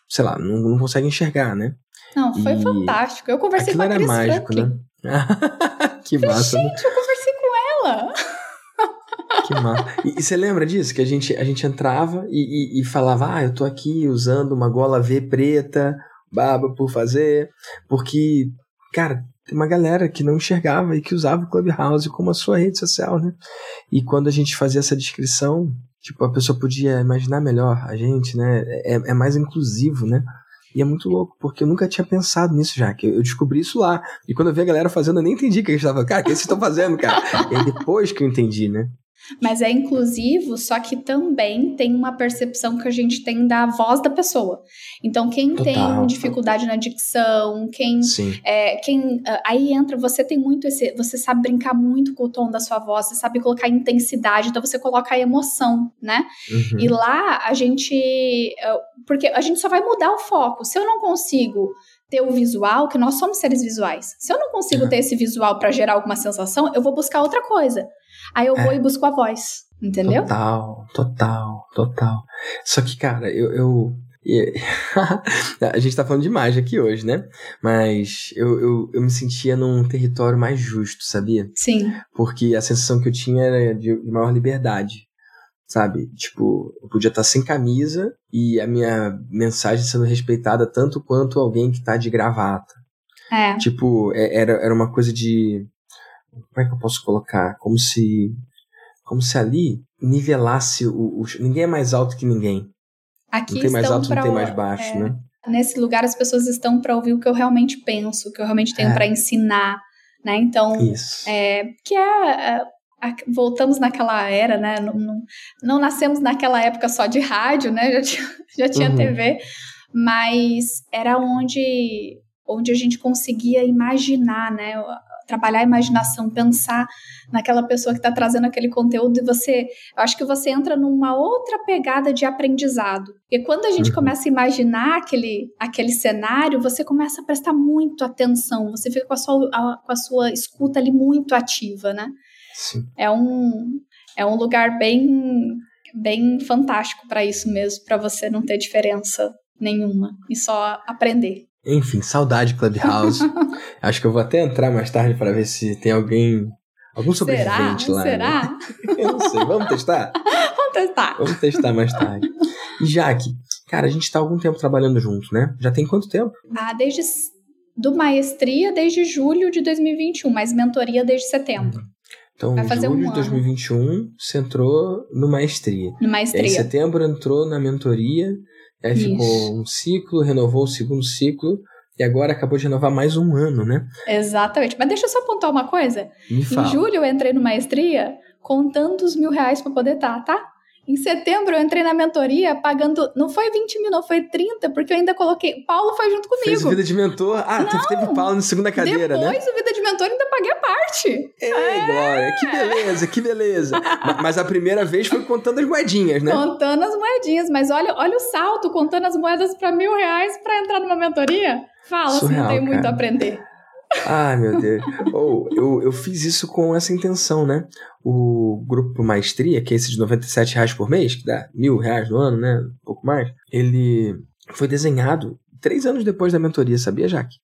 sei 0.09 0.25
lá, 0.25 0.39
não, 0.39 0.57
não 0.71 0.79
consegue 0.79 1.07
enxergar, 1.07 1.55
né? 1.55 1.75
Não, 2.15 2.35
foi 2.43 2.53
E 2.53 2.63
fantástico. 2.63 3.31
Eu 3.31 3.39
conversei 3.39 3.75
Aquilo 3.75 3.85
com 3.87 3.93
a 3.93 3.95
era 3.95 4.07
mágico, 4.07 4.53
Franklin. 4.53 4.81
né? 5.03 5.27
que 6.05 6.19
massa, 6.19 6.57
né? 6.59 6.69
Gente, 6.69 6.85
eu 6.85 6.91
conversei 6.91 7.33
com 7.35 7.87
ela. 7.87 8.13
Que 9.47 9.55
massa. 9.55 9.87
E, 10.05 10.19
e 10.19 10.23
você 10.23 10.37
lembra 10.37 10.67
disso? 10.67 10.95
Que 10.95 11.01
a 11.01 11.07
gente, 11.07 11.35
a 11.35 11.43
gente 11.43 11.67
entrava 11.67 12.27
e, 12.29 12.79
e, 12.79 12.81
e 12.81 12.85
falava, 12.85 13.35
ah, 13.35 13.43
eu 13.43 13.55
tô 13.55 13.65
aqui 13.65 14.07
usando 14.07 14.53
uma 14.53 14.69
gola 14.69 15.01
V 15.01 15.23
preta, 15.23 15.97
baba 16.31 16.75
por 16.75 16.91
fazer, 16.91 17.49
porque, 17.89 18.47
cara, 18.93 19.25
tem 19.53 19.57
uma 19.57 19.67
galera 19.67 20.09
que 20.09 20.25
não 20.25 20.37
enxergava 20.37 20.97
e 20.97 21.03
que 21.03 21.15
usava 21.15 21.45
o 21.45 21.51
Clubhouse 21.51 22.09
como 22.09 22.31
a 22.31 22.35
sua 22.35 22.59
rede 22.59 22.79
social, 22.79 23.19
né? 23.19 23.35
E 23.91 24.03
quando 24.03 24.29
a 24.29 24.31
gente 24.31 24.57
fazia 24.57 24.81
essa 24.81 24.97
descrição, 24.97 25.71
tipo, 26.01 26.25
a 26.25 26.33
pessoa 26.33 26.59
podia 26.59 27.01
imaginar 27.01 27.41
melhor 27.41 27.85
a 27.87 27.95
gente, 27.95 28.35
né? 28.37 28.65
É, 28.67 29.11
é 29.11 29.15
mais 29.15 29.37
inclusivo, 29.37 30.07
né? 30.07 30.25
E 30.75 30.81
é 30.81 30.85
muito 30.87 31.11
louco, 31.11 31.37
porque 31.39 31.65
eu 31.65 31.69
nunca 31.69 31.87
tinha 31.87 32.05
pensado 32.05 32.55
nisso 32.55 32.73
já, 32.75 32.95
que 32.95 33.07
eu 33.07 33.23
descobri 33.23 33.61
isso 33.61 33.79
lá. 33.79 34.03
E 34.27 34.33
quando 34.33 34.49
eu 34.49 34.55
vi 34.55 34.63
a 34.63 34.65
galera 34.65 34.89
fazendo, 34.89 35.19
eu 35.19 35.23
nem 35.23 35.35
entendi 35.35 35.61
o 35.61 35.65
que 35.65 35.73
eles 35.73 35.83
estavam. 35.83 36.05
Cara, 36.07 36.23
o 36.23 36.25
que 36.25 36.31
vocês 36.31 36.41
estão 36.41 36.59
fazendo, 36.59 36.97
cara? 36.97 37.23
E 37.53 37.65
depois 37.67 38.11
que 38.11 38.25
eu 38.25 38.29
entendi, 38.29 38.71
né? 38.71 38.89
Mas 39.41 39.63
é 39.63 39.71
inclusivo, 39.71 40.57
só 40.59 40.79
que 40.81 40.97
também 40.97 41.75
tem 41.77 41.95
uma 41.95 42.13
percepção 42.13 42.79
que 42.79 42.89
a 42.89 42.91
gente 42.91 43.23
tem 43.23 43.47
da 43.47 43.67
voz 43.67 44.03
da 44.03 44.11
pessoa. 44.11 44.63
Então, 45.03 45.31
quem 45.31 45.55
Total. 45.55 45.65
tem 45.65 46.07
dificuldade 46.07 46.67
na 46.67 46.77
dicção, 46.77 47.69
quem. 47.73 48.01
É, 48.45 48.77
quem 48.77 49.23
ah, 49.27 49.43
aí 49.47 49.73
entra, 49.73 49.97
você 49.97 50.25
tem 50.25 50.39
muito 50.39 50.67
esse, 50.67 50.93
você 50.97 51.17
sabe 51.17 51.43
brincar 51.43 51.75
muito 51.75 52.15
com 52.15 52.25
o 52.25 52.29
tom 52.29 52.51
da 52.51 52.61
sua 52.61 52.79
voz, 52.79 53.09
você 53.09 53.15
sabe 53.15 53.41
colocar 53.41 53.69
intensidade, 53.69 54.49
então 54.49 54.65
você 54.65 54.79
coloca 54.79 55.15
a 55.15 55.19
emoção, 55.19 55.91
né? 56.01 56.25
Uhum. 56.51 56.81
E 56.81 56.89
lá 56.89 57.41
a 57.45 57.55
gente, 57.55 58.55
ah, 58.63 58.79
porque 59.07 59.29
a 59.29 59.41
gente 59.41 59.61
só 59.61 59.69
vai 59.69 59.81
mudar 59.81 60.13
o 60.13 60.19
foco. 60.19 60.65
Se 60.65 60.79
eu 60.79 60.85
não 60.85 61.01
consigo 61.01 61.73
ter 62.11 62.21
o 62.21 62.31
visual, 62.31 62.89
que 62.89 62.99
nós 62.99 63.15
somos 63.15 63.39
seres 63.39 63.63
visuais. 63.63 64.15
Se 64.19 64.33
eu 64.33 64.39
não 64.39 64.51
consigo 64.51 64.85
É. 64.85 64.89
ter 64.89 64.97
esse 64.99 65.17
visual 65.17 65.59
para 65.59 65.71
gerar 65.71 65.95
alguma 65.95 66.15
sensação, 66.15 66.71
eu 66.75 66.83
vou 66.83 66.95
buscar 66.95 67.23
outra 67.23 67.43
coisa. 67.43 67.89
Aí 68.35 68.47
eu 68.47 68.57
É. 68.57 68.65
vou 68.65 68.73
e 68.73 68.79
busco 68.81 69.05
a 69.05 69.11
voz, 69.11 69.63
entendeu? 69.81 70.23
Total, 70.23 70.87
total, 70.95 71.67
total. 71.75 72.23
Só 72.65 72.81
que, 72.83 72.97
cara, 72.97 73.31
eu. 73.31 73.53
eu 73.53 73.97
a 75.73 75.79
gente 75.81 75.97
tá 75.97 76.05
falando 76.05 76.23
de 76.23 76.29
imagem 76.29 76.63
aqui 76.63 76.79
hoje, 76.79 77.05
né? 77.05 77.25
Mas 77.63 78.33
eu, 78.37 78.61
eu, 78.61 78.91
eu 78.95 79.03
me 79.03 79.11
sentia 79.11 79.57
num 79.57 79.83
território 79.87 80.39
mais 80.39 80.61
justo, 80.61 81.03
sabia? 81.03 81.51
Sim. 81.57 81.93
Porque 82.15 82.55
a 82.55 82.61
sensação 82.61 83.01
que 83.01 83.09
eu 83.09 83.13
tinha 83.13 83.43
era 83.43 83.75
de 83.75 83.95
maior 84.05 84.33
liberdade. 84.33 85.07
Sabe? 85.67 86.07
Tipo, 86.15 86.73
eu 86.83 86.89
podia 86.89 87.09
estar 87.09 87.25
sem 87.25 87.43
camisa 87.43 88.13
e 88.31 88.61
a 88.61 88.67
minha 88.67 89.19
mensagem 89.31 89.85
sendo 89.85 90.05
respeitada 90.05 90.71
tanto 90.71 91.03
quanto 91.03 91.41
alguém 91.41 91.71
que 91.73 91.83
tá 91.83 91.97
de 91.97 92.11
gravata. 92.11 92.75
É. 93.31 93.57
Tipo, 93.57 94.13
é- 94.15 94.37
era, 94.37 94.53
era 94.53 94.75
uma 94.75 94.93
coisa 94.93 95.11
de. 95.13 95.67
Como 96.33 96.67
é 96.67 96.69
que 96.69 96.75
eu 96.75 96.79
posso 96.79 97.05
colocar? 97.05 97.57
Como 97.59 97.79
se. 97.79 98.31
Como 99.05 99.21
se 99.21 99.37
ali 99.37 99.81
nivelasse 100.01 100.87
o. 100.87 101.21
o- 101.21 101.25
ninguém 101.41 101.65
é 101.65 101.67
mais 101.67 101.93
alto 101.93 102.17
que 102.17 102.25
ninguém. 102.27 102.67
Aqui 103.31 103.55
Não 103.55 103.61
tem 103.63 103.71
mais 103.71 103.91
alto, 103.91 104.09
não 104.09 104.15
pra- 104.15 104.23
tem 104.23 104.33
mais 104.33 104.51
baixo, 104.55 104.97
é, 104.97 105.01
né? 105.01 105.17
nesse 105.49 105.79
lugar 105.81 106.05
as 106.05 106.15
pessoas 106.15 106.47
estão 106.47 106.81
para 106.81 106.95
ouvir 106.95 107.13
o 107.15 107.19
que 107.19 107.29
eu 107.29 107.33
realmente 107.33 107.79
penso, 107.79 108.29
o 108.29 108.33
que 108.33 108.41
eu 108.41 108.45
realmente 108.45 108.75
tenho 108.75 108.91
É. 108.91 108.95
para 108.95 109.07
ensinar, 109.07 109.81
né? 110.25 110.37
Então, 110.37 110.81
Isso. 110.81 111.29
é, 111.29 111.65
que 111.85 111.97
é, 111.97 112.57
é, 112.59 112.63
voltamos 113.35 113.81
naquela 113.81 114.23
era, 114.31 114.57
né? 114.57 114.79
Não, 114.81 114.95
não, 114.95 115.21
não 115.63 115.79
nascemos 115.81 116.21
naquela 116.21 116.63
época 116.63 116.89
só 116.89 117.07
de 117.07 117.19
rádio, 117.19 117.73
né? 117.73 117.91
Já 118.01 118.03
tinha, 118.03 118.29
já 118.59 118.69
tinha 118.69 118.91
Uhum. 118.91 118.97
TV, 118.97 119.39
mas 119.93 120.65
era 120.93 121.19
onde 121.19 122.19
onde 122.47 122.71
a 122.73 122.75
gente 122.75 122.99
conseguia 122.99 123.65
imaginar, 123.65 124.51
né? 124.53 124.75
Trabalhar 125.27 125.61
a 125.61 125.65
imaginação, 125.65 126.29
pensar 126.31 126.87
naquela 127.33 127.63
pessoa 127.63 127.93
que 127.95 127.99
está 127.99 128.13
trazendo 128.13 128.47
aquele 128.47 128.69
conteúdo 128.69 129.19
e 129.21 129.25
você, 129.25 129.63
eu 129.97 130.03
acho 130.03 130.17
que 130.17 130.25
você 130.25 130.51
entra 130.51 130.77
numa 130.77 131.17
outra 131.17 131.59
pegada 131.65 132.13
de 132.13 132.25
aprendizado. 132.25 133.13
Porque 133.23 133.45
quando 133.45 133.65
a 133.67 133.71
gente 133.71 133.89
Uhum. 133.89 133.95
começa 133.95 134.29
a 134.29 134.33
imaginar 134.33 134.99
aquele, 134.99 135.49
aquele 135.59 135.91
cenário, 135.93 136.61
você 136.61 136.85
começa 136.85 137.21
a 137.23 137.25
prestar 137.25 137.53
muito 137.53 138.05
atenção, 138.05 138.71
você 138.71 138.91
fica 138.91 139.07
com 139.07 139.15
a 139.15 139.17
sua, 139.17 139.49
a- 139.53 139.79
com 139.85 139.93
a 139.93 139.97
sua 139.97 140.31
escuta 140.33 140.79
ali 140.79 140.91
muito 140.93 141.35
ativa, 141.35 141.93
né? 141.95 142.09
Sim. 142.55 142.83
É 142.99 143.11
um, 143.11 143.81
é 144.17 144.27
um 144.27 144.37
lugar 144.37 144.79
bem, 144.79 145.09
bem 145.95 146.39
fantástico 146.41 147.07
para 147.09 147.25
isso 147.25 147.51
mesmo, 147.51 147.85
para 147.85 147.97
você 147.97 148.29
não 148.29 148.43
ter 148.43 148.59
diferença 148.59 149.33
nenhuma 149.61 150.11
e 150.29 150.37
só 150.37 150.79
aprender. 150.87 151.45
Enfim, 151.67 152.03
saudade 152.03 152.55
Clubhouse. 152.55 153.21
Acho 153.81 154.01
que 154.01 154.07
eu 154.07 154.13
vou 154.13 154.21
até 154.21 154.41
entrar 154.43 154.71
mais 154.71 154.91
tarde 154.91 155.17
para 155.19 155.33
ver 155.33 155.47
se 155.47 155.77
tem 155.81 155.93
alguém. 155.93 156.47
Algum 156.95 157.13
Será? 157.15 157.19
sobrevivente 157.19 157.91
lá. 157.91 158.05
né? 158.05 158.11
Será? 158.11 158.59
Eu 158.99 159.13
não 159.13 159.21
sei. 159.21 159.45
Vamos 159.45 159.69
testar? 159.69 160.13
Vamos 160.57 160.73
testar. 160.75 161.17
Vamos 161.19 161.41
testar 161.41 161.73
mais 161.73 161.93
tarde. 161.93 162.29
E 162.83 162.87
Jaque, 162.87 163.31
cara, 163.69 163.87
a 163.87 163.91
gente 163.91 164.11
tá 164.11 164.19
há 164.19 164.23
algum 164.23 164.39
tempo 164.39 164.59
trabalhando 164.59 165.01
junto, 165.01 165.33
né? 165.33 165.55
Já 165.61 165.71
tem 165.71 165.87
quanto 165.87 166.09
tempo? 166.09 166.33
Ah, 166.57 166.73
desde 166.75 167.01
do 167.77 167.95
maestria 167.97 168.73
desde 168.73 169.05
julho 169.05 169.51
de 169.51 169.63
2021, 169.63 170.31
mas 170.31 170.53
mentoria 170.53 171.05
desde 171.05 171.29
setembro. 171.29 171.81
Então, 172.37 172.55
Vai 172.55 172.65
em 172.65 172.69
fazer 172.69 172.87
julho 172.89 172.99
um 172.99 173.01
de 173.01 173.07
ano. 173.07 173.15
2021, 173.15 174.11
você 174.19 174.39
entrou 174.39 175.07
no 175.13 175.29
maestria. 175.31 175.91
No 175.93 175.97
E 176.01 176.05
aí, 176.05 176.09
em 176.09 176.11
maestria. 176.11 176.51
setembro 176.51 177.05
entrou 177.05 177.49
na 177.49 177.59
mentoria. 177.59 178.29
Aí 178.85 178.93
Isso. 178.93 179.05
ficou 179.05 179.61
um 179.61 179.67
ciclo, 179.67 180.23
renovou 180.23 180.65
o 180.65 180.69
segundo 180.69 181.03
ciclo, 181.03 181.61
e 181.99 182.03
agora 182.03 182.33
acabou 182.33 182.59
de 182.59 182.65
renovar 182.65 182.91
mais 182.91 183.17
um 183.17 183.37
ano, 183.37 183.65
né? 183.65 183.87
Exatamente. 184.07 184.77
Mas 184.79 184.89
deixa 184.89 185.07
eu 185.07 185.11
só 185.11 185.23
pontuar 185.23 185.53
uma 185.53 185.69
coisa. 185.69 186.11
Me 186.31 186.43
fala. 186.45 186.67
Em 186.67 186.71
julho 186.71 186.97
eu 186.97 187.05
entrei 187.05 187.33
no 187.33 187.41
maestria 187.41 188.17
contando 188.41 189.03
os 189.03 189.15
mil 189.15 189.31
reais 189.31 189.61
para 189.61 189.73
poder 189.73 189.95
estar, 189.95 190.21
tá? 190.25 190.53
Em 190.87 190.97
setembro 190.97 191.55
eu 191.55 191.61
entrei 191.61 191.83
na 191.85 191.95
mentoria 191.95 192.57
pagando. 192.57 193.09
Não 193.15 193.29
foi 193.29 193.51
20 193.53 193.81
mil, 193.81 193.91
não, 193.91 194.03
foi 194.03 194.23
30, 194.23 194.69
porque 194.71 194.93
eu 194.93 194.97
ainda 194.97 195.15
coloquei. 195.15 195.63
Paulo 195.65 195.95
foi 195.95 196.11
junto 196.11 196.29
comigo. 196.29 196.45
Fez 196.45 196.65
o 196.65 196.69
Vida 196.71 196.83
de 196.83 196.93
Mentor. 196.93 197.45
Ah, 197.47 197.65
teve, 197.65 197.87
teve 197.87 198.15
Paulo 198.15 198.35
na 198.35 198.41
segunda 198.43 198.73
cadeira, 198.73 199.17
né? 199.17 199.27
Depois 199.31 199.47
o 199.47 199.55
Vida 199.55 199.73
de 199.73 199.81
Mentor 199.81 200.09
ainda 200.11 200.27
paguei 200.27 200.51
a 200.51 200.57
parte. 200.57 201.35
Ei, 201.41 201.53
Glória, 201.87 202.35
que 202.41 202.47
beleza, 202.51 203.07
que 203.07 203.21
beleza. 203.21 203.81
Ma- 203.81 204.19
Mas 204.23 204.37
a 204.39 204.45
primeira 204.45 204.85
vez 204.85 205.07
foi 205.07 205.23
contando 205.25 205.61
as 205.61 205.67
moedinhas, 205.67 206.21
né? 206.21 206.33
Contando 206.33 206.83
as 206.83 206.97
moedinhas. 206.97 207.49
Mas 207.49 207.71
olha, 207.71 207.95
olha 207.97 208.17
o 208.17 208.21
salto, 208.21 208.69
contando 208.71 209.07
as 209.07 209.17
moedas 209.17 209.55
para 209.57 209.71
mil 209.71 209.95
reais 209.95 210.37
para 210.43 210.59
entrar 210.59 210.81
numa 210.81 210.97
mentoria. 210.97 211.63
Fala, 211.89 212.07
assim, 212.07 212.19
Surreal, 212.21 212.43
eu 212.45 212.49
tenho 212.49 212.63
muito 212.63 212.85
a 212.87 212.91
aprender. 212.91 213.41
Ai, 214.07 214.37
meu 214.37 214.61
Deus. 214.61 214.83
Ou 215.13 215.49
eu, 215.53 215.83
eu 215.83 215.93
fiz 215.93 216.25
isso 216.25 216.47
com 216.47 216.75
essa 216.75 216.93
intenção, 216.93 217.47
né? 217.47 217.67
O 218.03 218.65
grupo 218.67 219.03
Maestria, 219.03 219.63
que 219.63 219.75
é 219.75 219.77
esse 219.77 219.91
de 219.91 219.99
97 219.99 220.55
reais 220.55 220.73
por 220.73 220.89
mês, 220.89 221.15
que 221.15 221.25
dá 221.25 221.49
mil 221.55 221.77
reais 221.77 222.09
no 222.09 222.17
ano, 222.17 222.39
né? 222.39 222.59
Um 222.59 222.85
pouco 222.85 223.07
mais. 223.07 223.31
Ele 223.51 224.17
foi 224.53 224.67
desenhado 224.67 225.39
três 225.61 225.87
anos 225.87 226.05
depois 226.05 226.33
da 226.33 226.39
mentoria, 226.39 226.79
sabia, 226.79 227.09
Jaque? 227.09 227.37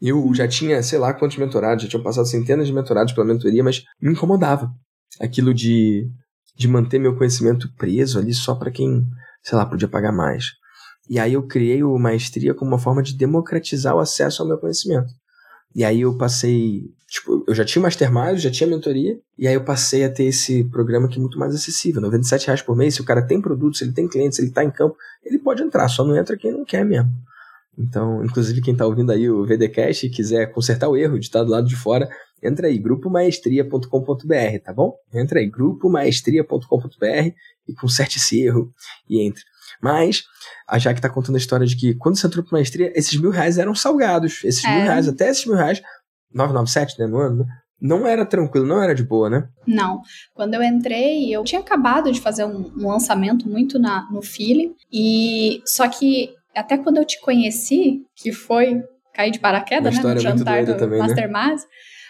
Eu 0.00 0.34
já 0.34 0.46
tinha, 0.46 0.82
sei 0.82 0.98
lá 0.98 1.14
quantos 1.14 1.38
mentorados, 1.38 1.84
já 1.84 1.88
tinham 1.88 2.02
passado 2.02 2.26
centenas 2.26 2.66
de 2.66 2.72
mentorados 2.72 3.12
pela 3.12 3.26
mentoria, 3.26 3.64
mas 3.64 3.82
me 4.00 4.12
incomodava. 4.12 4.70
Aquilo 5.20 5.54
de, 5.54 6.06
de 6.56 6.68
manter 6.68 6.98
meu 6.98 7.16
conhecimento 7.16 7.72
preso 7.76 8.18
ali 8.18 8.34
só 8.34 8.54
para 8.54 8.70
quem, 8.70 9.06
sei 9.42 9.56
lá, 9.56 9.64
podia 9.64 9.88
pagar 9.88 10.12
mais. 10.12 10.46
E 11.08 11.18
aí 11.18 11.34
eu 11.34 11.46
criei 11.46 11.82
o 11.82 11.98
Maestria 11.98 12.54
como 12.54 12.70
uma 12.72 12.78
forma 12.78 13.02
de 13.02 13.16
democratizar 13.16 13.94
o 13.94 14.00
acesso 14.00 14.42
ao 14.42 14.48
meu 14.48 14.58
conhecimento. 14.58 15.12
E 15.74 15.84
aí 15.84 16.02
eu 16.02 16.16
passei, 16.16 16.84
tipo, 17.08 17.44
eu 17.48 17.54
já 17.54 17.64
tinha 17.64 17.82
Mastermind, 17.82 18.38
já 18.38 18.50
tinha 18.50 18.68
mentoria, 18.68 19.18
e 19.36 19.48
aí 19.48 19.54
eu 19.54 19.64
passei 19.64 20.04
a 20.04 20.10
ter 20.10 20.24
esse 20.24 20.64
programa 20.64 21.08
que 21.08 21.18
é 21.18 21.20
muito 21.20 21.38
mais 21.38 21.54
acessível, 21.54 22.00
97 22.00 22.46
reais 22.46 22.62
por 22.62 22.76
mês, 22.76 22.94
se 22.94 23.00
o 23.00 23.04
cara 23.04 23.26
tem 23.26 23.40
produto, 23.40 23.76
se 23.76 23.84
ele 23.84 23.92
tem 23.92 24.06
cliente, 24.08 24.36
se 24.36 24.42
ele 24.42 24.50
está 24.50 24.62
em 24.62 24.70
campo, 24.70 24.96
ele 25.24 25.38
pode 25.38 25.62
entrar, 25.62 25.88
só 25.88 26.04
não 26.04 26.16
entra 26.16 26.36
quem 26.36 26.52
não 26.52 26.64
quer 26.64 26.84
mesmo. 26.84 27.10
Então, 27.76 28.24
inclusive 28.24 28.60
quem 28.60 28.72
está 28.72 28.86
ouvindo 28.86 29.10
aí 29.10 29.28
o 29.28 29.44
VDcast 29.44 30.06
e 30.06 30.10
quiser 30.10 30.52
consertar 30.52 30.88
o 30.88 30.96
erro 30.96 31.18
de 31.18 31.26
estar 31.26 31.42
do 31.42 31.50
lado 31.50 31.66
de 31.66 31.74
fora, 31.74 32.08
entra 32.42 32.68
aí, 32.68 32.78
grupomaestria.com.br, 32.78 34.58
tá 34.62 34.72
bom? 34.72 34.94
Entra 35.12 35.40
aí, 35.40 35.48
grupomaestria.com.br 35.48 37.34
e 37.66 37.74
conserte 37.74 38.18
esse 38.18 38.40
erro 38.42 38.72
e 39.08 39.20
entre. 39.20 39.42
Mas 39.82 40.24
a 40.66 40.78
Jaque 40.78 41.00
tá 41.00 41.08
contando 41.08 41.34
a 41.34 41.38
história 41.38 41.66
de 41.66 41.76
que 41.76 41.94
quando 41.94 42.18
você 42.18 42.26
entrou 42.26 42.44
pra 42.44 42.58
maestria, 42.58 42.92
esses 42.94 43.18
mil 43.20 43.30
reais 43.30 43.58
eram 43.58 43.74
salgados. 43.74 44.42
Esses 44.44 44.64
mil 44.64 44.72
Era. 44.72 44.84
reais, 44.84 45.08
até 45.08 45.28
esses 45.28 45.44
mil 45.46 45.56
reais, 45.56 45.80
997, 46.32 46.98
né, 46.98 47.06
no 47.06 47.18
ano, 47.18 47.44
né? 47.44 47.44
Não 47.80 48.06
era 48.06 48.24
tranquilo, 48.24 48.66
não 48.66 48.82
era 48.82 48.94
de 48.94 49.02
boa, 49.02 49.28
né? 49.28 49.46
Não. 49.66 50.00
Quando 50.32 50.54
eu 50.54 50.62
entrei, 50.62 51.30
eu 51.34 51.44
tinha 51.44 51.60
acabado 51.60 52.10
de 52.10 52.20
fazer 52.20 52.44
um, 52.44 52.72
um 52.78 52.88
lançamento 52.88 53.48
muito 53.48 53.78
na, 53.78 54.08
no 54.10 54.22
feeling. 54.22 54.74
E 54.90 55.60
só 55.66 55.86
que 55.86 56.30
até 56.54 56.78
quando 56.78 56.96
eu 56.96 57.04
te 57.04 57.20
conheci, 57.20 58.02
que 58.16 58.32
foi 58.32 58.82
cair 59.12 59.30
de 59.30 59.38
paraquedas, 59.38 59.96
né? 59.96 60.14
No 60.14 60.20
jantar 60.20 60.64
do 60.64 60.76
também, 60.76 61.00
né? 61.00 61.06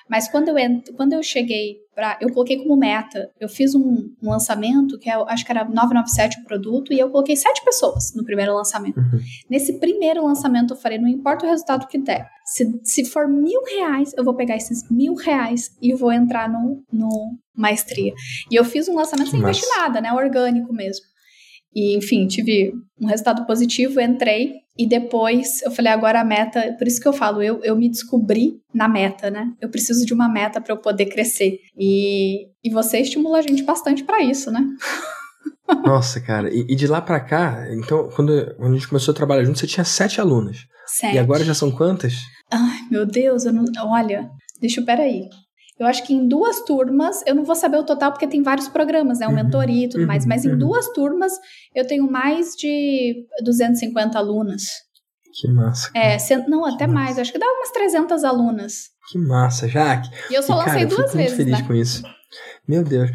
Mas 0.08 0.28
quando 0.28 0.48
eu, 0.48 0.58
ent... 0.58 0.90
quando 0.96 1.12
eu 1.14 1.22
cheguei 1.22 1.76
pra. 1.94 2.18
Eu 2.20 2.32
coloquei 2.32 2.58
como 2.58 2.76
meta. 2.76 3.30
Eu 3.40 3.48
fiz 3.48 3.74
um, 3.74 4.10
um 4.22 4.30
lançamento, 4.30 4.98
que 4.98 5.08
é, 5.08 5.14
acho 5.14 5.44
que 5.44 5.50
era 5.50 5.64
997 5.64 6.40
o 6.40 6.44
produto, 6.44 6.92
e 6.92 6.98
eu 6.98 7.10
coloquei 7.10 7.36
sete 7.36 7.64
pessoas 7.64 8.14
no 8.14 8.24
primeiro 8.24 8.54
lançamento. 8.54 8.98
Uhum. 8.98 9.20
Nesse 9.48 9.78
primeiro 9.78 10.24
lançamento, 10.24 10.74
eu 10.74 10.76
falei: 10.76 10.98
não 10.98 11.08
importa 11.08 11.46
o 11.46 11.48
resultado 11.48 11.86
que 11.86 11.98
der. 11.98 12.28
Se, 12.44 12.80
se 12.84 13.04
for 13.06 13.26
mil 13.26 13.62
reais, 13.64 14.12
eu 14.16 14.24
vou 14.24 14.34
pegar 14.34 14.56
esses 14.56 14.88
mil 14.90 15.14
reais 15.14 15.70
e 15.80 15.94
vou 15.94 16.12
entrar 16.12 16.48
no, 16.48 16.82
no 16.92 17.38
maestria. 17.56 18.12
E 18.50 18.54
eu 18.54 18.64
fiz 18.64 18.88
um 18.88 18.94
lançamento 18.94 19.30
sem 19.30 19.40
investir 19.40 19.68
nada, 19.78 20.00
né? 20.00 20.12
Orgânico 20.12 20.72
mesmo. 20.72 21.04
E, 21.74 21.96
enfim, 21.96 22.26
tive 22.26 22.72
um 23.00 23.06
resultado 23.06 23.46
positivo, 23.46 24.00
entrei 24.00 24.63
e 24.76 24.88
depois 24.88 25.62
eu 25.62 25.70
falei, 25.70 25.92
agora 25.92 26.20
a 26.20 26.24
meta, 26.24 26.74
por 26.76 26.86
isso 26.86 27.00
que 27.00 27.06
eu 27.06 27.12
falo, 27.12 27.40
eu, 27.42 27.60
eu 27.62 27.76
me 27.76 27.88
descobri 27.88 28.60
na 28.74 28.88
meta, 28.88 29.30
né? 29.30 29.52
Eu 29.60 29.68
preciso 29.68 30.04
de 30.04 30.12
uma 30.12 30.28
meta 30.28 30.60
para 30.60 30.72
eu 30.72 30.78
poder 30.78 31.06
crescer. 31.06 31.58
E, 31.78 32.48
e 32.62 32.70
você 32.70 32.98
estimula 32.98 33.38
a 33.38 33.42
gente 33.42 33.62
bastante 33.62 34.02
para 34.02 34.22
isso, 34.22 34.50
né? 34.50 34.64
Nossa, 35.86 36.20
cara. 36.20 36.52
E, 36.52 36.66
e 36.68 36.74
de 36.74 36.86
lá 36.88 37.00
pra 37.00 37.20
cá, 37.20 37.66
então, 37.72 38.08
quando, 38.16 38.54
quando 38.56 38.72
a 38.72 38.74
gente 38.74 38.88
começou 38.88 39.12
a 39.12 39.16
trabalhar 39.16 39.44
junto, 39.44 39.58
você 39.58 39.66
tinha 39.66 39.84
sete 39.84 40.20
alunas. 40.20 40.66
Sete. 40.86 41.14
E 41.14 41.18
agora 41.18 41.44
já 41.44 41.54
são 41.54 41.70
quantas? 41.70 42.14
Ai, 42.50 42.80
meu 42.90 43.06
Deus, 43.06 43.44
eu 43.44 43.52
não. 43.52 43.64
Olha, 43.78 44.28
deixa 44.60 44.80
eu. 44.80 44.84
Peraí. 44.84 45.28
Eu 45.78 45.86
acho 45.86 46.06
que 46.06 46.14
em 46.14 46.28
duas 46.28 46.60
turmas, 46.60 47.22
eu 47.26 47.34
não 47.34 47.44
vou 47.44 47.56
saber 47.56 47.78
o 47.78 47.84
total 47.84 48.12
porque 48.12 48.28
tem 48.28 48.42
vários 48.42 48.68
programas, 48.68 49.18
né? 49.18 49.26
O 49.26 49.30
Uhum, 49.30 49.36
mentoria 49.36 49.86
e 49.86 49.88
tudo 49.88 50.02
uhum, 50.02 50.06
mais. 50.06 50.24
Mas 50.24 50.44
em 50.44 50.50
uhum. 50.50 50.58
duas 50.58 50.88
turmas, 50.92 51.32
eu 51.74 51.86
tenho 51.86 52.08
mais 52.08 52.54
de 52.54 53.26
250 53.42 54.16
alunas. 54.16 54.66
Que 55.40 55.48
massa. 55.48 55.90
cara. 55.90 56.06
É, 56.06 56.18
não, 56.48 56.64
até 56.64 56.86
massa. 56.86 56.94
mais. 56.94 57.18
Acho 57.18 57.32
que 57.32 57.38
dá 57.38 57.46
umas 57.46 57.72
300 57.72 58.22
alunas. 58.22 58.74
Que 59.10 59.18
massa, 59.18 59.68
Jaque. 59.68 60.08
E 60.30 60.34
eu 60.34 60.42
só 60.42 60.54
E, 60.54 60.64
cara, 60.64 60.70
lancei 60.70 60.84
eu 60.84 60.90
fico 60.90 61.00
duas 61.00 61.14
muito 61.14 61.22
vezes, 61.24 61.36
feliz 61.36 61.60
né? 61.60 61.66
com 61.66 61.74
isso. 61.74 62.02
Meu 62.68 62.84
Deus. 62.84 63.10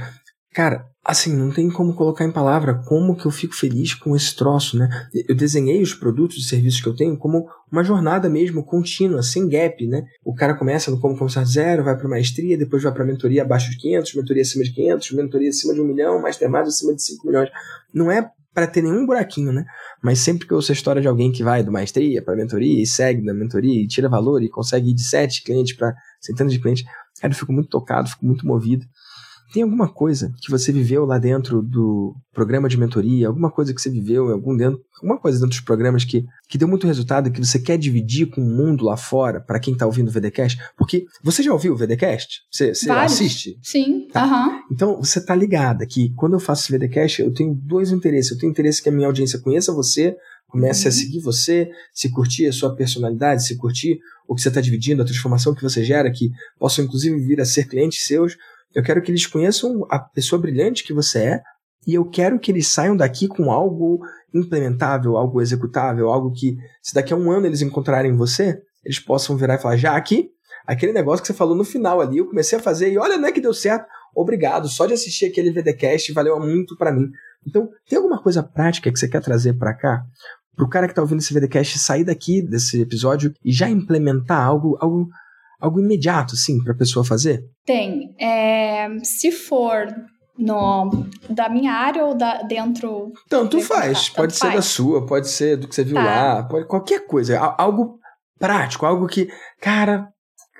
Cara, 0.60 0.86
assim, 1.06 1.34
não 1.34 1.52
tem 1.52 1.70
como 1.70 1.94
colocar 1.94 2.26
em 2.26 2.34
palavra 2.34 2.84
como 2.86 3.16
que 3.16 3.26
eu 3.26 3.32
fico 3.32 3.56
feliz 3.56 3.94
com 3.94 4.14
esse 4.14 4.36
troço, 4.36 4.78
né? 4.78 4.90
Eu 5.26 5.34
desenhei 5.34 5.82
os 5.82 5.94
produtos 5.94 6.36
e 6.36 6.50
serviços 6.50 6.82
que 6.82 6.90
eu 6.90 6.94
tenho 6.98 7.16
como 7.16 7.48
uma 7.72 7.82
jornada 7.82 8.28
mesmo, 8.28 8.62
contínua, 8.62 9.24
sem 9.24 9.48
gap, 9.48 9.88
né? 9.88 10.04
O 10.22 10.36
cara 10.36 10.54
começa 10.54 10.92
no 10.92 11.00
como 11.00 11.18
começar 11.18 11.46
zero, 11.46 11.86
vai 11.86 11.98
para 11.98 12.10
maestria, 12.10 12.58
depois 12.58 12.84
vai 12.84 12.94
para 12.94 13.06
mentoria 13.06 13.44
abaixo 13.44 13.72
de 13.72 13.78
500, 13.78 14.16
mentoria 14.16 14.42
acima 14.42 14.66
de 14.66 14.74
500, 14.74 15.12
mentoria 15.14 15.48
acima 15.48 15.74
de 15.74 15.80
um 15.80 15.86
milhão, 15.86 16.22
mastermind 16.22 16.68
acima 16.68 16.94
de 16.94 17.04
5 17.04 17.26
milhões. 17.26 17.50
Não 17.94 18.12
é 18.12 18.30
para 18.54 18.68
ter 18.68 18.82
nenhum 18.82 19.06
buraquinho, 19.06 19.54
né? 19.54 19.64
Mas 20.04 20.20
sempre 20.20 20.46
que 20.46 20.52
eu 20.52 20.58
ouço 20.58 20.74
a 20.74 20.76
história 20.76 21.02
de 21.02 21.08
alguém 21.08 21.32
que 21.32 21.42
vai 21.42 21.64
do 21.64 21.72
maestria 21.72 22.22
para 22.22 22.36
mentoria 22.36 22.84
e 22.84 22.86
segue 22.86 23.24
da 23.24 23.34
mentoria 23.34 23.82
e 23.82 23.88
tira 23.88 24.10
valor 24.10 24.44
e 24.44 24.50
consegue 24.50 24.90
ir 24.90 24.94
de 24.94 25.06
7 25.06 25.42
clientes 25.42 25.74
para 25.78 25.96
centenas 26.20 26.52
de 26.52 26.60
clientes, 26.60 26.84
cara, 27.22 27.32
eu 27.32 27.38
fico 27.38 27.54
muito 27.54 27.70
tocado, 27.70 28.10
fico 28.10 28.26
muito 28.26 28.46
movido. 28.46 28.86
Tem 29.52 29.64
alguma 29.64 29.88
coisa 29.90 30.32
que 30.42 30.52
você 30.52 30.72
viveu 30.72 31.06
lá 31.06 31.18
dentro 31.18 31.62
do 31.62 32.16
programa 32.34 32.70
de 32.70 32.78
mentoria, 32.78 33.28
alguma 33.28 33.50
coisa 33.50 33.74
que 33.74 33.82
você 33.82 33.90
viveu 33.90 34.30
algum 34.32 34.56
dentro, 34.56 34.80
alguma 35.02 35.20
coisa 35.20 35.38
dentro 35.40 35.50
dos 35.50 35.60
programas 35.62 36.04
que, 36.06 36.24
que 36.48 36.58
deu 36.58 36.68
muito 36.68 36.86
resultado, 36.86 37.32
que 37.32 37.44
você 37.44 37.60
quer 37.60 37.78
dividir 37.78 38.28
com 38.30 38.42
o 38.42 38.46
mundo 38.46 38.86
lá 38.86 38.96
fora, 38.96 39.42
para 39.42 39.60
quem 39.60 39.76
tá 39.76 39.86
ouvindo 39.86 40.10
o 40.10 40.12
VDcast? 40.12 40.58
Porque 40.78 41.06
você 41.24 41.42
já 41.42 41.52
ouviu 41.52 41.74
o 41.74 41.78
VDcast? 41.78 42.42
Você, 42.52 42.74
você 42.76 42.90
assiste? 42.92 43.58
Sim, 43.62 44.08
Tá. 44.12 44.24
aham. 44.24 44.60
Então, 44.72 44.98
você 44.98 45.20
tá 45.24 45.34
ligada 45.36 45.86
que 45.86 46.14
quando 46.16 46.34
eu 46.34 46.40
faço 46.40 46.64
esse 46.64 46.72
VDcast, 46.72 47.22
eu 47.22 47.34
tenho 47.34 47.54
dois 47.56 47.92
interesses. 47.92 48.32
Eu 48.32 48.38
tenho 48.38 48.52
interesse 48.52 48.82
que 48.84 48.90
a 48.90 48.92
minha 48.92 49.08
audiência 49.08 49.40
conheça 49.40 49.74
você, 49.74 50.16
comece 50.48 50.84
Uhum. 50.84 50.90
a 50.90 50.92
seguir 50.92 51.20
você, 51.22 51.70
se 51.94 52.10
curtir 52.12 52.48
a 52.48 52.52
sua 52.52 52.76
personalidade, 52.76 53.46
se 53.46 53.56
curtir 53.58 54.00
o 54.28 54.36
que 54.36 54.42
você 54.42 54.48
está 54.50 54.62
dividindo, 54.62 55.02
a 55.02 55.06
transformação 55.06 55.54
que 55.56 55.62
você 55.64 55.84
gera, 55.84 56.12
que 56.12 56.30
possam 56.60 56.86
inclusive 56.86 57.18
vir 57.20 57.40
a 57.42 57.46
ser 57.46 57.68
clientes 57.68 58.06
seus. 58.06 58.36
Eu 58.74 58.84
quero 58.84 59.02
que 59.02 59.12
eles 59.12 59.26
conheçam 59.26 59.86
a 59.90 60.00
pessoa 60.00 60.42
brilhante 60.42 60.84
que 60.84 60.94
você 60.94 61.20
é 61.20 61.42
e 61.88 61.94
eu 61.94 62.06
quero 62.06 62.40
que 62.40 62.52
eles 62.52 62.68
saiam 62.68 62.96
daqui 62.96 63.28
com 63.28 63.52
algo 63.52 64.00
implementável, 64.34 65.18
algo 65.18 65.42
executável, 65.42 66.10
algo 66.10 66.32
que, 66.32 66.58
se 66.82 66.94
daqui 66.94 67.14
a 67.14 67.18
um 67.18 67.32
ano 67.32 67.46
eles 67.46 67.62
encontrarem 67.62 68.16
você, 68.16 68.62
eles 68.84 69.00
possam 69.00 69.36
virar 69.36 69.56
e 69.56 69.62
falar: 69.62 69.78
já 69.78 69.96
aqui, 69.96 70.30
aquele 70.68 70.94
negócio 70.94 71.22
que 71.22 71.28
você 71.28 71.34
falou 71.34 71.56
no 71.56 71.64
final 71.64 72.02
ali, 72.02 72.18
eu 72.18 72.28
comecei 72.28 72.58
a 72.58 72.62
fazer 72.62 72.92
e 72.92 72.98
olha, 72.98 73.18
não 73.18 73.28
é 73.28 73.32
que 73.32 73.42
deu 73.42 73.54
certo. 73.54 73.86
Obrigado, 74.16 74.68
só 74.68 74.86
de 74.86 74.94
assistir 74.94 75.26
aquele 75.26 75.52
VDcast 75.52 76.12
valeu 76.14 76.40
muito 76.40 76.76
para 76.78 76.92
mim. 76.92 77.10
Então, 77.48 77.70
tem 77.88 77.98
alguma 77.98 78.22
coisa 78.22 78.44
prática 78.44 78.92
que 78.92 79.00
você 79.00 79.08
quer 79.08 79.22
trazer 79.22 79.54
para 79.54 79.74
cá? 79.74 80.04
Pro 80.56 80.68
cara 80.68 80.88
que 80.88 80.94
tá 80.94 81.02
ouvindo 81.02 81.20
esse 81.20 81.34
VDcast 81.34 81.80
sair 81.80 82.04
daqui 82.04 82.42
desse 82.42 82.82
episódio 82.82 83.34
e 83.46 83.52
já 83.52 83.70
implementar 83.70 84.44
algo, 84.44 84.78
algo, 84.82 85.08
algo 85.60 85.80
imediato, 85.80 86.36
assim, 86.36 86.64
pra 86.64 86.74
pessoa 86.74 87.04
fazer? 87.06 87.44
Tem. 87.66 88.16
É, 88.20 88.88
se 89.04 89.32
for 89.32 89.88
no, 90.38 90.90
da 91.30 91.50
minha 91.50 91.74
área 91.74 92.06
ou 92.06 92.16
da, 92.16 92.42
dentro. 92.44 93.12
Tanto 93.30 93.52
Tem 93.58 93.60
que 93.60 93.66
faz. 93.66 94.10
colocar, 94.10 94.22
pode 94.22 94.34
tanto 94.34 94.40
ser 94.40 94.48
da 94.48 94.54
faz. 94.54 94.66
sua, 94.66 95.06
pode 95.06 95.28
ser 95.30 95.58
do 95.58 95.68
que 95.68 95.76
você 95.76 95.84
viu 95.84 95.96
Tá. 95.96 96.04
lá, 96.04 96.44
pode 96.44 96.66
qualquer 96.68 97.06
coisa. 97.06 97.38
a- 97.40 97.62
Algo 97.62 98.00
prático, 98.40 98.86
algo 98.86 99.06
que, 99.06 99.28
cara, 99.60 100.08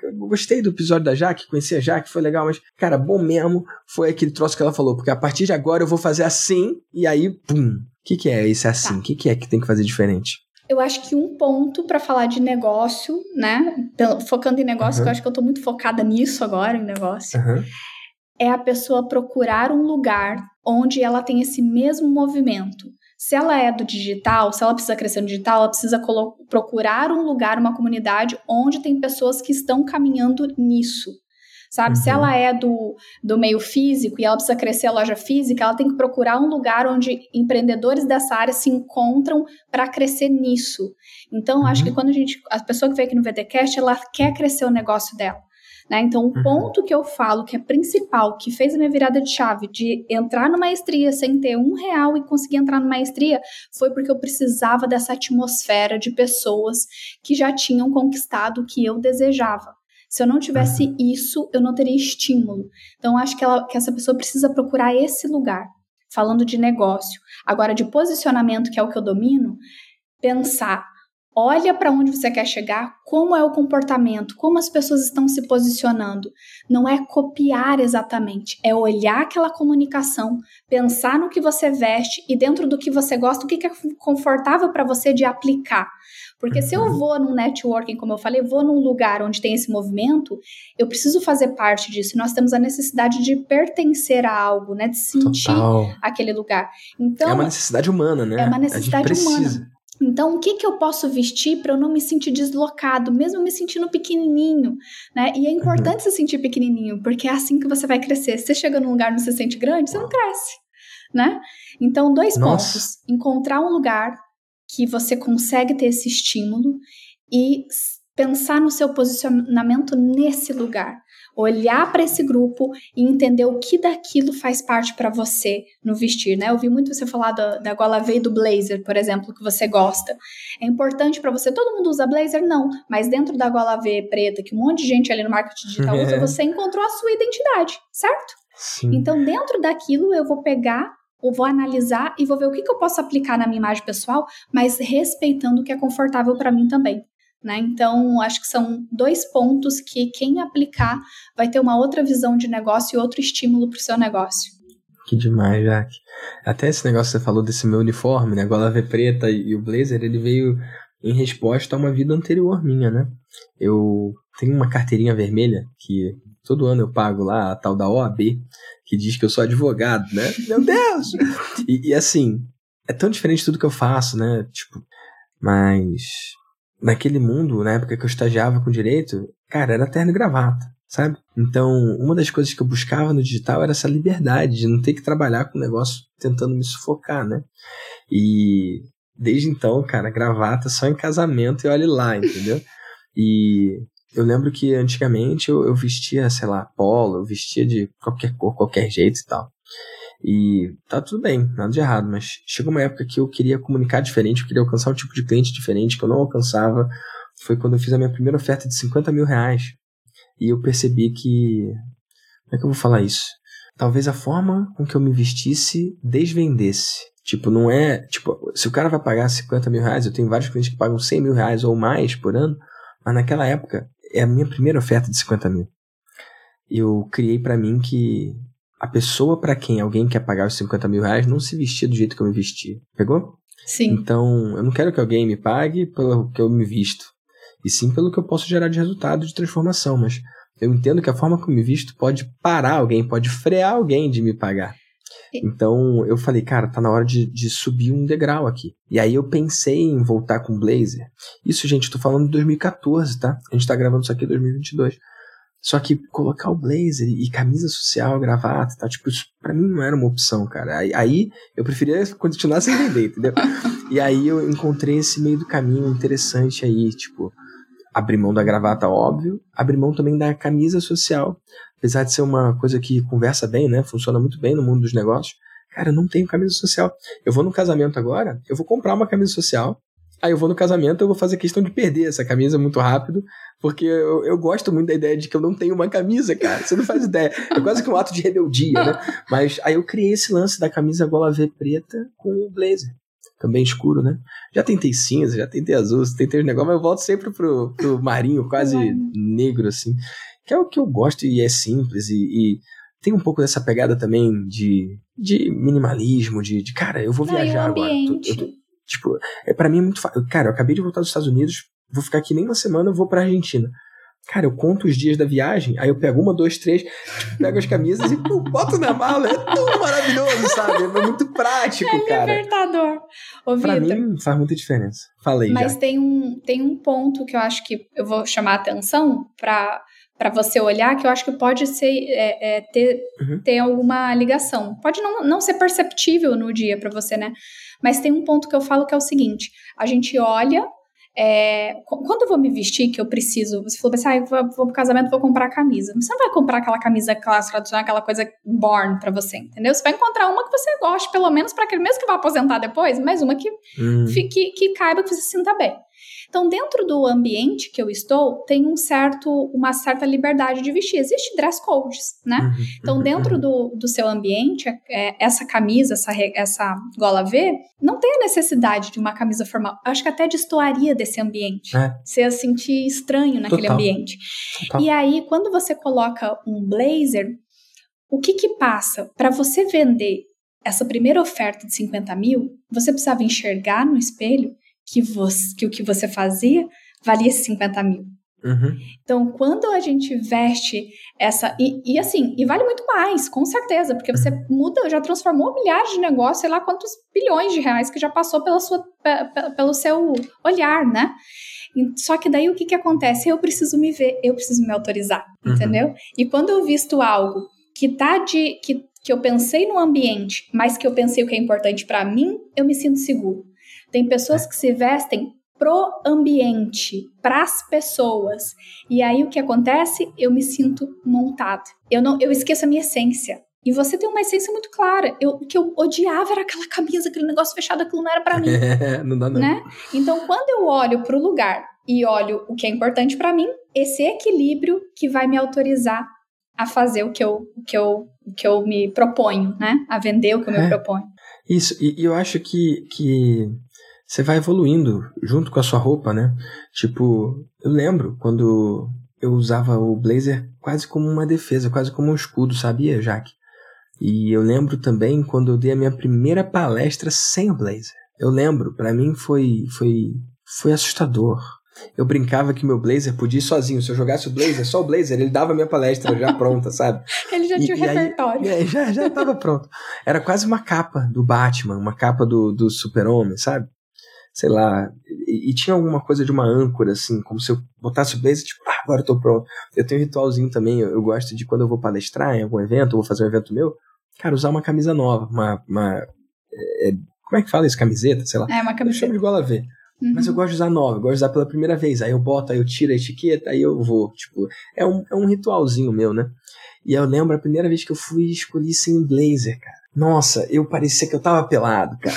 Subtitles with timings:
[0.02, 3.64] eu gostei do episódio da Jaque, conheci a Jaque, foi legal, mas, cara, bom mesmo
[3.88, 6.74] foi aquele troço que ela falou, porque a partir de agora eu vou fazer assim,
[6.92, 7.70] e aí, pum.
[7.76, 8.94] O que, que é esse assim?
[8.94, 9.02] O Tá.
[9.02, 10.38] que, que é que tem que fazer diferente?
[10.70, 13.74] Eu acho que um ponto para falar de negócio, né?
[14.28, 15.04] Focando em negócio, Uhum.
[15.04, 17.38] que eu acho que eu tô muito focada nisso agora, em negócio.
[17.40, 17.64] Aham.
[18.38, 22.86] é a pessoa procurar um lugar onde ela tem esse mesmo movimento.
[23.18, 26.00] Se ela é do digital, se ela precisa crescer no digital, ela precisa
[26.48, 31.10] procurar um lugar, uma comunidade onde tem pessoas que estão caminhando nisso
[31.70, 31.96] sabe?
[31.96, 32.02] Uhum.
[32.02, 35.76] Se ela é do, do meio físico e ela precisa crescer a loja física, ela
[35.76, 40.92] tem que procurar um lugar onde empreendedores dessa área se encontram para crescer nisso.
[41.32, 41.66] Então, uhum.
[41.66, 44.64] acho que quando a gente, a pessoa que veio aqui no VTcast, ela quer crescer
[44.64, 45.40] o negócio dela.
[45.88, 46.00] Né?
[46.02, 46.42] Então, o uhum.
[46.42, 50.06] ponto que eu falo que é principal, que fez a minha virada de chave de
[50.08, 53.40] entrar numa maestria sem ter um real e conseguir entrar numa maestria,
[53.76, 56.86] foi porque eu precisava dessa atmosfera de pessoas
[57.24, 59.79] que já tinham conquistado o que eu desejava.
[60.10, 62.68] Se eu não tivesse isso, eu não teria estímulo.
[62.98, 65.64] Então, acho que, ela, que essa pessoa precisa procurar esse lugar.
[66.12, 67.20] Falando de negócio.
[67.46, 69.56] Agora, de posicionamento, que é o que eu domino,
[70.20, 70.84] pensar.
[71.42, 75.48] Olha para onde você quer chegar, como é o comportamento, como as pessoas estão se
[75.48, 76.30] posicionando.
[76.68, 80.36] Não é copiar exatamente, é olhar aquela comunicação,
[80.68, 84.70] pensar no que você veste e dentro do que você gosta, o que é confortável
[84.70, 85.88] para você de aplicar.
[86.38, 86.98] Porque se eu uhum.
[86.98, 90.38] vou num networking, como eu falei, vou num lugar onde tem esse movimento,
[90.78, 92.18] eu preciso fazer parte disso.
[92.18, 94.88] Nós temos a necessidade de pertencer a algo, né?
[94.88, 95.86] De sentir Total.
[96.02, 96.70] aquele lugar.
[96.98, 98.42] Então, é uma necessidade humana, né?
[98.42, 99.70] É uma necessidade humana.
[100.02, 103.50] Então, o que, que eu posso vestir para eu não me sentir deslocado, mesmo me
[103.50, 104.76] sentindo pequenininho,
[105.14, 105.32] né?
[105.36, 106.10] E é importante uhum.
[106.10, 108.38] se sentir pequenininho, porque é assim que você vai crescer.
[108.38, 110.52] Se você chega num lugar onde você se sente grande, você não cresce,
[111.12, 111.38] né?
[111.80, 112.72] Então, dois Nossa.
[112.72, 112.98] pontos.
[113.08, 114.18] Encontrar um lugar
[114.74, 116.78] que você consegue ter esse estímulo
[117.30, 117.64] e
[118.20, 121.00] pensar no seu posicionamento nesse lugar.
[121.34, 126.36] Olhar para esse grupo e entender o que daquilo faz parte para você no vestir,
[126.36, 126.50] né?
[126.50, 129.42] Eu vi muito você falar da, da gola V e do blazer, por exemplo, que
[129.42, 130.14] você gosta.
[130.60, 132.42] É importante para você, todo mundo usa blazer?
[132.42, 135.68] Não, mas dentro da gola V preta, que um monte de gente ali no marketing
[135.68, 138.34] digital usa, você encontrou a sua identidade, certo?
[138.54, 138.96] Sim.
[138.96, 140.92] Então, dentro daquilo, eu vou pegar
[141.22, 143.82] ou vou analisar e vou ver o que, que eu posso aplicar na minha imagem
[143.82, 147.02] pessoal, mas respeitando o que é confortável para mim também.
[147.42, 147.58] Né?
[147.58, 151.00] Então, acho que são dois pontos que quem aplicar
[151.36, 154.52] vai ter uma outra visão de negócio e outro estímulo para o seu negócio.
[155.06, 155.96] Que demais, Jaque.
[156.44, 158.42] Até esse negócio que você falou desse meu uniforme, né?
[158.42, 160.58] Agora a V preta e o blazer, ele veio
[161.02, 163.08] em resposta a uma vida anterior minha, né?
[163.58, 166.14] Eu tenho uma carteirinha vermelha que
[166.44, 168.18] todo ano eu pago lá a tal da OAB,
[168.84, 170.22] que diz que eu sou advogado, né?
[170.46, 171.08] Meu Deus!
[171.66, 172.38] e, e, assim,
[172.88, 174.46] é tão diferente de tudo que eu faço, né?
[174.52, 174.84] Tipo,
[175.40, 176.02] mas
[176.82, 181.16] naquele mundo, na época que eu estagiava com direito, cara, era terno e gravata, sabe?
[181.36, 184.94] Então, uma das coisas que eu buscava no digital era essa liberdade de não ter
[184.94, 187.42] que trabalhar com o negócio tentando me sufocar, né?
[188.10, 188.82] E
[189.16, 192.60] desde então, cara, gravata só em casamento e olhe lá, entendeu?
[193.16, 193.82] E
[194.14, 198.56] eu lembro que antigamente eu, eu vestia, sei lá, polo, eu vestia de qualquer cor,
[198.56, 199.52] qualquer jeito e tal.
[200.22, 204.00] E tá tudo bem, nada de errado, mas chegou uma época que eu queria comunicar
[204.00, 206.88] diferente, eu queria alcançar um tipo de cliente diferente que eu não alcançava.
[207.42, 209.62] Foi quando eu fiz a minha primeira oferta de 50 mil reais.
[210.38, 211.72] E eu percebi que.
[212.44, 213.24] Como é que eu vou falar isso?
[213.76, 216.98] Talvez a forma com que eu me vestisse desvendesse.
[217.24, 218.06] Tipo, não é.
[218.08, 220.98] Tipo, se o cara vai pagar 50 mil reais, eu tenho vários clientes que pagam
[220.98, 222.58] 100 mil reais ou mais por ano,
[223.04, 225.68] mas naquela época é a minha primeira oferta de 50 mil.
[226.68, 228.34] Eu criei para mim que
[228.80, 231.94] a pessoa para quem alguém quer pagar os 50 mil reais não se vestia do
[231.94, 232.76] jeito que eu me vestia.
[232.96, 233.34] Pegou?
[233.66, 233.90] Sim.
[233.90, 237.04] Então, eu não quero que alguém me pague pelo que eu me visto,
[237.62, 239.98] e sim pelo que eu posso gerar de resultado de transformação.
[239.98, 240.18] Mas
[240.60, 244.10] eu entendo que a forma que eu me visto pode parar alguém, pode frear alguém
[244.10, 244.74] de me pagar.
[245.34, 248.72] Então eu falei, cara, tá na hora de, de subir um degrau aqui.
[248.90, 251.06] E aí eu pensei em voltar com Blazer.
[251.44, 253.36] Isso, gente, eu tô falando de 2014, tá?
[253.52, 254.98] A gente tá gravando isso aqui em 2022.
[255.62, 258.88] Só que colocar o blazer e camisa social, gravata, tá?
[258.88, 260.78] Tipo, isso pra mim não era uma opção, cara.
[260.78, 263.34] Aí, aí eu preferia continuar sem vender, entendeu?
[263.90, 267.30] e aí eu encontrei esse meio do caminho interessante aí, tipo,
[267.92, 271.38] abrir mão da gravata, óbvio, abrir mão também da camisa social,
[271.76, 273.82] apesar de ser uma coisa que conversa bem, né?
[273.82, 275.36] Funciona muito bem no mundo dos negócios.
[275.72, 276.92] Cara, eu não tenho camisa social.
[277.24, 279.80] Eu vou no casamento agora, eu vou comprar uma camisa social.
[280.22, 283.24] Aí eu vou no casamento, eu vou fazer questão de perder essa camisa muito rápido,
[283.60, 286.62] porque eu, eu gosto muito da ideia de que eu não tenho uma camisa, cara.
[286.62, 287.32] Você não faz ideia.
[287.50, 289.00] É quase que um ato de rebeldia, né?
[289.30, 292.90] Mas aí eu criei esse lance da camisa gola V preta com o blazer.
[293.38, 294.18] Também escuro, né?
[294.54, 298.02] Já tentei cinza, já tentei azul, tentei os negócios, mas eu volto sempre pro, pro
[298.02, 298.76] marinho, quase
[299.14, 299.94] negro, assim
[300.50, 302.58] que é o que eu gosto e é simples e, e
[303.00, 307.34] tem um pouco dessa pegada também de, de minimalismo, de, de cara, eu vou Não,
[307.34, 307.92] viajar agora.
[308.08, 308.48] Tô, tô,
[308.90, 309.16] tipo,
[309.46, 310.26] é para mim é muito fácil.
[310.28, 312.94] Cara, eu acabei de voltar dos Estados Unidos, vou ficar aqui nem uma semana, eu
[312.94, 313.70] vou pra Argentina.
[314.28, 317.58] Cara, eu conto os dias da viagem, aí eu pego uma, dois, três, tipo, pego
[317.58, 319.28] as camisas e pô, boto na mala.
[319.28, 320.84] É tão maravilhoso, sabe?
[320.84, 322.32] É muito prático, é cara.
[322.32, 323.00] É libertador.
[323.46, 325.00] Ô, pra Victor, mim, faz muita diferença.
[325.24, 328.56] Falei Mas tem um, tem um ponto que eu acho que eu vou chamar a
[328.56, 329.82] atenção pra
[330.20, 333.40] para você olhar, que eu acho que pode ser é, é, ter, uhum.
[333.42, 334.78] ter alguma ligação.
[334.82, 337.32] Pode não, não ser perceptível no dia para você, né?
[337.82, 340.66] Mas tem um ponto que eu falo que é o seguinte: a gente olha.
[341.18, 344.66] É, quando eu vou me vestir, que eu preciso, você falou assim, ah, vou, vou
[344.66, 345.92] pro casamento, vou comprar a camisa.
[346.00, 349.74] Você não vai comprar aquela camisa clássica, tradicional, aquela coisa born para você, entendeu?
[349.74, 352.60] Você vai encontrar uma que você goste, pelo menos para aquele mesmo que vai aposentar
[352.60, 354.04] depois, mas uma que, hum.
[354.06, 355.76] que, que caiba, que você se sinta bem.
[356.30, 361.00] Então, dentro do ambiente que eu estou, tem um certo, uma certa liberdade de vestir.
[361.00, 362.38] Existe dress codes, né?
[362.38, 363.40] Uhum, então, uhum, dentro uhum.
[363.40, 368.92] do, do seu ambiente, é, essa camisa, essa, essa gola V, não tem a necessidade
[368.92, 369.76] de uma camisa formal.
[369.84, 371.76] Eu acho que até destoaria desse ambiente.
[371.76, 371.92] É.
[372.04, 373.74] Você ia sentir estranho naquele Total.
[373.74, 374.16] ambiente.
[374.68, 374.80] Total.
[374.80, 377.36] E aí, quando você coloca um blazer,
[378.08, 379.10] o que que passa?
[379.16, 380.26] Para você vender
[380.64, 384.54] essa primeira oferta de 50 mil, você precisava enxergar no espelho
[384.90, 386.66] que, você, que o que você fazia
[387.04, 388.04] valia 50 mil.
[388.42, 388.76] Uhum.
[389.02, 390.88] Então, quando a gente veste
[391.18, 391.54] essa.
[391.60, 394.46] E, e, assim, e vale muito mais, com certeza, porque você uhum.
[394.48, 398.42] muda, já transformou milhares de negócios, sei lá quantos bilhões de reais que já passou
[398.42, 398.82] pela sua,
[399.56, 400.14] pelo seu
[400.44, 401.14] olhar, né?
[401.96, 403.28] Só que daí o que, que acontece?
[403.28, 405.54] Eu preciso me ver, eu preciso me autorizar, uhum.
[405.54, 405.94] entendeu?
[406.16, 408.58] E quando eu visto algo que tá de.
[408.64, 412.04] Que, que eu pensei no ambiente, mas que eu pensei o que é importante para
[412.04, 413.49] mim, eu me sinto seguro.
[413.90, 418.54] Tem pessoas que se vestem pro ambiente, para as pessoas.
[418.88, 420.10] E aí o que acontece?
[420.16, 421.64] Eu me sinto montado.
[421.90, 423.38] Eu não, eu esqueço a minha essência.
[423.64, 425.14] E você tem uma essência muito clara.
[425.20, 428.38] Eu, o que eu odiava era aquela camisa, aquele negócio fechado, aquilo não era para
[428.38, 428.48] mim.
[428.48, 429.38] É, não dá não.
[429.38, 429.62] Né?
[429.92, 433.46] Então, quando eu olho para o lugar e olho o que é importante para mim,
[433.74, 436.08] esse equilíbrio que vai me autorizar
[436.56, 439.76] a fazer o que eu, o que eu, o que eu me proponho, né?
[439.88, 440.62] A vender o que eu é.
[440.62, 441.04] me proponho.
[441.48, 443.50] Isso, e, e eu acho que, que
[444.10, 446.34] você vai evoluindo junto com a sua roupa, né?
[446.74, 448.90] Tipo, eu lembro quando
[449.22, 453.30] eu usava o blazer quase como uma defesa, quase como um escudo, sabia, Jaque?
[454.00, 457.94] E eu lembro também quando eu dei a minha primeira palestra sem o blazer.
[458.18, 460.14] Eu lembro, para mim foi foi
[460.58, 461.40] foi assustador.
[461.96, 463.80] Eu brincava que meu blazer podia ir sozinho.
[463.80, 466.72] Se eu jogasse o blazer, só o blazer, ele dava a minha palestra já pronta,
[466.72, 467.04] sabe?
[467.30, 468.40] ele já tinha o repertório.
[468.40, 469.68] Aí, é, já, já tava pronto.
[470.04, 473.68] Era quase uma capa do Batman, uma capa do, do Super-Homem, sabe?
[474.40, 474.90] Sei lá,
[475.26, 478.46] e, e, tinha alguma coisa de uma âncora, assim, como se eu botasse o blazer,
[478.46, 479.46] tipo, ah, agora eu tô pronto.
[479.76, 482.58] Eu tenho um ritualzinho também, eu, eu, gosto de quando eu vou palestrar em algum
[482.58, 483.74] evento, ou vou fazer um evento meu,
[484.18, 486.06] cara, usar uma camisa nova, uma, uma
[486.50, 488.46] é, é como é que fala isso, camiseta, sei lá.
[488.50, 488.88] É, uma camiseta.
[488.88, 489.62] Eu chamo de gola V.
[490.00, 490.14] Uhum.
[490.14, 492.00] Mas eu gosto de usar nova, eu gosto de usar pela primeira vez.
[492.00, 494.10] Aí eu boto, aí eu tiro a etiqueta, aí eu vou.
[494.12, 496.30] Tipo, é um, é um ritualzinho meu, né?
[496.86, 499.76] E eu lembro a primeira vez que eu fui escolhi sem blazer, cara.
[499.94, 502.16] Nossa, eu parecia que eu tava pelado, cara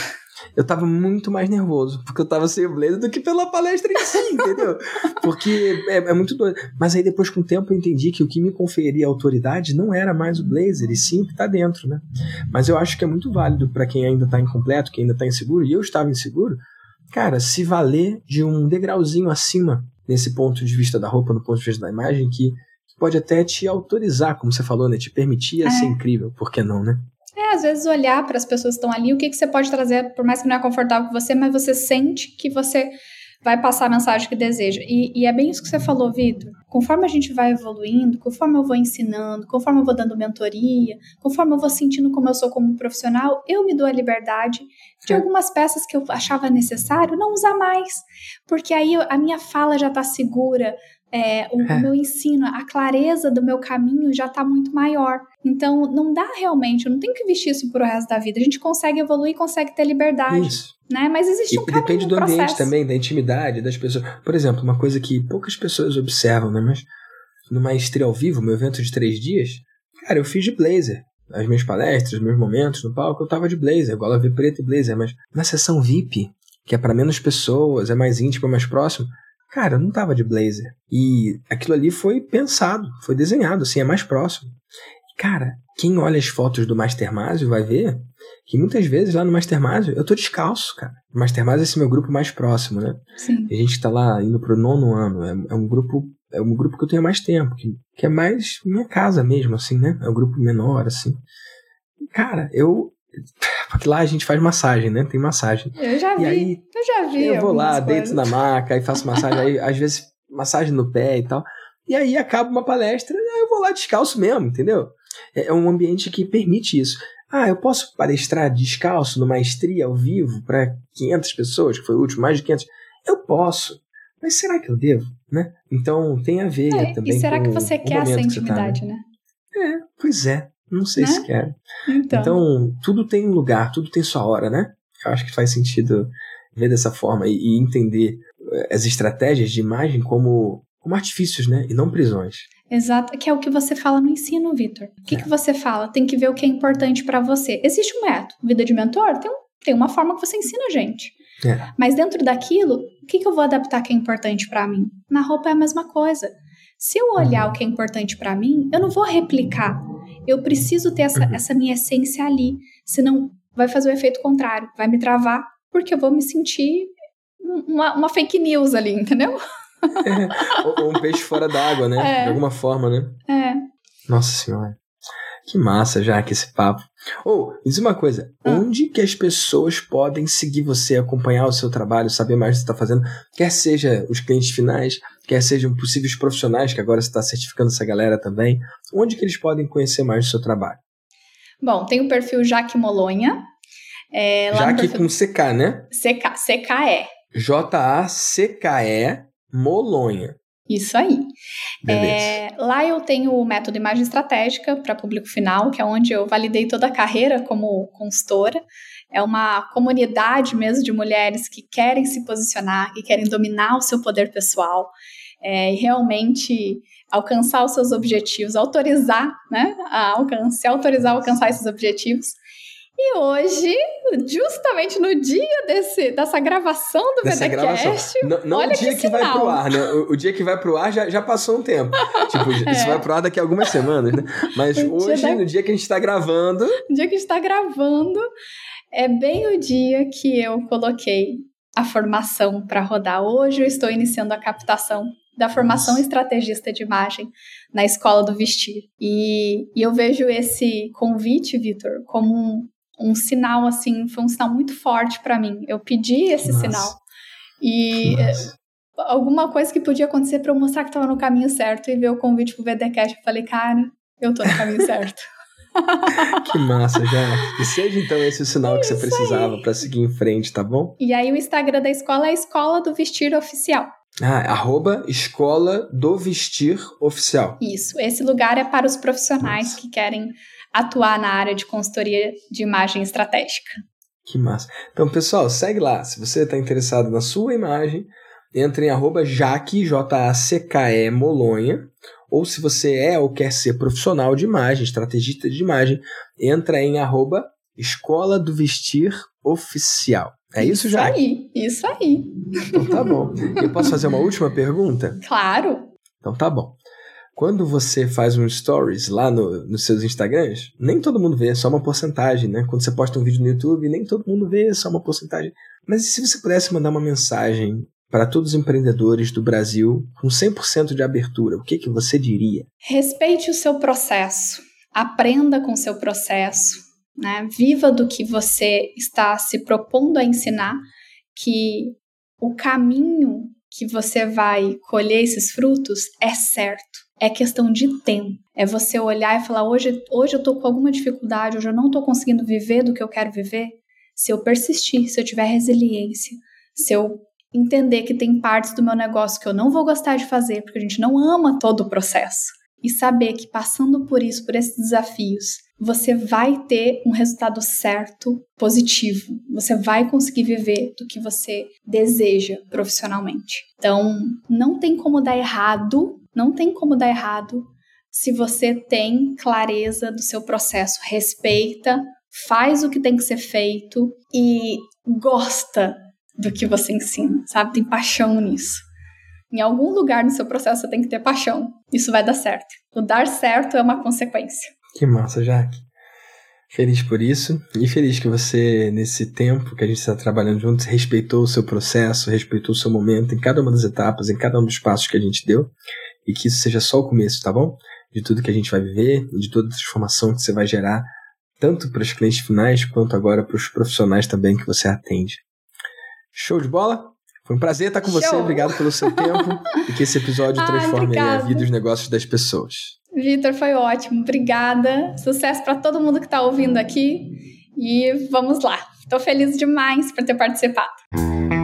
[0.55, 3.91] eu tava muito mais nervoso, porque eu tava sem o blazer do que pela palestra
[3.91, 4.77] em si, entendeu?
[5.21, 6.55] Porque é, é, muito doido.
[6.79, 9.93] Mas aí depois, com o tempo, eu entendi que o que me conferia autoridade não
[9.93, 11.99] era mais o blazer, e sim o que tá dentro, né?
[12.51, 15.25] Mas eu acho que é muito válido para quem ainda tá incompleto, quem ainda tá
[15.25, 16.55] inseguro, e eu estava inseguro,
[17.11, 21.59] cara, se valer de um degrauzinho acima nesse ponto de vista da roupa, no ponto
[21.59, 22.51] de vista da imagem, que
[22.99, 24.97] pode até te autorizar, como você falou, né?
[24.97, 25.69] Te permitir a é.
[25.71, 26.99] ser incrível, por que não, né?
[27.35, 29.69] É, às vezes olhar para as pessoas que estão ali, o que, que você pode
[29.69, 32.91] trazer, por mais que não é confortável com você, mas você sente que você
[33.43, 34.81] vai passar a mensagem que deseja.
[34.83, 36.51] E, e é bem isso que você falou, Vitor.
[36.69, 41.53] Conforme a gente vai evoluindo, conforme eu vou ensinando, conforme eu vou dando mentoria, conforme
[41.53, 44.61] eu vou sentindo como eu sou como profissional, eu me dou a liberdade
[45.05, 47.93] de algumas peças que eu achava necessário não usar mais.
[48.47, 50.73] Porque aí a minha fala já está segura,
[51.13, 51.79] é, o, é.
[51.79, 55.21] meu ensino, a clareza do meu caminho já está muito maior.
[55.45, 58.39] Então, não dá realmente, eu não tenho que vestir isso pro resto da vida.
[58.39, 60.47] A gente consegue evoluir, consegue ter liberdade.
[60.47, 60.73] Isso.
[60.91, 61.07] Né?
[61.09, 62.41] Mas existe e um caminho, Depende do processo.
[62.41, 64.03] ambiente também, da intimidade das pessoas.
[64.25, 66.59] Por exemplo, uma coisa que poucas pessoas observam, né?
[66.59, 66.83] Mas
[67.51, 69.49] no Maestria ao Vivo, meu evento de três dias,
[70.07, 71.03] cara, eu fiz de blazer.
[71.31, 74.61] As minhas palestras, meus momentos no palco, eu tava de blazer, igual a ver preto
[74.61, 74.97] e blazer.
[74.97, 76.31] Mas na sessão VIP,
[76.65, 79.07] que é para menos pessoas, é mais íntimo, é mais próximo,
[79.53, 80.73] Cara, eu não tava de blazer.
[80.91, 84.49] E aquilo ali foi pensado, foi desenhado, assim, é mais próximo.
[85.15, 87.95] Cara, quem olha as fotos do Mastermásio vai ver
[88.47, 90.91] que muitas vezes lá no Mastermásio eu tô descalço, cara.
[91.13, 92.95] O Mastermásio é esse meu grupo mais próximo, né?
[93.15, 93.45] Sim.
[93.45, 95.23] A gente tá lá indo pro nono ano.
[95.23, 98.09] É, é, um grupo é um grupo que eu tenho mais tempo, que, que é
[98.09, 99.99] mais minha casa mesmo, assim, né?
[100.01, 101.13] É um grupo menor, assim.
[102.11, 102.91] Cara, eu
[103.85, 105.03] lá a gente faz massagem, né?
[105.03, 105.71] Tem massagem.
[105.75, 106.25] Eu já vi.
[106.25, 107.25] Aí, eu já vi.
[107.25, 107.85] Eu vou lá, coisas.
[107.85, 109.39] deito na maca e faço massagem.
[109.39, 111.43] aí, às vezes, massagem no pé e tal.
[111.87, 114.89] e aí acaba uma palestra, eu vou lá descalço mesmo, entendeu?
[115.35, 116.97] É, é um ambiente que permite isso.
[117.31, 121.99] Ah, eu posso palestrar descalço no maestria ao vivo para 500 pessoas, que foi o
[121.99, 122.65] último, mais de 500.
[123.07, 123.81] Eu posso.
[124.21, 125.51] Mas será que eu devo, né?
[125.71, 127.15] Então tem a ver é, também.
[127.15, 128.93] E será que você quer essa intimidade, tá, né?
[128.93, 128.99] né?
[129.55, 130.52] É, pois é.
[130.73, 131.09] Não sei né?
[131.09, 131.55] se quer.
[131.87, 132.21] Então.
[132.21, 134.73] então, tudo tem um lugar, tudo tem sua hora, né?
[135.05, 136.09] Eu acho que faz sentido
[136.55, 138.17] ver dessa forma e, e entender
[138.51, 141.67] eh, as estratégias de imagem como, como artifícios, né?
[141.69, 142.37] E não prisões.
[142.71, 144.87] Exato, que é o que você fala no ensino, Vitor.
[144.99, 145.21] O que, é.
[145.21, 145.87] que você fala?
[145.87, 147.61] Tem que ver o que é importante para você.
[147.63, 148.33] Existe um método.
[148.43, 151.11] Vida de mentor tem, um, tem uma forma que você ensina a gente.
[151.45, 151.71] É.
[151.77, 154.87] Mas dentro daquilo, o que, que eu vou adaptar que é importante para mim?
[155.09, 156.27] Na roupa é a mesma coisa.
[156.79, 157.51] Se eu olhar uhum.
[157.51, 159.81] o que é importante para mim, eu não vou replicar.
[160.27, 161.35] Eu preciso ter essa, uhum.
[161.35, 162.57] essa minha essência ali.
[162.85, 166.87] Senão vai fazer o efeito contrário, vai me travar, porque eu vou me sentir
[167.67, 169.39] uma, uma fake news ali, entendeu?
[169.83, 172.21] É, ou, ou, um peixe fora d'água, né?
[172.21, 172.23] É.
[172.23, 173.09] De alguma forma, né?
[173.29, 173.53] É.
[174.09, 174.77] Nossa senhora.
[175.45, 176.81] Que massa, já que esse papo.
[177.25, 178.51] Ou, oh, diz uma coisa: ah.
[178.51, 182.65] onde que as pessoas podem seguir você, acompanhar o seu trabalho, saber mais do que
[182.65, 183.01] você está fazendo?
[183.35, 187.85] Quer seja os clientes finais, quer sejam possíveis profissionais, que agora você está certificando essa
[187.85, 188.59] galera também.
[188.93, 190.77] Onde que eles podem conhecer mais do seu trabalho?
[191.61, 193.41] Bom, tem o perfil Jaque Molonha.
[194.11, 194.97] É, Jaque perfil...
[194.99, 195.87] com CK, né?
[195.91, 197.07] CK, CKE.
[197.35, 200.35] J-A-C-K-E Molonha.
[200.69, 201.19] Isso aí.
[201.87, 206.25] É, lá eu tenho o método Imagem Estratégica para público final, que é onde eu
[206.25, 208.63] validei toda a carreira como consultora.
[209.11, 214.01] É uma comunidade mesmo de mulheres que querem se posicionar, que querem dominar o seu
[214.01, 214.89] poder pessoal
[215.43, 221.67] é, e realmente alcançar os seus objetivos, autorizar, né, a alcance, autorizar a alcançar esses
[221.67, 222.27] objetivos.
[222.97, 223.75] E hoje,
[224.27, 229.01] justamente no dia desse, dessa gravação do Dessa BDcast, não, não olha o dia que,
[229.01, 229.91] que vai pro ar, né?
[229.91, 231.91] O, o, dia que vai pro ar já, já passou um tempo.
[232.29, 232.71] tipo, é.
[232.71, 234.23] isso vai pro ar daqui a algumas semanas, né?
[234.55, 235.33] Mas o hoje, da...
[235.33, 236.65] no dia que a gente tá gravando...
[236.87, 238.19] No dia que a gente tá gravando,
[238.91, 241.37] é bem o dia que eu coloquei
[241.75, 243.23] a formação para rodar.
[243.23, 245.03] Hoje eu estou iniciando a captação
[245.35, 247.27] da formação estrategista de imagem
[247.73, 248.83] na Escola do Vestir.
[248.99, 252.67] E, e eu vejo esse convite, Vitor, como um,
[253.03, 255.63] um sinal assim, foi um sinal muito forte para mim.
[255.67, 256.61] Eu pedi esse Nossa.
[256.61, 256.97] sinal.
[257.61, 258.15] E
[258.97, 262.09] alguma coisa que podia acontecer para eu mostrar que estava no caminho certo e ver
[262.09, 263.83] o convite pro VDcast, eu falei, cara,
[264.21, 265.21] eu tô no caminho certo.
[266.51, 267.55] que massa, já.
[267.57, 270.95] Que seja então esse o sinal que você precisava para seguir em frente, tá bom?
[270.99, 273.87] E aí o Instagram da escola é a Escola do Vestir Oficial.
[274.21, 277.57] Ah, arroba Escola do Vestir Oficial.
[277.59, 277.99] Isso.
[277.99, 279.81] Esse lugar é para os profissionais Nossa.
[279.81, 280.29] que querem
[280.73, 283.71] atuar na área de consultoria de imagem estratégica.
[284.25, 284.67] Que massa.
[284.91, 286.03] Então, pessoal, segue lá.
[286.03, 288.05] Se você está interessado na sua imagem,
[288.55, 291.87] entre em arroba Jaque, J-A-C-K-E, Molonha.
[292.29, 295.99] Ou se você é ou quer ser profissional de imagem, estrategista de imagem,
[296.39, 297.45] entra em arroba
[297.77, 299.13] Escola do Vestir
[299.43, 300.33] Oficial.
[300.55, 301.09] É isso, já?
[301.09, 302.23] Isso aí, isso aí.
[302.67, 303.33] Então tá bom.
[303.61, 305.19] Eu posso fazer uma última pergunta?
[305.27, 305.89] Claro.
[306.19, 306.75] Então tá bom.
[307.35, 311.55] Quando você faz um stories lá no, nos seus Instagrams, nem todo mundo vê, é
[311.55, 312.63] só uma porcentagem, né?
[312.69, 315.51] Quando você posta um vídeo no YouTube, nem todo mundo vê, é só uma porcentagem.
[315.87, 320.27] Mas e se você pudesse mandar uma mensagem para todos os empreendedores do Brasil com
[320.27, 322.65] 100% de abertura, o que, que você diria?
[322.87, 324.61] Respeite o seu processo,
[324.93, 326.75] aprenda com o seu processo,
[327.17, 327.47] né?
[327.57, 330.75] Viva do que você está se propondo a ensinar,
[331.35, 331.95] que
[332.39, 338.37] o caminho que você vai colher esses frutos é certo é questão de tempo.
[338.53, 341.89] É você olhar e falar: hoje, hoje eu tô com alguma dificuldade, hoje eu não
[341.89, 343.69] tô conseguindo viver do que eu quero viver.
[344.13, 346.35] Se eu persistir, se eu tiver resiliência,
[346.75, 347.21] se eu
[347.53, 350.77] entender que tem partes do meu negócio que eu não vou gostar de fazer, porque
[350.79, 352.51] a gente não ama todo o processo,
[352.83, 358.41] e saber que passando por isso, por esses desafios, você vai ter um resultado certo,
[358.57, 359.33] positivo.
[359.53, 363.63] Você vai conseguir viver do que você deseja profissionalmente.
[363.77, 364.19] Então,
[364.49, 367.63] não tem como dar errado não tem como dar errado
[368.13, 371.99] se você tem clareza do seu processo, respeita,
[372.47, 374.77] faz o que tem que ser feito e
[375.19, 375.95] gosta
[376.37, 377.73] do que você ensina, sabe?
[377.73, 378.79] Tem paixão nisso.
[379.51, 381.69] Em algum lugar no seu processo você tem que ter paixão.
[381.91, 382.67] Isso vai dar certo.
[382.95, 384.71] O dar certo é uma consequência.
[384.95, 385.77] Que massa, Jaque.
[386.71, 390.85] Feliz por isso e feliz que você, nesse tempo que a gente está trabalhando juntos,
[390.85, 394.59] respeitou o seu processo, respeitou o seu momento em cada uma das etapas, em cada
[394.59, 395.69] um dos passos que a gente deu
[396.27, 397.77] e que isso seja só o começo, tá bom?
[398.11, 400.67] De tudo que a gente vai viver e de toda a transformação que você vai
[400.67, 401.03] gerar,
[401.59, 405.37] tanto para os clientes finais quanto agora para os profissionais também que você atende.
[406.31, 407.13] Show de bola?
[407.45, 408.21] Foi um prazer estar com Show.
[408.21, 412.09] você, obrigado pelo seu tempo e que esse episódio transforme a vida e os negócios
[412.09, 412.73] das pessoas.
[413.13, 415.15] Vitor, foi ótimo, obrigada.
[415.17, 417.31] Sucesso para todo mundo que está ouvindo aqui
[417.77, 418.79] e vamos lá.
[418.99, 421.62] Estou feliz demais por ter participado.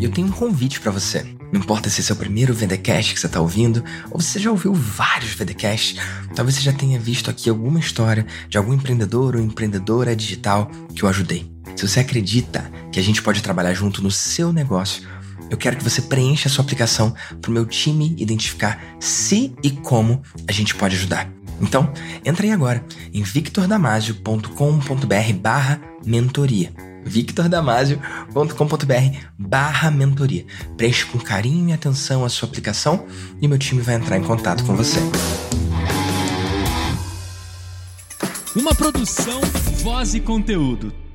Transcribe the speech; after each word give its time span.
Eu 0.00 0.10
tenho 0.10 0.28
um 0.28 0.32
convite 0.32 0.80
para 0.80 0.90
você. 0.90 1.26
Não 1.52 1.60
importa 1.60 1.90
se 1.90 2.10
é 2.10 2.14
o 2.14 2.16
primeiro 2.16 2.54
VDcast 2.54 3.12
que 3.12 3.20
você 3.20 3.26
está 3.26 3.40
ouvindo, 3.40 3.84
ou 4.10 4.20
você 4.20 4.38
já 4.38 4.50
ouviu 4.50 4.72
vários 4.72 5.34
VDcasts, 5.34 6.00
talvez 6.34 6.56
você 6.56 6.62
já 6.62 6.72
tenha 6.72 6.98
visto 6.98 7.28
aqui 7.28 7.50
alguma 7.50 7.80
história 7.80 8.24
de 8.48 8.56
algum 8.56 8.72
empreendedor 8.72 9.34
ou 9.34 9.42
empreendedora 9.42 10.14
digital 10.14 10.70
que 10.94 11.02
eu 11.02 11.08
ajudei. 11.08 11.50
Se 11.74 11.88
você 11.88 12.00
acredita 12.00 12.70
que 12.92 13.00
a 13.00 13.02
gente 13.02 13.20
pode 13.20 13.42
trabalhar 13.42 13.74
junto 13.74 14.02
no 14.02 14.10
seu 14.10 14.52
negócio, 14.52 15.06
eu 15.50 15.56
quero 15.56 15.76
que 15.76 15.84
você 15.84 16.02
preencha 16.02 16.48
a 16.48 16.50
sua 16.50 16.64
aplicação 16.64 17.12
para 17.40 17.50
o 17.50 17.54
meu 17.54 17.66
time 17.66 18.14
identificar 18.16 18.80
se 19.00 19.52
e 19.62 19.70
como 19.70 20.22
a 20.46 20.52
gente 20.52 20.76
pode 20.76 20.94
ajudar. 20.94 21.28
Então, 21.60 21.92
entra 22.24 22.46
aí 22.46 22.52
agora 22.52 22.84
em 23.12 23.22
victordamasio.com.br 23.22 25.32
barra 25.40 25.80
mentoria 26.04 26.72
victordamasio.com.br 27.04 29.18
barra 29.38 29.90
mentoria. 29.90 30.46
Preencha 30.76 31.06
com 31.06 31.18
carinho 31.18 31.70
e 31.70 31.72
atenção 31.72 32.24
a 32.24 32.28
sua 32.28 32.48
aplicação 32.48 33.06
e 33.40 33.48
meu 33.48 33.58
time 33.58 33.82
vai 33.82 33.96
entrar 33.96 34.16
em 34.16 34.22
contato 34.22 34.64
com 34.64 34.76
você. 34.76 35.00
Uma 38.56 38.74
produção, 38.74 39.40
voz 39.82 40.14
e 40.14 40.20
conteúdo. 40.20 41.09